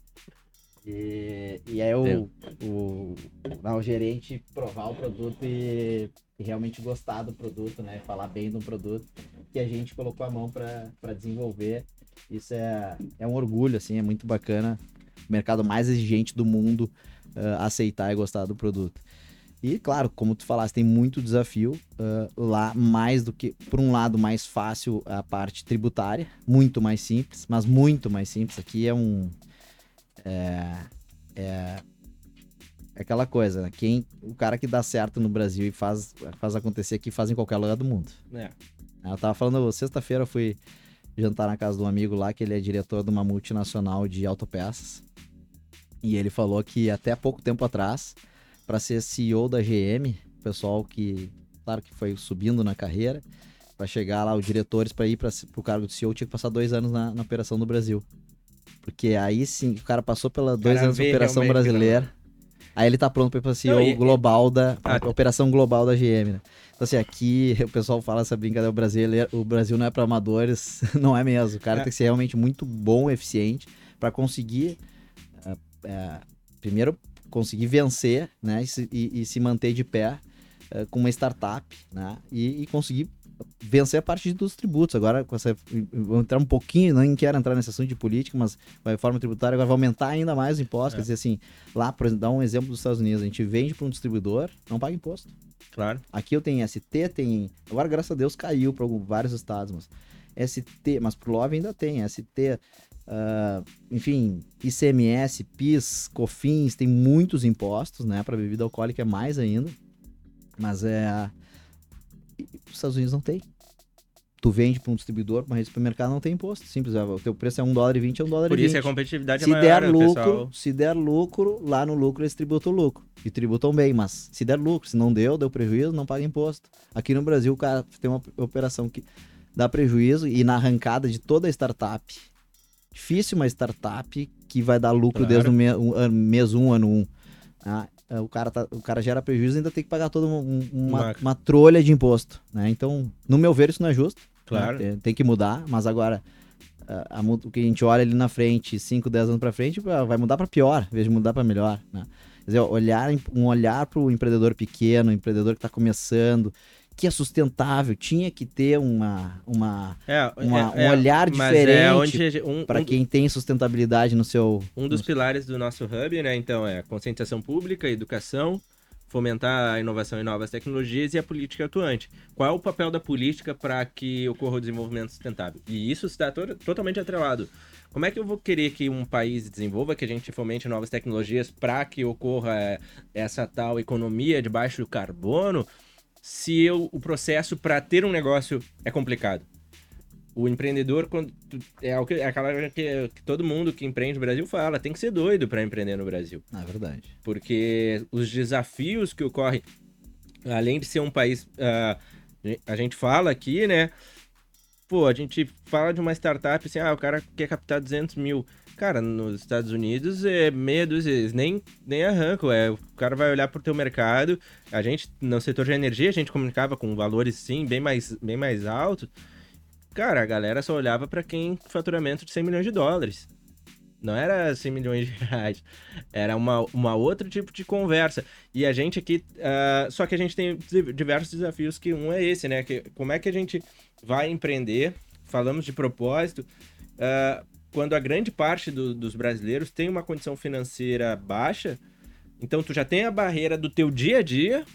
E, 0.90 1.62
e 1.68 1.82
aí 1.82 1.94
o, 1.94 2.30
o, 2.64 3.16
o 3.62 3.82
gerente 3.82 4.42
provar 4.54 4.90
o 4.90 4.96
produto 4.96 5.44
e, 5.44 6.10
e 6.40 6.44
realmente 6.44 6.82
gostar 6.82 7.24
do 7.24 7.34
produto, 7.34 7.84
né? 7.84 8.00
Falar 8.06 8.30
bem 8.30 8.50
do 8.50 8.60
produto 8.60 9.06
que 9.52 9.60
a 9.60 9.68
gente 9.68 9.94
colocou 9.94 10.26
a 10.26 10.32
mão 10.32 10.50
para 10.50 11.14
desenvolver. 11.14 11.84
Isso 12.32 12.54
é, 12.54 12.98
é 13.20 13.28
um 13.28 13.34
orgulho, 13.34 13.76
assim, 13.76 13.98
é 13.98 14.02
muito 14.02 14.26
bacana. 14.26 14.80
O 15.28 15.32
mercado 15.32 15.62
mais 15.62 15.90
exigente 15.90 16.34
do 16.34 16.46
mundo 16.46 16.90
ah, 17.36 17.66
aceitar 17.66 18.10
e 18.14 18.16
gostar 18.16 18.46
do 18.46 18.56
produto. 18.56 19.02
E, 19.62 19.80
claro, 19.80 20.10
como 20.10 20.36
tu 20.36 20.46
falaste, 20.46 20.76
tem 20.76 20.86
muito 20.86 21.22
desafio 21.22 21.78
ah, 22.00 22.30
lá, 22.38 22.74
mais 22.74 23.26
do 23.26 23.34
que, 23.34 23.54
por 23.70 23.82
um 23.82 23.92
lado, 23.92 24.18
mais 24.18 24.46
fácil 24.46 25.04
a 25.06 25.22
parte 25.22 25.66
tributária, 25.66 26.28
muito 26.48 26.82
mais 26.82 27.02
simples, 27.02 27.46
mas 27.50 27.66
muito 27.66 28.10
mais 28.10 28.30
simples. 28.30 28.58
Aqui 28.58 28.88
é 28.88 28.94
um, 28.94 29.30
é, 30.28 30.86
é 31.36 31.82
aquela 32.96 33.26
coisa, 33.26 33.62
né? 33.62 33.72
Quem, 33.72 34.06
o 34.22 34.34
cara 34.34 34.58
que 34.58 34.68
dá 34.68 34.82
certo 34.82 35.20
no 35.20 35.30
Brasil 35.30 35.68
e 35.68 35.72
faz, 35.72 36.14
faz 36.40 36.56
acontecer 36.56 36.96
aqui, 36.96 37.12
faz 37.12 37.30
em 37.30 37.36
qualquer 37.36 37.58
lugar 37.58 37.76
do 37.76 37.86
mundo. 37.86 38.12
É. 38.34 38.50
Eu 39.04 39.18
tava 39.18 39.34
falando, 39.34 39.72
sexta-feira 39.72 40.24
eu 40.24 40.28
fui 40.28 40.58
jantar 41.18 41.48
na 41.48 41.56
casa 41.56 41.78
de 41.78 41.84
um 41.84 41.88
amigo 41.88 42.16
lá, 42.16 42.34
que 42.34 42.44
ele 42.44 42.54
é 42.54 42.60
diretor 42.60 43.04
de 43.04 43.10
uma 43.10 43.24
multinacional 43.24 44.08
de 44.08 44.26
autopeças. 44.26 45.04
E 46.04 46.16
ele 46.16 46.30
falou 46.30 46.64
que 46.64 46.90
até 46.90 47.16
pouco 47.16 47.42
tempo 47.42 47.64
atrás, 47.64 48.16
para 48.66 48.80
ser 48.80 49.02
CEO 49.02 49.48
da 49.48 49.62
GM, 49.62 50.16
o 50.40 50.44
pessoal 50.44 50.84
que, 50.84 51.32
claro 51.64 51.82
que 51.82 51.94
foi 51.94 52.16
subindo 52.18 52.64
na 52.64 52.76
carreira, 52.76 53.22
Para 53.78 53.86
chegar 53.86 54.24
lá, 54.24 54.36
os 54.36 54.44
diretores, 54.44 54.92
para 54.92 55.06
ir 55.06 55.18
para 55.18 55.30
o 55.56 55.62
cargo 55.62 55.86
de 55.86 55.94
CEO, 55.94 56.12
tinha 56.12 56.26
que 56.26 56.32
passar 56.32 56.50
dois 56.50 56.74
anos 56.74 56.92
na, 56.92 57.14
na 57.14 57.22
operação 57.22 57.60
do 57.60 57.66
Brasil. 57.66 58.04
Porque 58.82 59.16
aí 59.16 59.46
sim, 59.46 59.72
o 59.72 59.84
cara 59.84 60.02
passou 60.02 60.30
pela 60.30 60.56
dois 60.56 60.82
anos 60.82 60.96
de 60.96 61.10
operação 61.10 61.48
brasileira. 61.48 62.12
Aí 62.76 62.86
ele 62.86 62.98
tá 62.98 63.10
pronto 63.10 63.32
para 63.32 63.40
ir 63.40 63.42
pra 63.42 63.56
CEO 63.56 63.76
Não, 63.76 63.82
e... 63.82 63.96
global 63.96 64.52
da. 64.52 64.78
Ah, 64.84 65.00
operação 65.08 65.50
global 65.50 65.84
da 65.84 65.96
GM, 65.96 66.34
né? 66.34 66.42
Então, 66.76 66.86
assim, 66.86 66.98
aqui 66.98 67.58
o 67.66 67.70
pessoal 67.70 68.02
fala 68.04 68.22
essa 68.22 68.38
brincadeira, 68.38 68.70
o 68.70 68.74
Brasil, 68.74 69.10
o 69.32 69.44
Brasil 69.44 69.78
não 69.80 69.88
é 69.88 69.90
para 69.90 70.04
amadores, 70.04 70.82
não 70.94 71.18
é 71.18 71.24
mesmo. 71.24 71.58
O 71.58 71.60
cara 71.60 71.80
é. 71.80 71.84
tem 71.84 71.90
que 71.90 71.96
ser 71.96 72.04
realmente 72.04 72.38
muito 72.38 72.66
bom, 72.66 73.10
eficiente, 73.10 73.68
para 74.00 74.12
conseguir. 74.12 74.78
Uh, 75.44 75.54
uh, 75.54 76.22
primeiro, 76.62 76.96
conseguir 77.32 77.66
vencer, 77.66 78.30
né? 78.42 78.62
E 78.62 78.68
se, 78.68 78.90
e, 78.92 79.22
e 79.22 79.26
se 79.26 79.40
manter 79.40 79.74
de 79.74 79.84
pé 79.84 80.20
uh, 80.72 80.86
com 80.92 81.00
uma 81.00 81.10
startup, 81.10 81.66
né? 81.92 82.18
E, 82.32 82.62
e, 82.62 82.68
conseguir 82.68 83.10
vencer 83.60 84.00
a 84.00 84.02
parte 84.02 84.34
dos 84.34 84.56
tributos. 84.56 84.96
Agora, 84.96 85.24
com 85.24 85.36
essa, 85.36 85.56
vou 85.92 86.20
entrar 86.20 86.38
um 86.38 86.46
pouquinho, 86.46 86.94
não 86.94 87.16
quero 87.16 87.38
entrar 87.38 87.56
nesse 87.56 87.70
assunto 87.70 87.88
de 87.88 87.96
política, 87.96 88.38
mas 88.38 88.58
a 88.84 88.92
reforma 88.92 89.20
tributária 89.20 89.56
agora 89.56 89.68
vai 89.68 89.74
aumentar 89.74 90.08
ainda 90.08 90.36
mais 90.36 90.56
os 90.56 90.60
impostos. 90.60 90.94
É. 90.94 90.98
Quer 90.98 91.02
dizer 91.02 91.14
assim, 91.14 91.40
lá, 91.76 91.92
por 91.92 92.08
exemplo, 92.08 92.22
dar 92.22 92.32
um 92.32 92.42
exemplo 92.42 92.70
dos 92.70 92.80
Estados 92.80 93.00
Unidos, 93.00 93.22
a 93.22 93.26
gente 93.26 93.44
vende 93.44 93.74
para 93.74 93.86
um 93.86 93.90
distribuidor, 93.90 94.50
não 94.70 94.80
paga 94.80 94.96
imposto. 94.96 95.30
Claro. 95.72 96.02
Aqui 96.12 96.36
eu 96.36 96.42
tenho 96.42 96.68
ST, 96.68 97.10
tem. 97.14 97.50
Agora, 97.70 97.88
graças 97.88 98.12
a 98.12 98.16
Deus, 98.16 98.36
caiu 98.36 98.74
para 98.74 98.86
vários 98.86 99.34
estados, 99.34 99.74
mas 99.74 100.50
ST, 100.50 101.00
mas 101.02 101.16
pro 101.16 101.32
Love 101.32 101.56
ainda 101.56 101.74
tem 101.74 102.08
ST, 102.08 102.60
uh, 103.08 103.64
enfim, 103.92 104.44
ICMS, 104.64 105.44
PIS, 105.44 106.08
COFINS, 106.14 106.76
tem 106.76 106.88
muitos 106.88 107.44
impostos, 107.44 108.06
né? 108.06 108.24
Para 108.24 108.38
bebida 108.38 108.64
alcoólica 108.64 109.02
é 109.02 109.06
mais 109.06 109.38
ainda. 109.38 109.70
Mas 110.58 110.84
é. 110.84 111.30
Os 112.68 112.76
Estados 112.76 112.96
Unidos 112.96 113.14
não 113.14 113.22
tem. 113.22 113.42
Tu 114.40 114.52
vende 114.52 114.80
para 114.80 114.92
um 114.92 114.96
distribuidor, 114.96 115.44
para 115.44 115.58
de 115.58 115.66
supermercado, 115.66 116.12
não 116.12 116.20
tem 116.20 116.34
imposto. 116.34 116.66
Simples, 116.68 116.94
é, 116.94 117.04
o 117.04 117.20
teu 117.20 117.34
preço 117.34 117.60
é 117.60 117.64
um 117.64 117.74
dólar 117.74 117.96
e 117.98 118.00
vinte, 118.00 118.22
é 118.22 118.26
um 118.26 118.30
dólar 118.30 118.50
Por 118.50 118.60
e 118.60 118.66
isso 118.66 118.78
a 118.78 118.84
competitividade 118.84 119.44
se 119.44 119.50
é 119.50 119.54
maior, 119.54 119.82
der 119.82 119.92
lucro, 119.92 120.14
pessoal... 120.14 120.50
Se 120.54 120.74
der 120.74 120.94
lucro, 120.94 121.60
lá 121.66 121.86
no 121.86 121.96
lucro 121.96 122.24
eles 122.24 122.36
tributam 122.36 122.72
o 122.72 122.76
lucro. 122.76 123.04
E 123.26 123.32
tributam 123.32 123.74
bem, 123.74 123.94
mas 123.94 124.30
se 124.32 124.46
der 124.46 124.60
lucro, 124.60 124.88
se 124.88 124.96
não 124.96 125.12
deu, 125.12 125.38
deu 125.40 125.50
prejuízo, 125.50 125.92
não 125.92 126.06
paga 126.06 126.24
imposto. 126.24 126.70
Aqui 126.94 127.16
no 127.16 127.24
Brasil, 127.24 127.52
o 127.52 127.58
cara 127.58 127.84
tem 128.00 128.10
uma 128.10 128.22
operação 128.38 128.88
que 128.88 129.04
dá 129.56 129.68
prejuízo 129.68 130.28
e 130.28 130.44
na 130.44 130.56
arrancada 130.56 131.10
de 131.10 131.18
toda 131.18 131.48
a 131.48 131.50
startup, 131.50 132.16
difícil 132.94 133.38
uma 133.38 133.48
startup 133.48 134.30
que 134.48 134.62
vai 134.62 134.80
dar 134.80 134.92
lucro 134.92 135.26
claro. 135.26 135.28
desde 135.28 135.50
o 135.50 135.54
mês, 135.54 135.76
um, 135.76 136.10
mês 136.10 136.54
1, 136.54 136.64
um, 136.64 136.74
ano 136.74 136.88
1. 136.88 136.92
Um. 136.92 137.08
Ah, 137.66 137.88
é, 137.88 137.97
o, 138.10 138.28
cara 138.28 138.50
tá, 138.50 138.68
o 138.72 138.82
cara 138.82 139.02
gera 139.02 139.22
prejuízo 139.22 139.56
e 139.56 139.58
ainda 139.58 139.72
tem 139.72 139.84
que 139.84 139.90
pagar 139.90 140.10
toda 140.10 140.28
um, 140.28 140.68
uma, 140.72 141.16
uma 141.22 141.36
trolha 141.36 141.84
de 141.84 141.92
imposto. 141.92 142.42
Né? 142.54 142.70
Então, 142.70 143.12
no 143.28 143.38
meu 143.38 143.54
ver, 143.54 143.70
isso 143.70 143.82
não 143.82 143.90
é 143.90 143.94
justo. 143.94 144.22
Né? 144.22 144.28
Claro. 144.46 144.80
Né? 144.80 144.92
Tem, 144.92 145.00
tem, 145.00 145.14
que 145.14 145.24
mudar, 145.24 145.64
mas 145.68 145.86
agora 145.86 146.24
a, 146.88 147.20
a, 147.20 147.22
o 147.22 147.52
que 147.52 147.60
a 147.60 147.64
gente 147.64 147.84
olha 147.84 148.02
ali 148.02 148.14
na 148.14 148.30
frente, 148.30 148.80
5, 148.80 149.10
10 149.10 149.30
anos 149.30 149.40
para 149.40 149.52
frente, 149.52 149.80
vai 149.80 150.18
mudar 150.18 150.38
para 150.38 150.48
pior, 150.48 150.88
em 150.90 150.96
vez 150.96 151.06
de 151.06 151.12
mudar 151.12 151.34
para 151.34 151.44
melhor. 151.44 151.80
Né? 151.92 152.06
Quer 152.46 152.52
dizer, 152.52 152.60
olhar, 152.62 153.10
um 153.34 153.46
olhar 153.46 153.86
para 153.86 154.00
o 154.00 154.10
empreendedor 154.10 154.56
pequeno, 154.56 155.12
empreendedor 155.12 155.54
que 155.54 155.58
está 155.58 155.70
começando, 155.70 156.54
que 156.98 157.06
é 157.06 157.12
sustentável, 157.12 157.96
tinha 157.96 158.32
que 158.32 158.44
ter 158.44 158.80
uma, 158.80 159.40
uma, 159.46 159.96
é, 160.08 160.34
uma 160.36 160.74
é, 160.76 160.88
um 160.88 160.92
olhar 160.92 161.28
é 161.28 161.32
diferente 161.32 162.40
é 162.40 162.44
um, 162.44 162.66
para 162.66 162.80
um, 162.82 162.84
quem 162.84 163.06
tem 163.06 163.30
sustentabilidade 163.30 164.16
no 164.16 164.24
seu. 164.24 164.64
Um 164.76 164.88
dos 164.88 165.02
no... 165.02 165.06
pilares 165.06 165.46
do 165.46 165.60
nosso 165.60 165.86
hub, 165.86 166.24
né? 166.24 166.36
Então, 166.36 166.68
é 166.68 166.82
conscientização 166.82 167.40
pública, 167.40 167.88
educação, 167.88 168.60
fomentar 169.08 169.76
a 169.76 169.80
inovação 169.80 170.20
e 170.20 170.24
novas 170.24 170.50
tecnologias 170.50 171.14
e 171.14 171.20
a 171.20 171.24
política 171.24 171.66
atuante. 171.66 172.10
Qual 172.34 172.50
é 172.50 172.52
o 172.52 172.58
papel 172.58 172.90
da 172.90 173.00
política 173.00 173.54
para 173.54 173.86
que 173.86 174.28
ocorra 174.28 174.56
o 174.56 174.60
desenvolvimento 174.60 175.12
sustentável? 175.12 175.62
E 175.68 175.92
isso 175.92 176.08
está 176.08 176.32
to 176.32 176.56
totalmente 176.56 177.00
atrelado. 177.00 177.48
Como 177.94 178.08
é 178.08 178.12
que 178.12 178.18
eu 178.18 178.26
vou 178.26 178.40
querer 178.40 178.72
que 178.72 178.90
um 178.90 179.06
país 179.06 179.48
desenvolva, 179.52 179.96
que 179.96 180.04
a 180.04 180.08
gente 180.08 180.32
fomente 180.32 180.68
novas 180.68 180.90
tecnologias 180.90 181.52
para 181.52 181.86
que 181.86 182.04
ocorra 182.04 182.60
é, 182.60 182.80
essa 183.14 183.46
tal 183.46 183.80
economia 183.80 184.42
de 184.42 184.50
baixo 184.50 184.86
carbono? 184.88 185.66
Se 186.28 186.62
eu, 186.62 186.90
o 186.92 187.00
processo 187.00 187.56
para 187.56 187.80
ter 187.80 188.04
um 188.04 188.12
negócio 188.12 188.62
é 188.84 188.92
complicado. 188.92 189.46
O 190.36 190.50
empreendedor, 190.50 191.08
quando 191.08 191.34
é, 191.82 191.98
o 191.98 192.06
que, 192.06 192.16
é 192.16 192.26
aquela 192.26 192.70
que, 192.70 193.10
que, 193.16 193.22
todo 193.24 193.46
mundo 193.46 193.72
que 193.72 193.86
empreende 193.86 194.16
no 194.16 194.26
Brasil 194.26 194.46
fala, 194.46 194.78
tem 194.78 194.92
que 194.92 195.00
ser 195.00 195.10
doido 195.10 195.48
para 195.48 195.64
empreender 195.64 195.96
no 195.96 196.04
Brasil. 196.04 196.44
É 196.54 196.66
verdade. 196.66 197.18
Porque 197.24 198.06
os 198.12 198.30
desafios 198.30 199.14
que 199.14 199.24
ocorrem, 199.24 199.64
além 200.46 200.82
de 200.82 200.86
ser 200.86 201.00
um 201.00 201.10
país. 201.10 201.44
Uh, 201.44 201.98
a 202.68 202.76
gente 202.76 202.98
fala 202.98 203.32
aqui, 203.32 203.66
né? 203.66 203.90
Pô, 204.86 205.08
a 205.08 205.14
gente 205.14 205.50
fala 205.66 205.94
de 205.94 206.02
uma 206.02 206.12
startup 206.12 206.68
assim, 206.68 206.80
ah, 206.80 206.92
o 206.92 206.98
cara 206.98 207.24
quer 207.38 207.48
captar 207.48 207.80
200 207.80 208.16
mil. 208.16 208.46
Cara, 208.78 209.02
nos 209.02 209.42
Estados 209.42 209.72
Unidos 209.72 210.24
é 210.24 210.52
meia 210.52 210.86
dúzia, 210.86 211.32
nem, 211.34 211.64
nem 211.86 212.06
arrancam. 212.06 212.52
É, 212.52 212.70
o 212.70 212.78
cara 212.96 213.16
vai 213.16 213.32
olhar 213.32 213.48
pro 213.48 213.60
teu 213.60 213.74
mercado. 213.74 214.40
A 214.72 214.84
gente, 214.84 215.10
no 215.20 215.42
setor 215.42 215.66
de 215.66 215.72
energia, 215.72 216.10
a 216.10 216.14
gente 216.14 216.32
comunicava 216.32 216.78
com 216.78 216.96
valores, 216.96 217.36
sim, 217.38 217.66
bem 217.66 217.80
mais, 217.80 218.16
bem 218.22 218.38
mais 218.38 218.68
altos. 218.68 219.10
Cara, 219.96 220.22
a 220.22 220.26
galera 220.28 220.62
só 220.62 220.76
olhava 220.76 221.08
para 221.08 221.24
quem 221.24 221.58
faturamento 221.68 222.24
de 222.24 222.32
100 222.32 222.44
milhões 222.44 222.66
de 222.66 222.72
dólares. 222.72 223.28
Não 224.00 224.16
era 224.16 224.56
100 224.56 224.72
milhões 224.72 225.08
de 225.08 225.14
reais. 225.26 225.64
Era 226.14 226.36
uma, 226.36 226.64
uma 226.72 226.94
outro 226.94 227.28
tipo 227.28 227.52
de 227.52 227.66
conversa. 227.66 228.24
E 228.54 228.64
a 228.64 228.72
gente 228.72 229.00
aqui. 229.00 229.24
Uh, 229.38 229.92
só 229.92 230.06
que 230.06 230.14
a 230.14 230.20
gente 230.20 230.36
tem 230.36 230.56
diversos 230.94 231.32
desafios, 231.32 231.80
que 231.80 231.96
um 231.96 232.14
é 232.14 232.24
esse, 232.24 232.48
né? 232.48 232.62
Que, 232.62 232.82
como 232.94 233.12
é 233.12 233.18
que 233.18 233.28
a 233.28 233.34
gente 233.34 233.60
vai 234.04 234.30
empreender? 234.30 234.94
Falamos 235.26 235.66
de 235.66 235.74
propósito. 235.74 236.46
Uh, 236.94 237.57
quando 237.78 237.94
a 237.94 238.00
grande 238.00 238.32
parte 238.32 238.72
do, 238.72 238.92
dos 238.92 239.14
brasileiros 239.14 239.70
tem 239.70 239.88
uma 239.88 240.02
condição 240.02 240.36
financeira 240.36 241.16
baixa, 241.16 241.78
então 242.42 242.64
tu 242.64 242.74
já 242.74 242.84
tem 242.84 243.06
a 243.06 243.12
barreira 243.12 243.56
do 243.56 243.70
teu 243.70 243.92
dia 243.92 244.18
a 244.18 244.24
dia, 244.24 244.66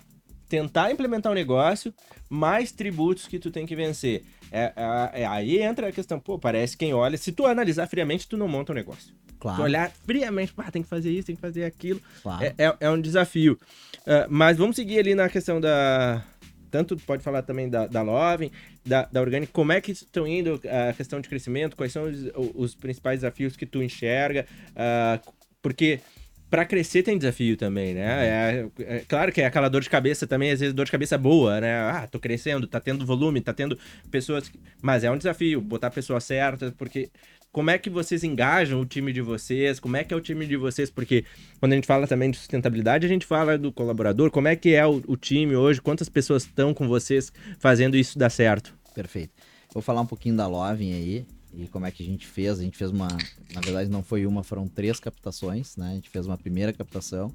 tentar 0.49 0.93
implementar 0.93 1.33
um 1.33 1.35
negócio, 1.35 1.93
mais 2.31 2.71
tributos 2.71 3.27
que 3.27 3.41
tu 3.41 3.51
tem 3.51 3.67
que 3.67 3.75
vencer. 3.75 4.23
É, 4.53 4.73
é, 4.77 5.23
é, 5.23 5.27
aí 5.27 5.61
entra 5.61 5.89
a 5.89 5.93
questão, 5.93 6.21
pô, 6.21 6.39
parece 6.39 6.77
quem 6.77 6.95
olha, 6.95 7.19
se 7.19 7.33
tu 7.33 7.45
analisar 7.45 7.89
friamente, 7.89 8.29
tu 8.29 8.37
não 8.37 8.47
monta 8.47 8.71
um 8.71 8.77
negócio. 8.77 9.13
Claro. 9.41 9.57
Tu 9.57 9.63
olhar 9.65 9.91
friamente, 10.07 10.53
pá, 10.53 10.71
tem 10.71 10.85
que 10.85 10.89
fazer 10.89 11.11
isso, 11.11 11.27
tem 11.27 11.35
que 11.35 11.43
fazer 11.43 11.65
aquilo. 11.65 12.01
Claro. 12.23 12.45
É, 12.45 12.55
é, 12.57 12.77
é, 12.79 12.89
um 12.89 13.01
desafio. 13.01 13.59
Uh, 14.03 14.29
mas 14.31 14.57
vamos 14.57 14.77
seguir 14.77 15.01
ali 15.01 15.17
na 15.17 15.29
questão 15.29 15.61
da, 15.61 16.25
tanto 16.73 16.97
pode 16.97 17.23
falar 17.23 17.43
também 17.43 17.68
da, 17.68 17.87
da 17.87 18.03
Loving, 18.03 18.51
da, 18.85 19.05
da 19.05 19.20
Organic, 19.20 19.53
como 19.53 19.70
é 19.70 19.81
que 19.81 19.93
estão 19.93 20.27
indo 20.27 20.59
a 20.89 20.93
questão 20.95 21.20
de 21.20 21.29
crescimento, 21.29 21.77
quais 21.77 21.93
são 21.93 22.05
os, 22.05 22.31
os 22.55 22.75
principais 22.75 23.20
desafios 23.20 23.55
que 23.55 23.66
tu 23.66 23.83
enxerga, 23.83 24.47
uh, 24.70 25.33
porque 25.61 26.01
para 26.49 26.64
crescer 26.66 27.03
tem 27.03 27.16
desafio 27.16 27.57
também, 27.57 27.95
né? 27.95 28.27
É, 28.27 28.68
é, 28.81 28.99
claro 29.09 29.33
que 29.33 29.41
é 29.41 29.47
aquela 29.47 29.70
dor 29.70 29.81
de 29.81 29.89
cabeça 29.89 30.27
também, 30.27 30.51
às 30.51 30.61
vezes 30.61 30.75
dor 30.75 30.85
de 30.85 30.93
cabeça 30.93 31.16
boa, 31.16 31.61
né? 31.61 31.81
Ah, 31.81 32.07
tô 32.07 32.18
crescendo, 32.18 32.66
tá 32.66 32.79
tendo 32.79 33.07
volume, 33.07 33.41
tá 33.41 33.55
tendo 33.55 33.79
pessoas. 34.11 34.53
Mas 34.83 35.03
é 35.03 35.11
um 35.11 35.16
desafio 35.16 35.62
botar 35.62 35.91
pessoas 35.91 36.25
certas, 36.25 36.70
porque 36.73 37.09
como 37.53 37.71
é 37.71 37.77
que 37.77 37.91
vocês 37.91 38.25
engajam 38.25 38.81
o 38.81 38.87
time 38.87 39.13
de 39.13 39.21
vocês? 39.21 39.79
Como 39.79 39.95
é 39.95 40.03
que 40.03 40.15
é 40.15 40.17
o 40.17 40.21
time 40.21 40.47
de 40.47 40.57
vocês? 40.57 40.91
Porque 40.91 41.25
quando 41.61 41.73
a 41.73 41.75
gente 41.75 41.87
fala 41.87 42.07
também 42.07 42.31
de 42.31 42.39
sustentabilidade, 42.39 43.05
a 43.05 43.09
gente 43.09 43.27
fala 43.27 43.59
do 43.59 43.71
colaborador. 43.71 44.31
Como 44.31 44.49
é 44.49 44.57
que 44.57 44.75
é 44.75 44.87
o, 44.87 45.03
o 45.07 45.17
time 45.19 45.55
hoje? 45.55 45.81
Quantas 45.81 46.09
pessoas 46.09 46.45
estão 46.45 46.73
com 46.73 46.89
vocês 46.89 47.31
fazendo 47.59 47.95
isso 47.95 48.19
dar 48.19 48.31
certo? 48.31 48.75
Perfeito. 48.95 49.35
Vou 49.73 49.83
falar 49.83 50.01
um 50.01 50.07
pouquinho 50.07 50.35
da 50.35 50.47
Loving 50.47 50.95
aí 50.95 51.27
e 51.55 51.67
como 51.67 51.85
é 51.85 51.91
que 51.91 52.03
a 52.03 52.07
gente 52.07 52.27
fez. 52.27 52.59
A 52.59 52.63
gente 52.63 52.79
fez 52.79 52.91
uma, 52.91 53.09
na 53.55 53.61
verdade 53.61 53.91
não 53.91 54.03
foi 54.03 54.25
uma, 54.25 54.43
foram 54.43 54.67
três 54.67 54.99
captações, 54.99 55.77
né? 55.77 55.91
A 55.91 55.95
gente 55.95 56.09
fez 56.09 56.27
uma 56.27 56.39
primeira 56.39 56.73
captação 56.73 57.29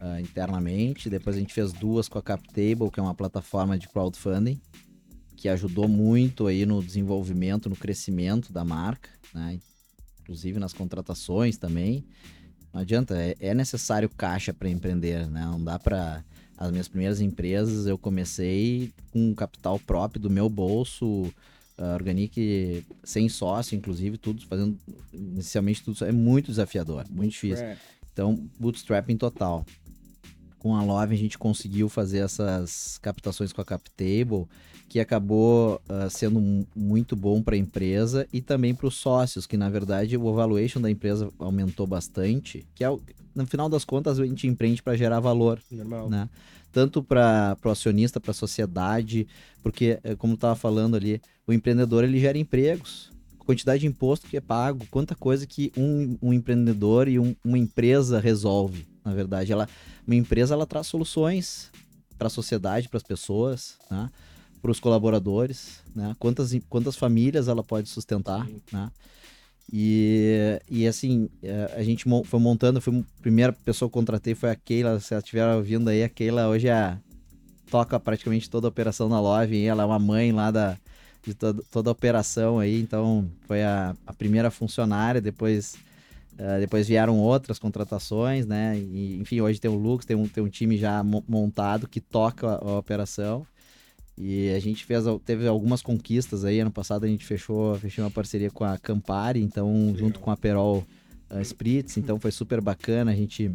uh, 0.00 0.20
internamente, 0.20 1.10
depois 1.10 1.34
a 1.34 1.40
gente 1.40 1.52
fez 1.52 1.72
duas 1.72 2.08
com 2.08 2.20
a 2.20 2.22
CapTable, 2.22 2.88
que 2.88 3.00
é 3.00 3.02
uma 3.02 3.14
plataforma 3.14 3.76
de 3.76 3.88
crowdfunding 3.88 4.60
que 5.44 5.48
ajudou 5.50 5.86
muito 5.86 6.46
aí 6.46 6.64
no 6.64 6.82
desenvolvimento, 6.82 7.68
no 7.68 7.76
crescimento 7.76 8.50
da 8.50 8.64
marca, 8.64 9.10
né? 9.34 9.58
Inclusive 10.22 10.58
nas 10.58 10.72
contratações 10.72 11.58
também. 11.58 12.02
Não 12.72 12.80
adianta, 12.80 13.14
é, 13.14 13.36
é 13.38 13.52
necessário 13.52 14.08
caixa 14.08 14.54
para 14.54 14.70
empreender, 14.70 15.28
né? 15.28 15.42
Não 15.42 15.62
dá 15.62 15.78
para 15.78 16.24
as 16.56 16.70
minhas 16.70 16.88
primeiras 16.88 17.20
empresas 17.20 17.86
eu 17.86 17.98
comecei 17.98 18.90
com 19.10 19.32
um 19.32 19.34
capital 19.34 19.78
próprio 19.78 20.18
do 20.18 20.30
meu 20.30 20.48
bolso, 20.48 21.24
uh, 21.76 21.92
Organic 21.92 22.82
sem 23.02 23.28
sócio, 23.28 23.76
inclusive, 23.76 24.16
tudo 24.16 24.46
fazendo 24.46 24.78
inicialmente 25.12 25.82
tudo 25.84 26.02
é 26.06 26.12
muito 26.12 26.46
desafiador, 26.46 27.04
muito 27.10 27.32
difícil. 27.32 27.66
Então, 28.14 28.48
bootstrapping 28.58 29.18
total 29.18 29.66
com 30.64 30.74
a 30.74 30.82
Love 30.82 31.14
a 31.14 31.18
gente 31.18 31.36
conseguiu 31.36 31.90
fazer 31.90 32.20
essas 32.20 32.96
captações 33.02 33.52
com 33.52 33.60
a 33.60 33.64
CapTable, 33.66 34.46
que 34.88 34.98
acabou 34.98 35.74
uh, 35.74 36.08
sendo 36.08 36.66
muito 36.74 37.14
bom 37.14 37.42
para 37.42 37.54
a 37.54 37.58
empresa 37.58 38.26
e 38.32 38.40
também 38.40 38.74
para 38.74 38.86
os 38.86 38.94
sócios, 38.94 39.46
que 39.46 39.58
na 39.58 39.68
verdade 39.68 40.16
o 40.16 40.32
valuation 40.32 40.80
da 40.80 40.90
empresa 40.90 41.28
aumentou 41.38 41.86
bastante, 41.86 42.66
que 42.74 42.82
é 42.82 42.88
o, 42.88 42.98
no 43.34 43.46
final 43.46 43.68
das 43.68 43.84
contas 43.84 44.18
a 44.18 44.24
gente 44.24 44.46
empreende 44.46 44.82
para 44.82 44.96
gerar 44.96 45.20
valor, 45.20 45.60
Normal. 45.70 46.08
né? 46.08 46.30
tanto 46.72 47.02
para 47.02 47.58
o 47.62 47.68
acionista, 47.68 48.18
para 48.18 48.30
a 48.30 48.34
sociedade, 48.34 49.26
porque, 49.62 49.98
é, 50.02 50.14
como 50.14 50.32
estava 50.32 50.56
falando 50.56 50.96
ali, 50.96 51.20
o 51.46 51.52
empreendedor 51.52 52.04
ele 52.04 52.18
gera 52.18 52.38
empregos, 52.38 53.12
quantidade 53.40 53.80
de 53.80 53.86
imposto 53.86 54.26
que 54.26 54.38
é 54.38 54.40
pago, 54.40 54.86
quanta 54.90 55.14
coisa 55.14 55.46
que 55.46 55.70
um, 55.76 56.16
um 56.22 56.32
empreendedor 56.32 57.06
e 57.06 57.18
um, 57.18 57.36
uma 57.44 57.58
empresa 57.58 58.18
resolve, 58.18 58.93
na 59.04 59.12
verdade. 59.12 59.52
Ela, 59.52 59.68
uma 60.06 60.16
empresa 60.16 60.54
ela 60.54 60.66
traz 60.66 60.86
soluções 60.86 61.70
para 62.16 62.28
a 62.28 62.30
sociedade, 62.30 62.88
para 62.88 62.96
as 62.96 63.02
pessoas, 63.02 63.76
né? 63.90 64.10
para 64.62 64.70
os 64.70 64.80
colaboradores, 64.80 65.80
né? 65.94 66.16
quantas, 66.18 66.52
quantas 66.68 66.96
famílias 66.96 67.48
ela 67.48 67.62
pode 67.62 67.88
sustentar. 67.88 68.48
Né? 68.72 68.90
E, 69.72 70.60
e 70.70 70.86
assim, 70.86 71.28
é, 71.42 71.74
a 71.76 71.82
gente 71.82 72.04
foi 72.24 72.40
montando, 72.40 72.80
foi 72.80 72.98
a 72.98 73.20
primeira 73.20 73.52
pessoa 73.52 73.88
que 73.88 73.96
eu 73.96 74.00
contratei 74.00 74.34
foi 74.34 74.50
a 74.50 74.54
Keila, 74.54 75.00
se 75.00 75.14
ela 75.14 75.20
estiver 75.20 75.46
ouvindo 75.54 75.88
aí, 75.88 76.02
a 76.02 76.08
Keila 76.08 76.48
hoje 76.48 76.68
é, 76.68 76.98
toca 77.70 77.98
praticamente 77.98 78.48
toda 78.48 78.66
a 78.66 78.70
operação 78.70 79.08
na 79.08 79.20
Love, 79.20 79.64
ela 79.64 79.82
é 79.82 79.86
uma 79.86 79.98
mãe 79.98 80.32
lá 80.32 80.50
da, 80.50 80.76
de 81.22 81.34
toda, 81.34 81.62
toda 81.70 81.90
a 81.90 81.92
operação 81.92 82.58
aí, 82.58 82.80
então 82.80 83.28
foi 83.46 83.62
a, 83.62 83.96
a 84.06 84.12
primeira 84.12 84.50
funcionária, 84.50 85.20
depois, 85.20 85.76
uh, 86.34 86.60
depois 86.60 86.86
vieram 86.86 87.18
outras 87.18 87.58
contratações, 87.58 88.46
né, 88.46 88.78
e, 88.78 89.16
enfim, 89.20 89.40
hoje 89.40 89.60
tem 89.60 89.70
o 89.70 89.74
Lux, 89.74 90.04
tem 90.04 90.16
um, 90.16 90.28
tem 90.28 90.42
um 90.42 90.48
time 90.48 90.76
já 90.76 91.02
montado 91.02 91.88
que 91.88 92.00
toca 92.00 92.48
a, 92.48 92.54
a 92.54 92.78
operação, 92.78 93.46
e 94.16 94.50
a 94.50 94.60
gente 94.60 94.84
fez, 94.84 95.04
teve 95.24 95.46
algumas 95.46 95.82
conquistas 95.82 96.44
aí. 96.44 96.60
Ano 96.60 96.70
passado 96.70 97.04
a 97.04 97.08
gente 97.08 97.24
fechou, 97.24 97.74
fechou 97.76 98.04
uma 98.04 98.10
parceria 98.10 98.50
com 98.50 98.64
a 98.64 98.78
Campari, 98.78 99.42
então, 99.42 99.92
junto 99.96 100.20
com 100.20 100.30
a 100.30 100.36
Perol 100.36 100.84
uh, 101.30 101.40
Spritz, 101.40 101.96
então 101.96 102.20
foi 102.20 102.30
super 102.30 102.60
bacana. 102.60 103.10
A 103.10 103.14
gente 103.14 103.50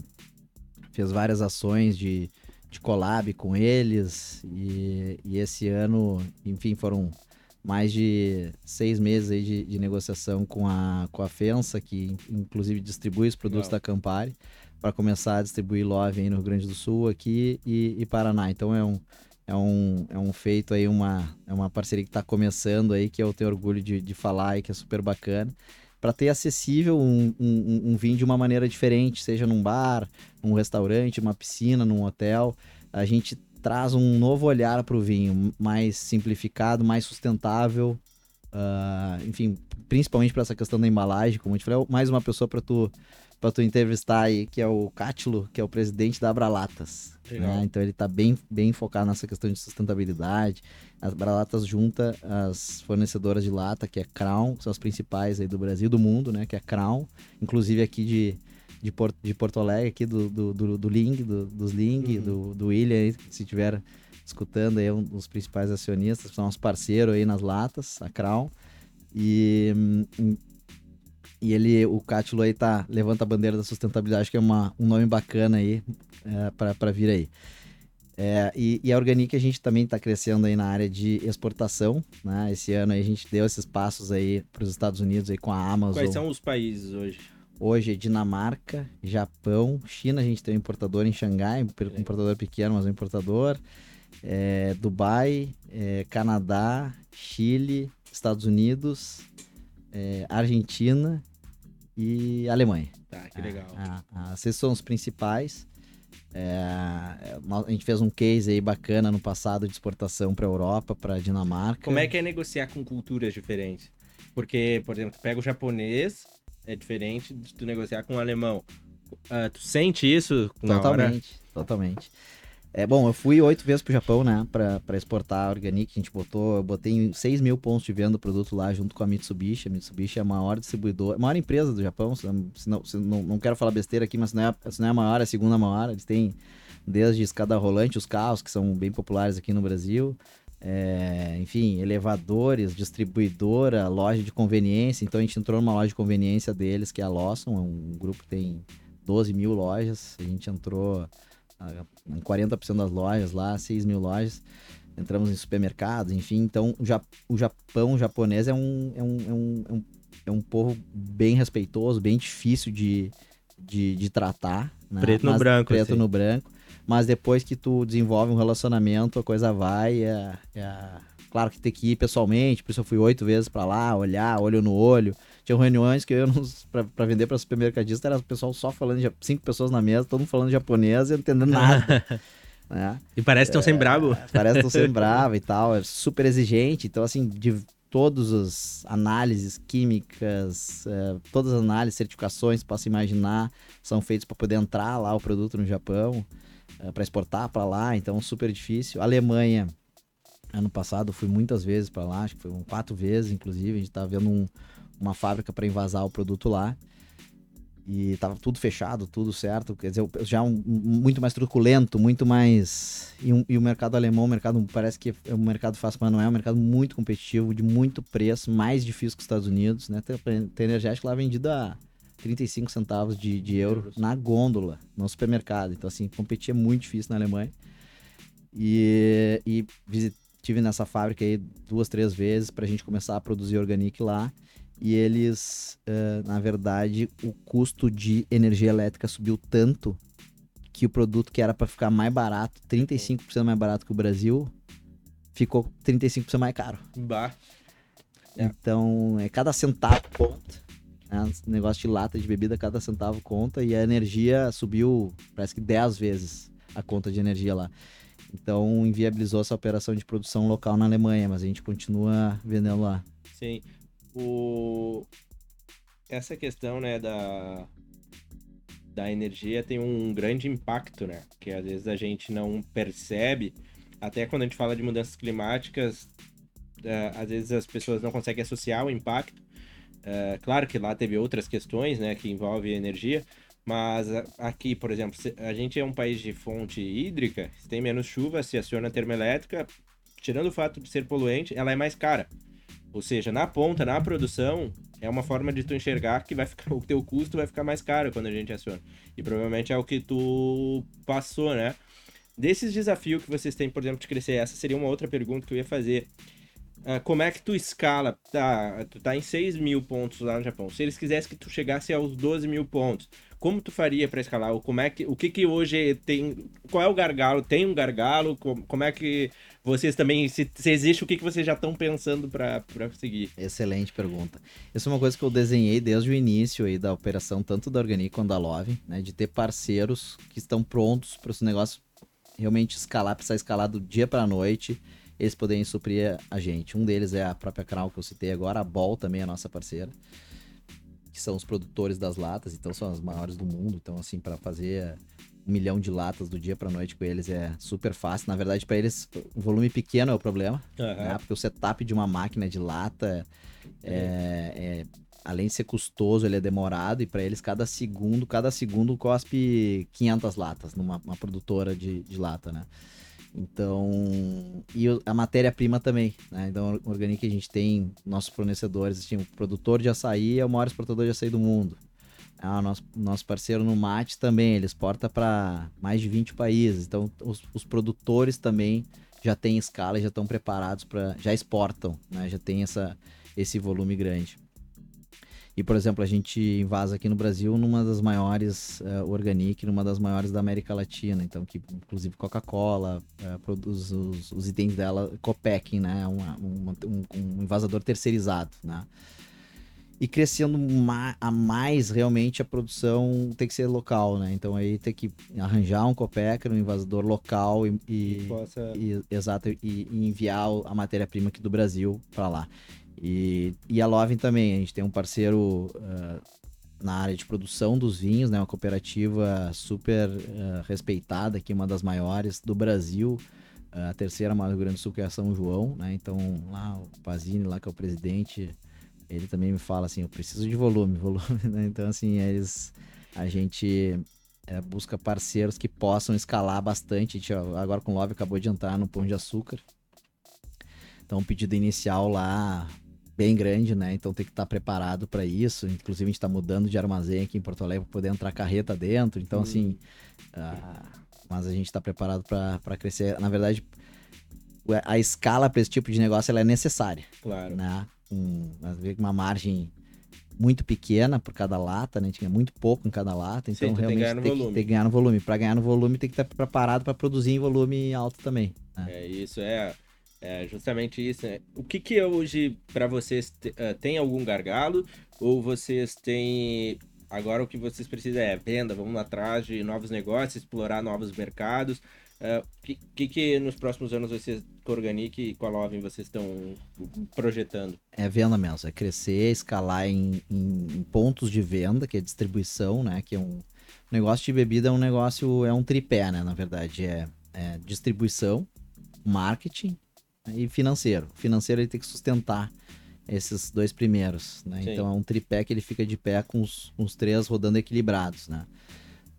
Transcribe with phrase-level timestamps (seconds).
[0.91, 2.29] fez várias ações de,
[2.69, 4.43] de collab com eles.
[4.43, 7.09] E, e esse ano, enfim, foram
[7.63, 12.79] mais de seis meses aí de, de negociação com a, com a FENSA, que inclusive
[12.79, 13.79] distribui os produtos Legal.
[13.79, 14.35] da Campari,
[14.81, 18.49] para começar a distribuir Love aí no Rio Grande do Sul aqui e, e Paraná.
[18.49, 18.99] Então é um
[19.49, 23.21] é um, é um feito aí, uma, é uma parceria que está começando aí, que
[23.21, 25.51] eu tenho orgulho de, de falar e que é super bacana.
[25.99, 30.07] Para ter acessível um, um, um, vinho de uma maneira diferente, seja num bar,
[30.43, 32.55] num restaurante, numa piscina, num hotel.
[32.93, 37.97] A gente traz um novo olhar para o vinho, mais simplificado, mais sustentável.
[38.53, 39.57] Uh, enfim,
[39.87, 42.61] principalmente para essa questão da embalagem, como eu te falei, é mais uma pessoa para
[42.61, 42.91] tu
[43.39, 47.13] para tu entrevistar aí, que é o Cátilo, que é o presidente da Abralatas.
[47.31, 47.61] Né?
[47.63, 50.61] Então ele está bem, bem focado nessa questão de sustentabilidade.
[51.01, 55.47] As Abralatas junta as fornecedoras de lata, que é Crown, que são as principais aí
[55.47, 56.45] do Brasil, do mundo, né?
[56.45, 57.07] Que é Crown,
[57.41, 58.37] inclusive aqui de,
[58.81, 62.21] de, Porto, de Porto Alegre, aqui do, do, do, do Ling, do, dos Ling, uhum.
[62.23, 63.81] do, do William, se tiver
[64.25, 68.49] escutando aí, é um dos principais acionistas, são os parceiros aí nas latas, a Crown.
[69.13, 70.37] E hum,
[71.41, 74.85] e ele, o Cátilo aí tá, levanta a bandeira da sustentabilidade, que é uma, um
[74.85, 75.81] nome bacana aí
[76.25, 77.29] é, para vir aí.
[78.17, 82.03] É, e, e, a Organic a gente também está crescendo aí na área de exportação,
[82.21, 82.51] né?
[82.51, 85.53] Esse ano aí a gente deu esses passos aí para os Estados Unidos aí com
[85.53, 86.03] a Amazon.
[86.03, 87.17] Quais são os países hoje?
[87.61, 92.75] Hoje é Dinamarca, Japão, China a gente tem um importador em Xangai, um importador pequeno,
[92.75, 93.59] mas um importador.
[94.23, 99.19] É, Dubai, é, Canadá, Chile, Estados Unidos,
[99.91, 101.21] é, Argentina
[101.97, 102.87] e Alemanha.
[103.09, 103.67] Tá, que legal.
[103.75, 105.67] Ah, esses são os principais.
[106.33, 106.63] É,
[107.67, 111.83] a gente fez um case aí bacana no passado de exportação para Europa, para Dinamarca.
[111.83, 113.91] Como é que é negociar com culturas diferentes?
[114.33, 116.23] Porque, por exemplo, pega o japonês,
[116.69, 118.63] é diferente de tu negociar com o alemão.
[119.25, 120.51] Uh, tu sente isso?
[120.61, 122.11] Totalmente, totalmente.
[122.71, 125.91] É bom, eu fui oito vezes pro Japão, né, pra exportar Organic.
[125.91, 129.03] A gente botou, eu botei 6 mil pontos de venda do produto lá junto com
[129.03, 129.67] a Mitsubishi.
[129.67, 132.15] A Mitsubishi é a maior distribuidora, a maior empresa do Japão.
[132.15, 134.87] Se não, se não, não quero falar besteira aqui, mas se não, é, se não
[134.87, 135.89] é a maior, é a segunda maior.
[135.89, 136.35] Eles têm
[136.85, 140.15] desde escada rolante, os carros que são bem populares aqui no Brasil.
[140.61, 145.05] É, enfim, elevadores, distribuidora, loja de conveniência.
[145.05, 147.97] Então a gente entrou numa loja de conveniência deles, que é a Lawson, é um
[147.97, 148.65] grupo que tem
[149.05, 150.15] 12 mil lojas.
[150.19, 151.07] A gente entrou
[152.07, 154.41] em 40% das lojas lá, 6 mil lojas.
[154.97, 156.37] Entramos em supermercados, enfim.
[156.37, 159.83] Então, o, o Japão o japonês é um, é, um, é, um, é, um,
[160.25, 163.09] é um povo bem respeitoso, bem difícil de,
[163.57, 164.73] de, de tratar.
[164.91, 164.99] Né?
[164.99, 165.67] Preto Mas, no branco.
[165.69, 165.99] Preto assim.
[165.99, 166.51] no branco.
[166.85, 170.03] Mas depois que tu desenvolve um relacionamento, a coisa vai.
[170.03, 170.75] É, é,
[171.29, 174.39] claro que tem que ir pessoalmente, por isso eu fui oito vezes para lá, olhar,
[174.39, 175.15] olho no olho.
[175.43, 176.27] Tinha reuniões que eu
[176.71, 180.29] para vender para supermercadista, era o pessoal só falando, cinco pessoas na mesa, todo mundo
[180.29, 182.05] falando japonês e não entendendo nada.
[182.69, 182.99] né?
[183.17, 184.15] E parece que estão é, sem bravo.
[184.31, 186.87] Parece que estão sem bravo e tal, é super exigente.
[186.87, 193.51] Então, assim, de todas as análises químicas, é, todas as análises, certificações, posso imaginar,
[193.81, 196.23] são feitas para poder entrar lá o produto no Japão,
[196.79, 199.01] é, para exportar para lá, então super difícil.
[199.01, 199.67] Alemanha,
[200.53, 203.89] ano passado fui muitas vezes para lá, acho que foi quatro vezes, inclusive, a gente
[203.89, 204.47] estava vendo um,
[204.99, 206.75] uma fábrica para invasar o produto lá.
[207.91, 209.75] E tava tudo fechado, tudo certo.
[209.75, 213.15] Quer dizer, já um, muito mais truculento, muito mais.
[213.19, 216.11] E, um, e, o mercado alemão, o mercado parece que é um mercado fácil, mas
[216.11, 216.27] não é.
[216.27, 220.03] um mercado muito competitivo, de muito preço, mais difícil que os Estados Unidos, né?
[220.23, 221.75] Tem, tem energético lá vendido a
[222.21, 225.73] 35 centavos de, de euro na gôndola, no supermercado.
[225.73, 227.51] Então, assim, competir é muito difícil na Alemanha.
[228.53, 233.57] E, e estive nessa fábrica aí duas, três vezes para a gente começar a produzir
[233.57, 234.31] organic lá
[234.81, 239.97] e eles, uh, na verdade, o custo de energia elétrica subiu tanto
[240.71, 244.49] que o produto que era para ficar mais barato, 35% mais barato que o Brasil,
[245.33, 246.77] ficou 35% mais caro.
[246.95, 247.33] Bah.
[248.37, 248.45] É.
[248.45, 250.68] Então, é cada centavo conta.
[251.09, 251.31] Né?
[251.47, 253.63] Negócio de lata de bebida, cada centavo conta.
[253.63, 257.69] E a energia subiu, parece que 10 vezes a conta de energia lá.
[258.33, 263.03] Então, inviabilizou essa operação de produção local na Alemanha, mas a gente continua vendendo lá.
[263.33, 263.61] Sim.
[264.13, 265.05] O...
[266.07, 267.67] Essa questão, né, da,
[268.99, 271.23] da energia tem um grande impacto, né?
[271.39, 273.53] Que às vezes a gente não percebe.
[274.01, 276.03] Até quando a gente fala de mudanças climáticas,
[276.79, 279.41] uh, às vezes as pessoas não conseguem associar o impacto.
[280.09, 283.23] Uh, claro que lá teve outras questões, né, que envolvem energia,
[283.63, 284.07] mas
[284.39, 288.41] aqui, por exemplo, a gente é um país de fonte hídrica, se tem menos chuva,
[288.41, 289.67] se aciona a termoelétrica,
[290.19, 292.27] tirando o fato de ser poluente, ela é mais cara.
[292.91, 296.73] Ou seja, na ponta, na produção, é uma forma de tu enxergar que vai ficar,
[296.73, 298.79] o teu custo vai ficar mais caro quando a gente aciona.
[299.15, 301.75] E provavelmente é o que tu passou, né?
[302.35, 305.53] Desses desafios que vocês têm, por exemplo, de crescer, essa seria uma outra pergunta que
[305.53, 306.07] eu ia fazer.
[306.79, 308.17] Uh, como é que tu escala?
[308.31, 310.69] Tá, tu tá em 6 mil pontos lá no Japão.
[310.69, 313.09] Se eles quisessem que tu chegasse aos 12 mil pontos,
[313.39, 314.51] como tu faria para escalar?
[314.51, 316.49] Ou como é que, o que que hoje tem?
[316.69, 317.41] Qual é o gargalo?
[317.41, 318.35] Tem um gargalo?
[318.35, 319.31] Como, como é que
[319.63, 322.63] vocês também, se, se existe, o que que vocês já estão pensando para
[322.93, 323.29] seguir?
[323.37, 324.41] Excelente pergunta.
[324.75, 327.79] Isso é uma coisa que eu desenhei desde o início aí da operação, tanto da
[327.79, 329.01] Organic quanto da Love, né?
[329.01, 331.81] De ter parceiros que estão prontos para esse negócio
[332.37, 334.79] realmente escalar, precisar escalar do dia para a noite
[335.19, 336.77] eles poderem suprir a gente.
[336.77, 339.27] Um deles é a própria canal que eu citei agora, a Ball também é a
[339.27, 339.91] nossa parceira,
[341.11, 343.75] que são os produtores das latas, então são as maiores do mundo.
[343.81, 344.97] Então, assim, para fazer
[345.45, 348.29] um milhão de latas do dia para noite com eles é super fácil.
[348.29, 350.85] Na verdade, para eles, o volume pequeno é o problema, uhum.
[350.85, 351.17] né?
[351.17, 353.25] porque o setup de uma máquina de lata
[353.83, 354.85] é, é,
[355.25, 359.87] além de ser custoso, ele é demorado e para eles cada segundo, cada segundo cospe
[359.91, 362.65] 500 latas numa produtora de, de lata, né?
[363.33, 363.91] Então,
[364.75, 366.49] e a matéria-prima também, né?
[366.49, 370.49] Então, o Organic a gente tem nossos fornecedores, assim, o produtor de açaí é o
[370.49, 371.77] maior exportador de açaí do mundo.
[372.41, 376.85] O nosso, nosso parceiro no mate também, ele exporta para mais de 20 países.
[376.85, 378.85] Então, os, os produtores também
[379.21, 382.29] já têm escala, já estão preparados para, já exportam, né?
[382.29, 382.97] Já tem essa,
[383.35, 384.37] esse volume grande.
[385.59, 389.83] E, por exemplo, a gente invasa aqui no Brasil numa das maiores, uh, Organic, numa
[389.83, 391.21] das maiores da América Latina.
[391.21, 396.07] Então, que inclusive Coca-Cola uh, produz os, os, itens dela, Copec, né?
[396.07, 398.85] Uma, uma, um, um invasador terceirizado, né?
[399.99, 400.57] E crescendo
[401.19, 404.31] a mais, realmente, a produção tem que ser local, né?
[404.31, 408.71] Então aí tem que arranjar um Copecker, um invasador local e, e, possa...
[408.77, 412.47] e exato, e, e enviar a matéria-prima aqui do Brasil para lá.
[413.01, 416.21] E, e a Lovin também, a gente tem um parceiro uh,
[416.83, 418.39] na área de produção dos vinhos, né?
[418.39, 423.17] Uma cooperativa super uh, respeitada aqui, uma das maiores do Brasil.
[423.73, 425.93] Uh, a terceira maior do Rio Grande do Sul, que é a São João, né?
[425.93, 426.17] Então,
[426.51, 428.49] lá o Pazini, lá que é o presidente,
[429.09, 431.65] ele também me fala assim, eu preciso de volume, volume, né?
[431.65, 432.73] Então, assim, eles...
[433.15, 433.99] A gente
[434.45, 437.17] é, busca parceiros que possam escalar bastante.
[437.17, 439.59] A gente, agora com o Love acabou de entrar no Pão de Açúcar.
[441.03, 442.67] Então, o pedido inicial lá
[443.19, 443.93] bem grande, né?
[443.93, 445.67] Então tem que estar preparado para isso.
[445.67, 448.73] Inclusive a gente está mudando de armazém aqui em Porto Alegre para poder entrar carreta
[448.77, 449.19] dentro.
[449.19, 449.43] Então, hum.
[449.43, 449.77] assim,
[450.37, 450.87] uh,
[451.29, 453.19] mas a gente está preparado para crescer.
[453.19, 453.61] Na verdade,
[454.85, 457.03] a escala para esse tipo de negócio ela é necessária.
[457.21, 457.57] Claro.
[457.57, 457.85] Né?
[458.09, 458.51] Um,
[458.97, 459.69] uma margem
[460.39, 462.11] muito pequena por cada lata, né?
[462.13, 464.85] Tinha muito pouco em cada lata, então Sim, realmente tem, tem, que, tem, que, ganhar
[464.85, 465.19] no volume.
[465.19, 468.55] Para ganhar no volume tem que estar preparado para produzir em volume alto também.
[468.77, 468.85] Né?
[468.87, 469.75] É isso, é.
[470.21, 471.25] É justamente isso.
[471.25, 471.39] Né?
[471.55, 474.85] O que que hoje para vocês uh, tem algum gargalo
[475.19, 476.77] ou vocês têm
[477.09, 481.81] agora o que vocês precisam é venda, vamos atrás de novos negócios, explorar novos mercados.
[482.19, 485.49] O uh, que, que, que nos próximos anos vocês com a Organic e com a
[485.49, 486.53] Lovin vocês estão
[487.15, 487.79] projetando?
[487.93, 492.83] É venda mesmo, é crescer, escalar em, em, em, pontos de venda, que é distribuição,
[492.83, 493.01] né?
[493.01, 493.41] Que é um
[493.89, 496.21] negócio de bebida é um negócio, é um tripé, né?
[496.23, 498.45] Na verdade, é, é distribuição,
[499.05, 499.77] marketing
[500.27, 501.07] e financeiro.
[501.15, 502.51] Financeiro ele tem que sustentar
[503.07, 504.61] esses dois primeiros, né?
[504.73, 507.57] Então é um tripé que ele fica de pé com os, com os três rodando
[507.57, 508.45] equilibrados, né?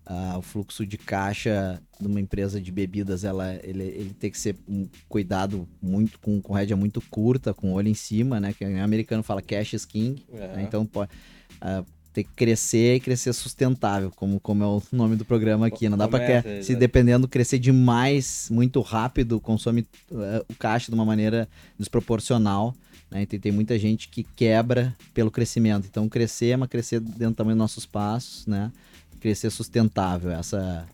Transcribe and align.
Ah, 0.06 0.36
o 0.38 0.42
fluxo 0.42 0.84
de 0.84 0.98
caixa 0.98 1.80
de 2.00 2.06
uma 2.06 2.20
empresa 2.20 2.60
de 2.60 2.72
bebidas, 2.72 3.22
ela, 3.22 3.54
ele, 3.62 3.84
ele 3.84 4.14
tem 4.18 4.30
que 4.30 4.38
ser 4.38 4.56
um 4.68 4.88
cuidado 5.08 5.68
muito 5.80 6.18
com, 6.18 6.40
com 6.40 6.52
rédea 6.52 6.76
muito 6.76 7.00
curta, 7.02 7.54
com 7.54 7.72
olho 7.72 7.88
em 7.88 7.94
cima, 7.94 8.40
né? 8.40 8.52
Que 8.52 8.64
o 8.64 8.82
americano 8.82 9.22
fala 9.22 9.42
cash 9.42 9.72
is 9.72 9.84
king, 9.84 10.24
né? 10.32 10.62
Então 10.62 10.86
pode, 10.86 11.10
uh, 11.56 11.84
ter 12.12 12.24
que 12.24 12.30
crescer 12.34 12.96
e 12.96 13.00
crescer 13.00 13.32
sustentável, 13.32 14.10
como, 14.16 14.40
como 14.40 14.64
é 14.64 14.66
o 14.66 14.82
nome 14.92 15.16
do 15.16 15.24
programa 15.24 15.66
aqui. 15.66 15.88
Não 15.88 15.96
dá 15.96 16.08
para 16.08 16.42
se 16.62 16.74
dependendo 16.74 17.28
crescer 17.28 17.58
demais, 17.58 18.48
muito 18.50 18.80
rápido, 18.80 19.40
consome 19.40 19.86
uh, 20.10 20.44
o 20.48 20.54
caixa 20.54 20.90
de 20.90 20.94
uma 20.94 21.04
maneira 21.04 21.48
desproporcional. 21.78 22.74
Né? 23.10 23.22
Então, 23.22 23.38
tem 23.38 23.52
muita 23.52 23.78
gente 23.78 24.08
que 24.08 24.22
quebra 24.22 24.96
pelo 25.14 25.30
crescimento. 25.30 25.86
Então 25.88 26.08
crescer, 26.08 26.56
mas 26.56 26.68
crescer 26.68 27.00
dentro 27.00 27.34
também 27.34 27.52
dos 27.52 27.58
nossos 27.58 27.86
passos, 27.86 28.46
né? 28.46 28.72
Crescer 29.20 29.50
sustentável. 29.50 30.30
Essa 30.30 30.86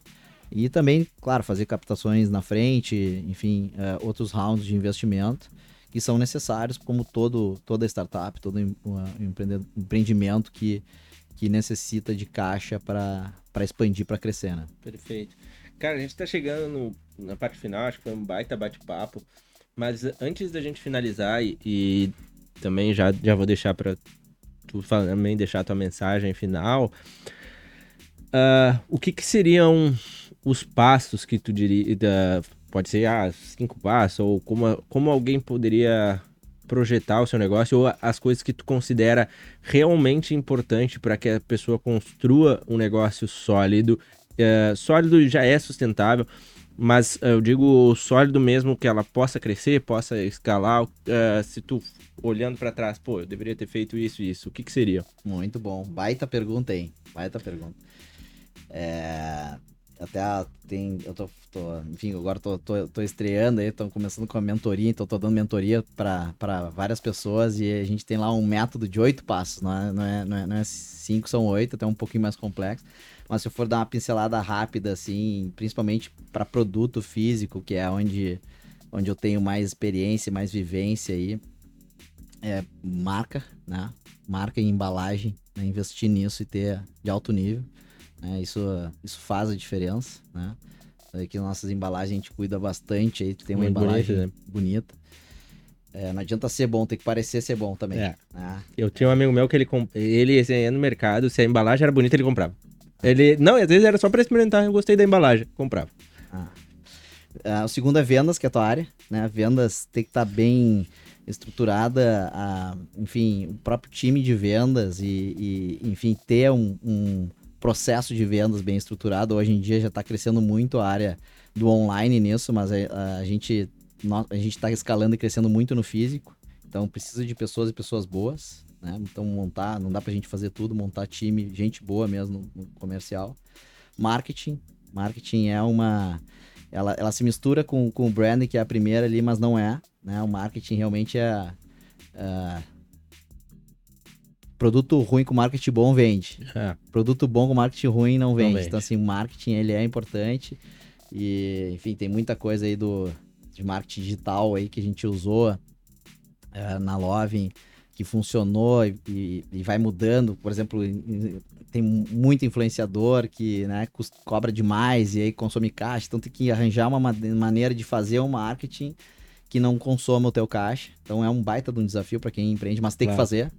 E 0.50 0.68
também, 0.68 1.06
claro, 1.20 1.42
fazer 1.42 1.66
captações 1.66 2.28
na 2.28 2.42
frente, 2.42 3.24
enfim, 3.28 3.72
uh, 3.74 4.06
outros 4.06 4.32
rounds 4.32 4.64
de 4.64 4.74
investimento 4.74 5.48
que 5.96 6.00
são 6.00 6.18
necessários, 6.18 6.76
como 6.76 7.02
todo, 7.04 7.58
toda 7.64 7.86
startup, 7.86 8.38
todo 8.38 8.58
empreendimento 9.74 10.52
que, 10.52 10.82
que 11.36 11.48
necessita 11.48 12.14
de 12.14 12.26
caixa 12.26 12.80
para 12.80 13.32
expandir, 13.60 14.06
para 14.06 14.18
crescer, 14.18 14.56
né? 14.56 14.66
Perfeito. 14.82 15.36
Cara, 15.78 15.96
a 15.96 16.00
gente 16.00 16.10
está 16.10 16.24
chegando 16.24 16.68
no, 16.68 16.96
na 17.26 17.36
parte 17.36 17.58
final, 17.58 17.86
acho 17.86 17.98
que 17.98 18.04
foi 18.04 18.14
um 18.14 18.24
baita 18.24 18.56
bate-papo, 18.56 19.22
mas 19.76 20.04
antes 20.20 20.50
da 20.50 20.60
gente 20.60 20.80
finalizar 20.80 21.44
e, 21.44 21.58
e 21.64 22.12
também 22.60 22.94
já, 22.94 23.12
já 23.12 23.34
vou 23.34 23.44
deixar 23.44 23.74
para 23.74 23.96
tu 24.66 24.82
também 24.82 25.36
deixar 25.36 25.62
tua 25.62 25.76
mensagem 25.76 26.32
final, 26.32 26.90
uh, 28.28 28.80
o 28.88 28.98
que, 28.98 29.12
que 29.12 29.24
seriam 29.24 29.94
os 30.44 30.62
passos 30.62 31.24
que 31.24 31.38
tu 31.38 31.52
diria, 31.52 31.96
pode 32.70 32.88
ser 32.88 33.06
ah, 33.06 33.30
cinco 33.32 33.78
passos, 33.78 34.20
ou 34.20 34.40
como, 34.40 34.82
como 34.88 35.10
alguém 35.10 35.38
poderia 35.38 36.20
projetar 36.66 37.20
o 37.20 37.26
seu 37.26 37.38
negócio, 37.38 37.78
ou 37.78 37.94
as 38.00 38.18
coisas 38.18 38.42
que 38.42 38.52
tu 38.52 38.64
considera 38.64 39.28
realmente 39.62 40.34
importante 40.34 40.98
para 40.98 41.16
que 41.16 41.28
a 41.28 41.40
pessoa 41.40 41.78
construa 41.78 42.62
um 42.66 42.76
negócio 42.76 43.26
sólido. 43.26 43.98
Uh, 44.32 44.76
sólido 44.76 45.26
já 45.28 45.42
é 45.44 45.58
sustentável, 45.58 46.26
mas 46.76 47.16
uh, 47.16 47.26
eu 47.26 47.40
digo 47.40 47.94
sólido 47.96 48.38
mesmo 48.38 48.76
que 48.76 48.86
ela 48.86 49.02
possa 49.02 49.40
crescer, 49.40 49.80
possa 49.80 50.22
escalar. 50.22 50.84
Uh, 50.84 51.42
se 51.42 51.60
tu 51.60 51.82
olhando 52.22 52.58
para 52.58 52.72
trás, 52.72 52.98
pô, 52.98 53.20
eu 53.20 53.26
deveria 53.26 53.56
ter 53.56 53.66
feito 53.66 53.96
isso 53.96 54.22
e 54.22 54.30
isso, 54.30 54.48
o 54.48 54.52
que, 54.52 54.62
que 54.62 54.72
seria? 54.72 55.04
Muito 55.24 55.58
bom. 55.58 55.84
Baita 55.84 56.26
pergunta, 56.26 56.74
hein? 56.74 56.92
Baita 57.14 57.40
pergunta. 57.40 57.74
É, 58.68 59.56
até 59.98 60.20
tem. 60.68 60.98
Eu 61.04 61.14
tô, 61.14 61.28
tô, 61.50 61.80
enfim, 61.92 62.14
agora 62.14 62.38
tô, 62.38 62.58
tô, 62.58 62.86
tô 62.88 63.02
estreando 63.02 63.60
aí, 63.60 63.72
tô 63.72 63.88
começando 63.88 64.26
com 64.26 64.38
a 64.38 64.40
mentoria, 64.40 64.90
então 64.90 65.06
tô 65.06 65.18
dando 65.18 65.32
mentoria 65.32 65.84
para 65.96 66.70
várias 66.74 67.00
pessoas 67.00 67.58
e 67.60 67.72
a 67.72 67.84
gente 67.84 68.04
tem 68.04 68.16
lá 68.16 68.32
um 68.32 68.44
método 68.44 68.88
de 68.88 69.00
oito 69.00 69.24
passos, 69.24 69.62
não 69.62 69.72
é, 69.72 69.92
não 69.92 70.02
é, 70.04 70.24
não 70.24 70.36
é, 70.36 70.46
não 70.46 70.56
é 70.56 70.64
cinco, 70.64 71.28
são 71.28 71.46
oito, 71.46 71.76
até 71.76 71.86
um 71.86 71.94
pouquinho 71.94 72.22
mais 72.22 72.36
complexo. 72.36 72.84
Mas 73.28 73.42
se 73.42 73.48
eu 73.48 73.52
for 73.52 73.66
dar 73.66 73.78
uma 73.78 73.86
pincelada 73.86 74.40
rápida, 74.40 74.92
assim, 74.92 75.52
principalmente 75.56 76.12
para 76.32 76.44
produto 76.44 77.02
físico, 77.02 77.60
que 77.60 77.74
é 77.74 77.88
onde, 77.90 78.40
onde 78.92 79.10
eu 79.10 79.16
tenho 79.16 79.40
mais 79.40 79.66
experiência, 79.66 80.30
mais 80.30 80.52
vivência 80.52 81.14
aí, 81.14 81.40
é 82.42 82.62
marca, 82.82 83.42
né? 83.66 83.90
Marca 84.28 84.60
e 84.60 84.64
embalagem, 84.64 85.36
né? 85.56 85.64
investir 85.64 86.08
nisso 86.08 86.42
e 86.42 86.46
ter 86.46 86.80
de 87.02 87.10
alto 87.10 87.32
nível. 87.32 87.64
Né? 88.20 88.40
Isso, 88.40 88.60
isso 89.04 89.18
faz 89.20 89.50
a 89.50 89.56
diferença, 89.56 90.20
né? 90.34 90.54
Aqui 91.22 91.38
nossas 91.38 91.70
embalagens 91.70 92.12
a 92.12 92.14
gente 92.14 92.30
cuida 92.30 92.58
bastante, 92.58 93.24
aí 93.24 93.34
tem 93.34 93.56
uma 93.56 93.64
Muito 93.64 93.78
embalagem 93.78 94.16
bonita. 94.16 94.26
Né? 94.26 94.32
bonita. 94.46 94.94
É, 95.94 96.12
não 96.12 96.20
adianta 96.20 96.46
ser 96.48 96.66
bom, 96.66 96.84
tem 96.84 96.98
que 96.98 97.04
parecer 97.04 97.40
ser 97.40 97.56
bom 97.56 97.74
também. 97.74 97.98
É. 97.98 98.14
Ah. 98.34 98.60
Eu 98.76 98.90
tinha 98.90 99.08
um 99.08 99.12
amigo 99.12 99.32
meu 99.32 99.48
que 99.48 99.56
ele, 99.56 99.66
ele 99.94 100.38
assim, 100.38 100.52
ia 100.52 100.70
no 100.70 100.78
mercado, 100.78 101.30
se 101.30 101.40
a 101.40 101.44
embalagem 101.44 101.84
era 101.84 101.92
bonita, 101.92 102.14
ele 102.14 102.22
comprava. 102.22 102.54
Ele, 103.02 103.36
não, 103.38 103.56
às 103.56 103.66
vezes 103.66 103.84
era 103.84 103.96
só 103.96 104.10
para 104.10 104.20
experimentar, 104.20 104.64
eu 104.64 104.72
gostei 104.72 104.94
da 104.94 105.04
embalagem, 105.04 105.46
comprava. 105.56 105.88
Ah. 106.30 106.48
Ah, 107.44 107.64
o 107.64 107.68
segundo 107.68 107.98
é 107.98 108.02
vendas, 108.02 108.36
que 108.38 108.44
é 108.44 108.48
a 108.48 108.50
tua 108.50 108.66
área, 108.66 108.86
né? 109.10 109.30
Vendas 109.32 109.86
tem 109.90 110.02
que 110.02 110.10
estar 110.10 110.26
tá 110.26 110.30
bem 110.30 110.86
estruturada, 111.26 112.30
a, 112.32 112.76
enfim, 112.96 113.46
o 113.50 113.54
próprio 113.54 113.90
time 113.90 114.22
de 114.22 114.34
vendas 114.34 115.00
e, 115.00 115.34
e 115.82 115.90
enfim, 115.90 116.16
ter 116.26 116.50
um, 116.50 116.78
um 116.84 117.28
processo 117.60 118.14
de 118.14 118.24
vendas 118.24 118.60
bem 118.60 118.76
estruturado. 118.76 119.34
Hoje 119.34 119.52
em 119.52 119.60
dia 119.60 119.80
já 119.80 119.88
está 119.88 120.02
crescendo 120.02 120.40
muito 120.40 120.78
a 120.78 120.86
área 120.86 121.18
do 121.54 121.68
online 121.68 122.20
nisso, 122.20 122.52
mas 122.52 122.70
a, 122.72 123.18
a 123.18 123.24
gente 123.24 123.68
a 124.30 124.36
gente 124.36 124.48
está 124.48 124.70
escalando 124.70 125.14
e 125.14 125.18
crescendo 125.18 125.48
muito 125.48 125.74
no 125.74 125.82
físico. 125.82 126.36
Então 126.68 126.86
precisa 126.86 127.24
de 127.24 127.34
pessoas 127.34 127.70
e 127.70 127.72
pessoas 127.72 128.04
boas, 128.04 128.64
né? 128.80 128.98
Então 129.00 129.24
montar, 129.24 129.80
não 129.80 129.90
dá 129.90 130.00
para 130.00 130.10
a 130.10 130.14
gente 130.14 130.28
fazer 130.28 130.50
tudo, 130.50 130.74
montar 130.74 131.06
time, 131.06 131.50
gente 131.54 131.82
boa 131.82 132.06
mesmo 132.06 132.48
no 132.54 132.66
comercial. 132.78 133.34
Marketing, 133.96 134.60
marketing 134.92 135.48
é 135.48 135.62
uma 135.62 136.20
ela, 136.70 136.92
ela 136.98 137.12
se 137.12 137.24
mistura 137.24 137.64
com, 137.64 137.90
com 137.90 138.06
o 138.06 138.10
branding, 138.10 138.46
que 138.46 138.58
é 138.58 138.60
a 138.60 138.66
primeira 138.66 139.06
ali, 139.06 139.22
mas 139.22 139.38
não 139.38 139.58
é. 139.58 139.80
Né? 140.04 140.20
O 140.22 140.28
marketing 140.28 140.74
realmente 140.74 141.16
é 141.16 141.50
produto 144.58 145.00
ruim 145.00 145.24
com 145.24 145.34
marketing 145.34 145.70
bom 145.70 145.94
vende. 145.94 146.38
É. 146.54 146.76
Produto 146.90 147.26
bom 147.26 147.48
com 147.48 147.54
marketing 147.54 147.88
ruim 147.88 148.18
não 148.18 148.34
vende. 148.34 148.48
não 148.48 148.54
vende. 148.56 148.68
Então, 148.68 148.78
assim, 148.78 148.96
o 148.96 149.00
marketing 149.00 149.52
ele 149.52 149.72
é 149.72 149.82
importante. 149.82 150.58
E, 151.12 151.70
enfim, 151.74 151.94
tem 151.94 152.08
muita 152.08 152.34
coisa 152.34 152.66
aí 152.66 152.76
do, 152.76 153.10
de 153.52 153.64
marketing 153.64 154.02
digital 154.02 154.54
aí 154.54 154.68
que 154.68 154.80
a 154.80 154.82
gente 154.82 155.06
usou 155.06 155.56
é, 156.52 156.78
na 156.78 156.96
Loving 156.96 157.50
que 157.94 158.04
funcionou 158.04 158.84
e, 158.84 159.42
e, 159.50 159.62
vai 159.62 159.78
mudando. 159.78 160.36
Por 160.36 160.52
exemplo, 160.52 160.82
tem 161.72 161.80
muito 161.80 162.44
influenciador 162.44 163.26
que 163.26 163.66
né, 163.66 163.88
cobra 164.22 164.52
demais 164.52 165.14
e 165.14 165.22
aí 165.22 165.32
consome 165.32 165.70
caixa. 165.70 166.06
Então 166.06 166.20
tem 166.20 166.30
que 166.30 166.50
arranjar 166.50 166.88
uma 166.88 167.00
maneira 167.00 167.74
de 167.74 167.82
fazer 167.82 168.20
um 168.20 168.28
marketing 168.28 168.94
que 169.48 169.58
não 169.58 169.78
consoma 169.78 170.28
o 170.28 170.32
teu 170.32 170.46
caixa. 170.46 170.90
Então 171.02 171.24
é 171.24 171.30
um 171.30 171.42
baita 171.42 171.72
de 171.72 171.80
um 171.80 171.86
desafio 171.86 172.20
para 172.20 172.30
quem 172.30 172.52
empreende, 172.52 172.82
mas 172.82 172.94
tem 172.94 173.08
claro. 173.08 173.16
que 173.16 173.22
fazer 173.22 173.50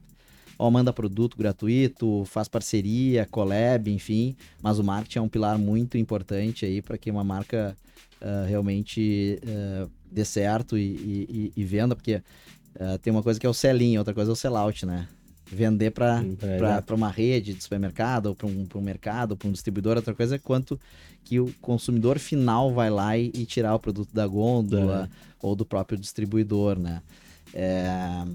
ó, 0.58 0.70
manda 0.70 0.92
produto 0.92 1.38
gratuito, 1.38 2.24
faz 2.26 2.48
parceria, 2.48 3.26
collab, 3.30 3.92
enfim. 3.92 4.36
Mas 4.62 4.80
o 4.80 4.84
marketing 4.84 5.20
é 5.20 5.22
um 5.22 5.30
pilar 5.30 5.58
muito 5.58 5.98
importante 5.98 6.66
aí 6.66 6.82
para 6.82 6.98
que 6.98 7.12
uma 7.12 7.24
marca 7.24 7.76
uh, 8.22 8.48
realmente 8.48 9.40
uh, 9.44 9.90
dê 10.12 10.26
certo 10.26 10.78
e, 10.78 10.82
e, 10.84 11.54
e 11.56 11.64
venda, 11.64 11.96
porque 11.96 12.16
uh, 12.16 12.98
tem 13.02 13.12
uma 13.12 13.24
coisa 13.24 13.40
que 13.40 13.46
é 13.46 13.50
o 13.50 13.54
sell-in, 13.54 13.98
outra 13.98 14.14
coisa 14.14 14.32
é 14.32 14.34
o 14.34 14.36
sell-out, 14.36 14.86
né? 14.86 15.08
Vender 15.50 15.92
para 15.92 16.22
é, 16.42 16.94
uma 16.94 17.10
rede 17.10 17.54
de 17.54 17.64
supermercado, 17.64 18.26
ou 18.26 18.36
para 18.36 18.48
um, 18.48 18.68
um 18.76 18.82
mercado, 18.82 19.38
para 19.38 19.48
um 19.48 19.52
distribuidor, 19.52 19.96
outra 19.96 20.14
coisa 20.14 20.36
é 20.36 20.38
quanto 20.38 20.78
que 21.24 21.40
o 21.40 21.54
consumidor 21.62 22.20
final 22.20 22.74
vai 22.74 22.90
lá 22.90 23.18
e, 23.18 23.32
e 23.34 23.46
tirar 23.46 23.74
o 23.74 23.80
produto 23.80 24.14
da 24.14 24.28
gôndola 24.28 25.10
é. 25.10 25.18
ou 25.42 25.56
do 25.56 25.66
próprio 25.66 25.98
distribuidor, 25.98 26.78
né? 26.78 27.02
É, 27.54 28.26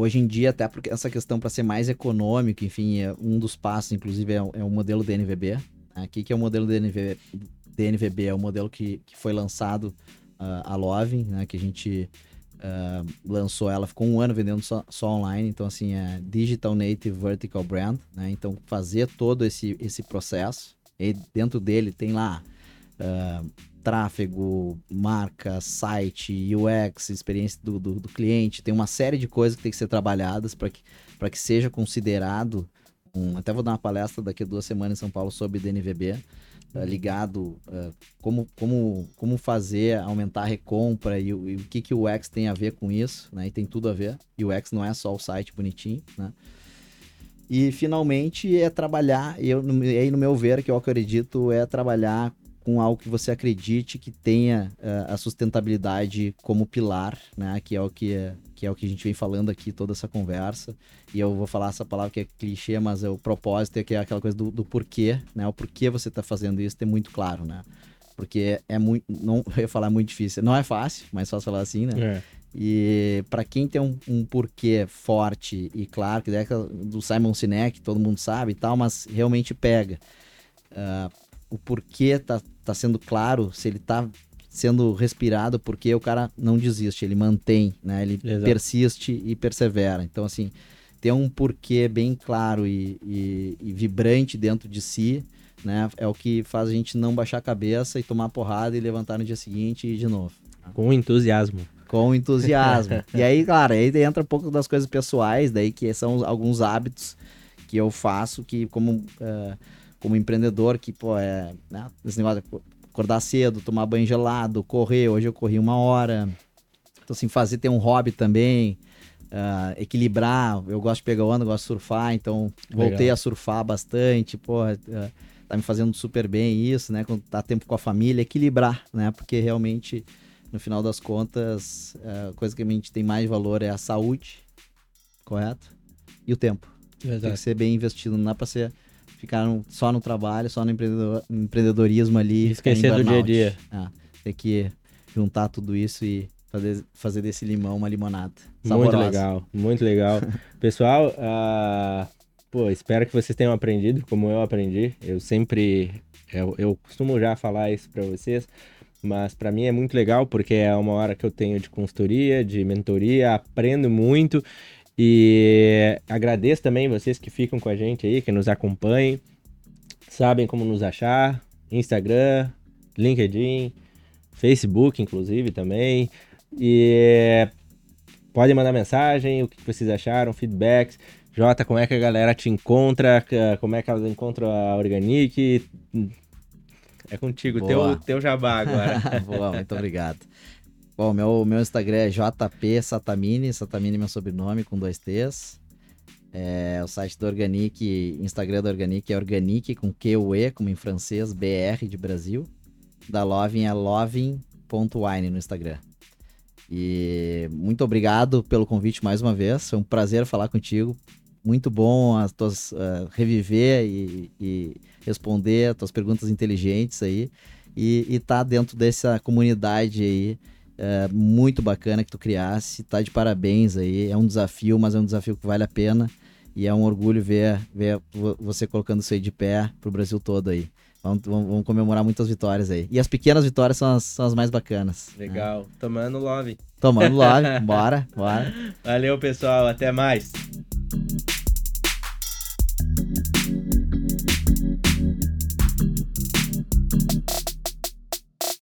Hoje 0.00 0.20
em 0.20 0.28
dia, 0.28 0.50
até 0.50 0.68
porque 0.68 0.90
essa 0.90 1.10
questão 1.10 1.40
para 1.40 1.50
ser 1.50 1.64
mais 1.64 1.88
econômico, 1.88 2.64
enfim, 2.64 3.00
é 3.00 3.12
um 3.20 3.36
dos 3.36 3.56
passos, 3.56 3.90
inclusive, 3.90 4.32
é, 4.32 4.36
é 4.36 4.62
o 4.62 4.70
modelo 4.70 5.02
DNVB. 5.02 5.56
Né? 5.56 5.62
Aqui 5.96 6.22
que 6.22 6.32
é 6.32 6.36
o 6.36 6.38
modelo 6.38 6.68
DNVB, 6.68 7.18
DNVB 7.66 8.26
é 8.26 8.32
o 8.32 8.38
modelo 8.38 8.70
que, 8.70 9.02
que 9.04 9.16
foi 9.16 9.32
lançado 9.32 9.92
uh, 10.38 10.62
a 10.62 10.76
Loving, 10.76 11.24
né? 11.24 11.46
Que 11.46 11.56
a 11.56 11.60
gente 11.60 12.08
uh, 12.58 13.12
lançou 13.26 13.68
ela, 13.68 13.88
ficou 13.88 14.06
um 14.06 14.20
ano 14.20 14.32
vendendo 14.32 14.62
só, 14.62 14.84
só, 14.88 15.08
online, 15.08 15.48
então 15.48 15.66
assim, 15.66 15.94
é 15.94 16.20
Digital 16.22 16.76
Native 16.76 17.18
Vertical 17.18 17.64
Brand, 17.64 17.98
né? 18.14 18.30
Então 18.30 18.56
fazer 18.66 19.08
todo 19.08 19.44
esse, 19.44 19.76
esse 19.80 20.04
processo, 20.04 20.76
e 20.96 21.12
dentro 21.34 21.58
dele 21.58 21.90
tem 21.90 22.12
lá 22.12 22.40
uh, 23.00 23.50
tráfego, 23.88 24.78
marca, 24.90 25.62
site, 25.62 26.54
UX, 26.54 27.08
experiência 27.08 27.58
do, 27.64 27.78
do, 27.78 27.94
do, 27.94 28.08
cliente. 28.10 28.60
Tem 28.60 28.74
uma 28.74 28.86
série 28.86 29.16
de 29.16 29.26
coisas 29.26 29.56
que 29.56 29.62
tem 29.62 29.70
que 29.70 29.78
ser 29.78 29.88
trabalhadas 29.88 30.54
para 30.54 30.68
que, 30.68 30.82
que 31.30 31.38
seja 31.38 31.70
considerado. 31.70 32.68
Um, 33.14 33.38
até 33.38 33.50
vou 33.50 33.62
dar 33.62 33.70
uma 33.70 33.78
palestra 33.78 34.22
daqui 34.22 34.42
a 34.42 34.46
duas 34.46 34.66
semanas 34.66 34.98
em 34.98 35.00
São 35.00 35.10
Paulo 35.10 35.30
sobre 35.30 35.58
DNVB, 35.58 36.12
uh, 36.12 36.18
eh, 36.74 36.84
ligado 36.84 37.58
uh, 37.66 37.94
como, 38.20 38.46
como, 38.54 39.08
como 39.16 39.38
fazer 39.38 40.00
aumentar 40.00 40.42
a 40.42 40.44
recompra 40.44 41.18
e, 41.18 41.28
e, 41.28 41.32
o 41.32 41.64
que, 41.64 41.80
que 41.80 41.94
o 41.94 42.06
UX 42.06 42.28
tem 42.28 42.46
a 42.46 42.52
ver 42.52 42.72
com 42.72 42.92
isso, 42.92 43.30
né? 43.32 43.46
E 43.46 43.50
tem 43.50 43.64
tudo 43.64 43.88
a 43.88 43.94
ver. 43.94 44.18
E 44.36 44.44
o 44.44 44.54
UX 44.54 44.70
não 44.70 44.84
é 44.84 44.92
só 44.92 45.14
o 45.14 45.18
site 45.18 45.54
bonitinho, 45.54 46.02
né? 46.18 46.30
E 47.48 47.72
finalmente 47.72 48.54
é 48.54 48.68
trabalhar, 48.68 49.42
e 49.42 49.48
eu, 49.48 49.60
aí 49.60 50.10
no 50.10 50.18
meu 50.18 50.36
ver, 50.36 50.62
que 50.62 50.70
eu 50.70 50.76
acredito, 50.76 51.50
é 51.50 51.64
trabalhar 51.64 52.34
com 52.68 52.82
algo 52.82 53.00
que 53.00 53.08
você 53.08 53.30
acredite 53.30 53.96
que 53.98 54.10
tenha 54.10 54.70
uh, 54.76 55.14
a 55.14 55.16
sustentabilidade 55.16 56.34
como 56.42 56.66
pilar, 56.66 57.18
né? 57.34 57.58
Que 57.64 57.74
é 57.74 57.80
o 57.80 57.88
que 57.88 58.12
é, 58.12 58.34
que 58.54 58.66
é 58.66 58.70
o 58.70 58.74
que 58.74 58.84
a 58.84 58.88
gente 58.90 59.02
vem 59.02 59.14
falando 59.14 59.48
aqui 59.48 59.72
toda 59.72 59.92
essa 59.92 60.06
conversa. 60.06 60.76
E 61.14 61.18
eu 61.18 61.34
vou 61.34 61.46
falar 61.46 61.70
essa 61.70 61.82
palavra 61.82 62.10
que 62.10 62.20
é 62.20 62.26
clichê, 62.38 62.78
mas 62.78 63.02
é 63.02 63.08
o 63.08 63.16
propósito, 63.16 63.78
é 63.78 63.82
que 63.82 63.94
é 63.94 63.98
aquela 63.98 64.20
coisa 64.20 64.36
do, 64.36 64.50
do 64.50 64.66
porquê, 64.66 65.18
né? 65.34 65.48
O 65.48 65.52
porquê 65.54 65.88
você 65.88 66.10
está 66.10 66.22
fazendo 66.22 66.60
isso 66.60 66.76
ter 66.76 66.84
muito 66.84 67.10
claro, 67.10 67.42
né? 67.42 67.62
Porque 68.14 68.60
é 68.68 68.78
muito, 68.78 69.02
não 69.08 69.42
eu 69.56 69.62
ia 69.62 69.68
falar 69.68 69.88
muito 69.88 70.08
difícil, 70.08 70.42
não 70.42 70.54
é 70.54 70.62
fácil, 70.62 71.06
mas 71.10 71.30
só 71.30 71.40
falar 71.40 71.60
assim, 71.60 71.86
né? 71.86 71.98
É. 71.98 72.22
E 72.54 73.24
para 73.30 73.44
quem 73.44 73.66
tem 73.66 73.80
um, 73.80 73.96
um, 74.06 74.26
porquê 74.26 74.84
forte 74.86 75.70
e 75.74 75.86
claro, 75.86 76.22
que 76.22 76.30
é 76.32 76.44
do 76.44 77.00
Simon 77.00 77.32
Sinek, 77.32 77.80
todo 77.80 77.98
mundo 77.98 78.18
sabe 78.18 78.52
e 78.52 78.54
tal, 78.54 78.76
mas 78.76 79.08
realmente 79.10 79.54
pega. 79.54 79.98
Uh, 80.70 81.28
o 81.50 81.56
porquê 81.56 82.18
tá 82.18 82.40
tá 82.68 82.74
sendo 82.74 82.98
claro, 82.98 83.50
se 83.52 83.68
ele 83.68 83.78
tá 83.78 84.08
sendo 84.48 84.92
respirado, 84.92 85.58
porque 85.58 85.94
o 85.94 86.00
cara 86.00 86.30
não 86.36 86.56
desiste, 86.56 87.04
ele 87.04 87.14
mantém, 87.14 87.74
né? 87.82 88.02
Ele 88.02 88.20
Exato. 88.22 88.44
persiste 88.44 89.22
e 89.24 89.36
persevera. 89.36 90.02
Então, 90.02 90.24
assim, 90.24 90.50
ter 91.00 91.12
um 91.12 91.28
porquê 91.28 91.88
bem 91.88 92.14
claro 92.14 92.66
e, 92.66 92.98
e, 93.02 93.56
e, 93.60 93.72
vibrante 93.72 94.36
dentro 94.36 94.68
de 94.68 94.80
si 94.80 95.24
né? 95.64 95.88
É 95.96 96.06
o 96.06 96.14
que 96.14 96.42
faz 96.44 96.68
a 96.68 96.72
gente 96.72 96.96
não 96.96 97.14
baixar 97.14 97.38
a 97.38 97.42
cabeça 97.42 97.98
e 97.98 98.02
tomar 98.02 98.28
porrada 98.28 98.76
e 98.76 98.80
levantar 98.80 99.18
no 99.18 99.24
dia 99.24 99.36
seguinte 99.36 99.86
e 99.86 99.94
ir 99.94 99.98
de 99.98 100.06
novo. 100.06 100.32
Com 100.74 100.92
entusiasmo. 100.92 101.60
Com 101.86 102.14
entusiasmo. 102.14 103.02
e 103.14 103.22
aí, 103.22 103.44
claro, 103.44 103.72
aí 103.72 103.90
entra 104.02 104.22
um 104.22 104.26
pouco 104.26 104.50
das 104.50 104.66
coisas 104.66 104.88
pessoais, 104.88 105.50
daí 105.50 105.72
que 105.72 105.92
são 105.94 106.24
alguns 106.24 106.60
hábitos 106.60 107.16
que 107.66 107.76
eu 107.76 107.90
faço 107.90 108.44
que 108.44 108.66
como, 108.66 109.04
uh, 109.20 109.58
como 110.00 110.16
empreendedor, 110.16 110.78
que, 110.78 110.92
pô, 110.92 111.16
é, 111.18 111.52
né, 111.70 111.90
esse 112.04 112.18
negócio 112.18 112.42
de 112.42 112.48
acordar 112.92 113.20
cedo, 113.20 113.60
tomar 113.60 113.86
banho 113.86 114.06
gelado, 114.06 114.62
correr, 114.62 115.08
hoje 115.08 115.28
eu 115.28 115.32
corri 115.32 115.58
uma 115.58 115.76
hora. 115.76 116.28
Então, 117.02 117.14
assim, 117.14 117.28
fazer 117.28 117.58
ter 117.58 117.68
um 117.68 117.78
hobby 117.78 118.12
também, 118.12 118.78
uh, 119.26 119.80
equilibrar, 119.80 120.62
eu 120.68 120.80
gosto 120.80 120.98
de 120.98 121.04
pegar 121.04 121.24
onda, 121.24 121.44
gosto 121.44 121.64
de 121.64 121.68
surfar, 121.68 122.14
então 122.14 122.52
voltei 122.70 122.98
Legal. 122.98 123.14
a 123.14 123.16
surfar 123.16 123.64
bastante, 123.64 124.36
pô, 124.36 124.64
uh, 124.64 125.12
tá 125.48 125.56
me 125.56 125.62
fazendo 125.62 125.94
super 125.94 126.28
bem 126.28 126.64
isso, 126.66 126.92
né, 126.92 127.04
quando 127.04 127.22
tá 127.22 127.42
tempo 127.42 127.66
com 127.66 127.74
a 127.74 127.78
família, 127.78 128.22
equilibrar, 128.22 128.84
né, 128.92 129.10
porque 129.10 129.40
realmente 129.40 130.04
no 130.52 130.58
final 130.58 130.82
das 130.82 130.98
contas, 130.98 131.94
a 132.30 132.32
coisa 132.32 132.56
que 132.56 132.62
a 132.62 132.66
gente 132.66 132.90
tem 132.90 133.02
mais 133.02 133.28
valor 133.28 133.62
é 133.62 133.68
a 133.68 133.76
saúde, 133.76 134.38
correto? 135.24 135.70
E 136.26 136.32
o 136.32 136.36
tempo. 136.36 136.66
Exato. 137.04 137.20
Tem 137.20 137.32
que 137.32 137.38
ser 137.38 137.54
bem 137.54 137.74
investido, 137.74 138.16
não 138.16 138.24
dá 138.24 138.34
para 138.34 138.46
ser 138.46 138.72
ficar 139.18 139.44
no, 139.44 139.64
só 139.68 139.92
no 139.92 140.00
trabalho, 140.00 140.48
só 140.48 140.64
no 140.64 140.70
empreendedor, 140.70 141.22
empreendedorismo 141.28 142.18
ali. 142.18 142.52
Esquecer 142.52 142.94
do 142.94 143.04
dia 143.04 143.18
a 143.18 143.22
dia. 143.22 143.56
É, 143.70 143.86
tem 144.24 144.32
que 144.32 144.70
juntar 145.14 145.48
tudo 145.48 145.76
isso 145.76 146.04
e 146.04 146.28
fazer, 146.50 146.84
fazer 146.94 147.20
desse 147.20 147.44
limão 147.44 147.76
uma 147.76 147.88
limonada. 147.88 148.32
Saborosa. 148.64 148.96
Muito 148.96 149.06
legal, 149.06 149.42
muito 149.52 149.84
legal. 149.84 150.20
Pessoal, 150.60 151.08
uh, 151.08 152.08
pô, 152.50 152.70
espero 152.70 153.04
que 153.04 153.12
vocês 153.12 153.36
tenham 153.36 153.52
aprendido 153.52 154.04
como 154.08 154.30
eu 154.30 154.40
aprendi. 154.40 154.94
Eu 155.02 155.20
sempre, 155.20 155.90
eu, 156.32 156.54
eu 156.56 156.78
costumo 156.82 157.18
já 157.18 157.36
falar 157.36 157.70
isso 157.72 157.90
para 157.90 158.04
vocês. 158.04 158.46
Mas 159.00 159.32
para 159.32 159.52
mim 159.52 159.64
é 159.64 159.70
muito 159.70 159.94
legal 159.94 160.26
porque 160.26 160.54
é 160.54 160.74
uma 160.74 160.92
hora 160.92 161.14
que 161.14 161.24
eu 161.24 161.30
tenho 161.30 161.60
de 161.60 161.70
consultoria, 161.70 162.44
de 162.44 162.64
mentoria, 162.64 163.34
aprendo 163.34 163.88
muito 163.88 164.42
e 164.98 166.00
agradeço 166.08 166.60
também 166.60 166.88
vocês 166.88 167.18
que 167.18 167.30
ficam 167.30 167.60
com 167.60 167.68
a 167.68 167.76
gente 167.76 168.04
aí, 168.04 168.20
que 168.20 168.32
nos 168.32 168.48
acompanhem, 168.48 169.20
sabem 170.08 170.44
como 170.44 170.64
nos 170.64 170.82
achar, 170.82 171.40
Instagram, 171.70 172.50
LinkedIn, 172.96 173.72
Facebook 174.32 175.00
inclusive 175.00 175.52
também. 175.52 176.10
E 176.58 177.46
podem 178.32 178.56
mandar 178.56 178.72
mensagem, 178.72 179.44
o 179.44 179.48
que 179.48 179.62
vocês 179.64 179.88
acharam, 179.88 180.32
feedbacks. 180.32 180.98
Jota, 181.32 181.64
como 181.64 181.78
é 181.78 181.86
que 181.86 181.94
a 181.94 181.98
galera 182.00 182.34
te 182.34 182.50
encontra? 182.50 183.24
Como 183.60 183.76
é 183.76 183.82
que 183.82 183.90
elas 183.90 184.02
encontram 184.02 184.50
a 184.50 184.74
Organic? 184.74 185.64
É 187.10 187.16
contigo, 187.16 187.64
teu, 187.64 187.96
teu 188.00 188.20
jabá 188.20 188.58
agora. 188.58 189.00
Boa, 189.24 189.52
muito 189.52 189.72
obrigado. 189.72 190.18
Bom, 190.98 191.12
meu, 191.12 191.44
meu 191.44 191.60
Instagram 191.60 191.96
é 191.96 192.08
JP 192.10 192.82
Satamini, 192.82 193.52
Satamini 193.52 193.94
é 193.94 193.98
meu 193.98 194.08
sobrenome, 194.08 194.64
com 194.64 194.76
dois 194.76 194.98
T's. 194.98 195.60
É, 196.32 196.80
o 196.82 196.88
site 196.88 197.16
do 197.16 197.24
Organic, 197.24 198.18
Instagram 198.20 198.64
do 198.64 198.68
Organic 198.68 199.12
é 199.12 199.16
Organic 199.16 199.76
com 199.76 199.92
Q-U-E, 199.92 200.50
como 200.50 200.68
em 200.68 200.74
francês, 200.74 201.32
BR 201.32 201.86
de 201.88 201.96
Brasil. 201.96 202.48
Da 203.08 203.22
Lovin 203.22 203.62
é 203.62 203.72
lovin.wine 203.72 205.30
no 205.30 205.38
Instagram. 205.38 205.78
E 206.68 207.48
muito 207.52 207.84
obrigado 207.84 208.42
pelo 208.42 208.66
convite 208.66 209.04
mais 209.04 209.22
uma 209.22 209.32
vez. 209.32 209.70
Foi 209.70 209.78
um 209.78 209.84
prazer 209.84 210.26
falar 210.26 210.48
contigo. 210.48 210.96
Muito 211.44 211.70
bom 211.70 212.16
as 212.16 212.32
tuas 212.32 212.72
uh, 212.72 213.08
reviver 213.12 213.86
e, 213.86 214.32
e 214.40 214.76
responder 215.06 215.70
as 215.70 215.76
tuas 215.76 215.92
perguntas 215.92 216.28
inteligentes 216.28 217.00
aí 217.04 217.30
e 217.76 218.04
estar 218.08 218.38
tá 218.38 218.42
dentro 218.42 218.76
dessa 218.76 219.20
comunidade 219.20 220.02
aí 220.02 220.36
é, 220.78 221.08
muito 221.12 221.60
bacana 221.60 222.04
que 222.04 222.10
tu 222.10 222.18
criasse, 222.18 222.84
tá 222.84 223.02
de 223.02 223.10
parabéns 223.10 223.76
aí, 223.76 224.10
é 224.10 224.16
um 224.16 224.26
desafio, 224.26 224.78
mas 224.78 224.94
é 224.94 225.00
um 225.00 225.04
desafio 225.04 225.36
que 225.36 225.46
vale 225.46 225.64
a 225.64 225.68
pena 225.68 226.08
e 226.54 226.66
é 226.66 226.72
um 226.72 226.82
orgulho 226.82 227.22
ver, 227.22 227.60
ver 227.74 228.00
você 228.38 228.66
colocando 228.66 229.00
isso 229.00 229.12
aí 229.12 229.20
de 229.20 229.30
pé 229.30 229.70
pro 229.80 229.90
Brasil 229.90 230.18
todo 230.18 230.50
aí. 230.50 230.68
Vamos, 231.02 231.20
vamos, 231.24 231.48
vamos 231.48 231.64
comemorar 231.64 232.02
muitas 232.02 232.28
vitórias 232.28 232.70
aí. 232.70 232.88
E 232.90 232.98
as 232.98 233.06
pequenas 233.06 233.44
vitórias 233.44 233.76
são 233.76 233.96
as, 233.96 234.04
são 234.04 234.26
as 234.26 234.34
mais 234.34 234.50
bacanas. 234.50 235.10
Né? 235.16 235.26
Legal. 235.26 235.60
Né? 235.60 235.66
Tomando 235.78 236.18
love. 236.18 236.58
Tomando 236.80 237.14
love. 237.14 237.60
bora, 237.64 238.08
bora. 238.16 238.52
Valeu, 238.82 239.18
pessoal. 239.18 239.66
Até 239.68 239.92
mais. 239.92 240.32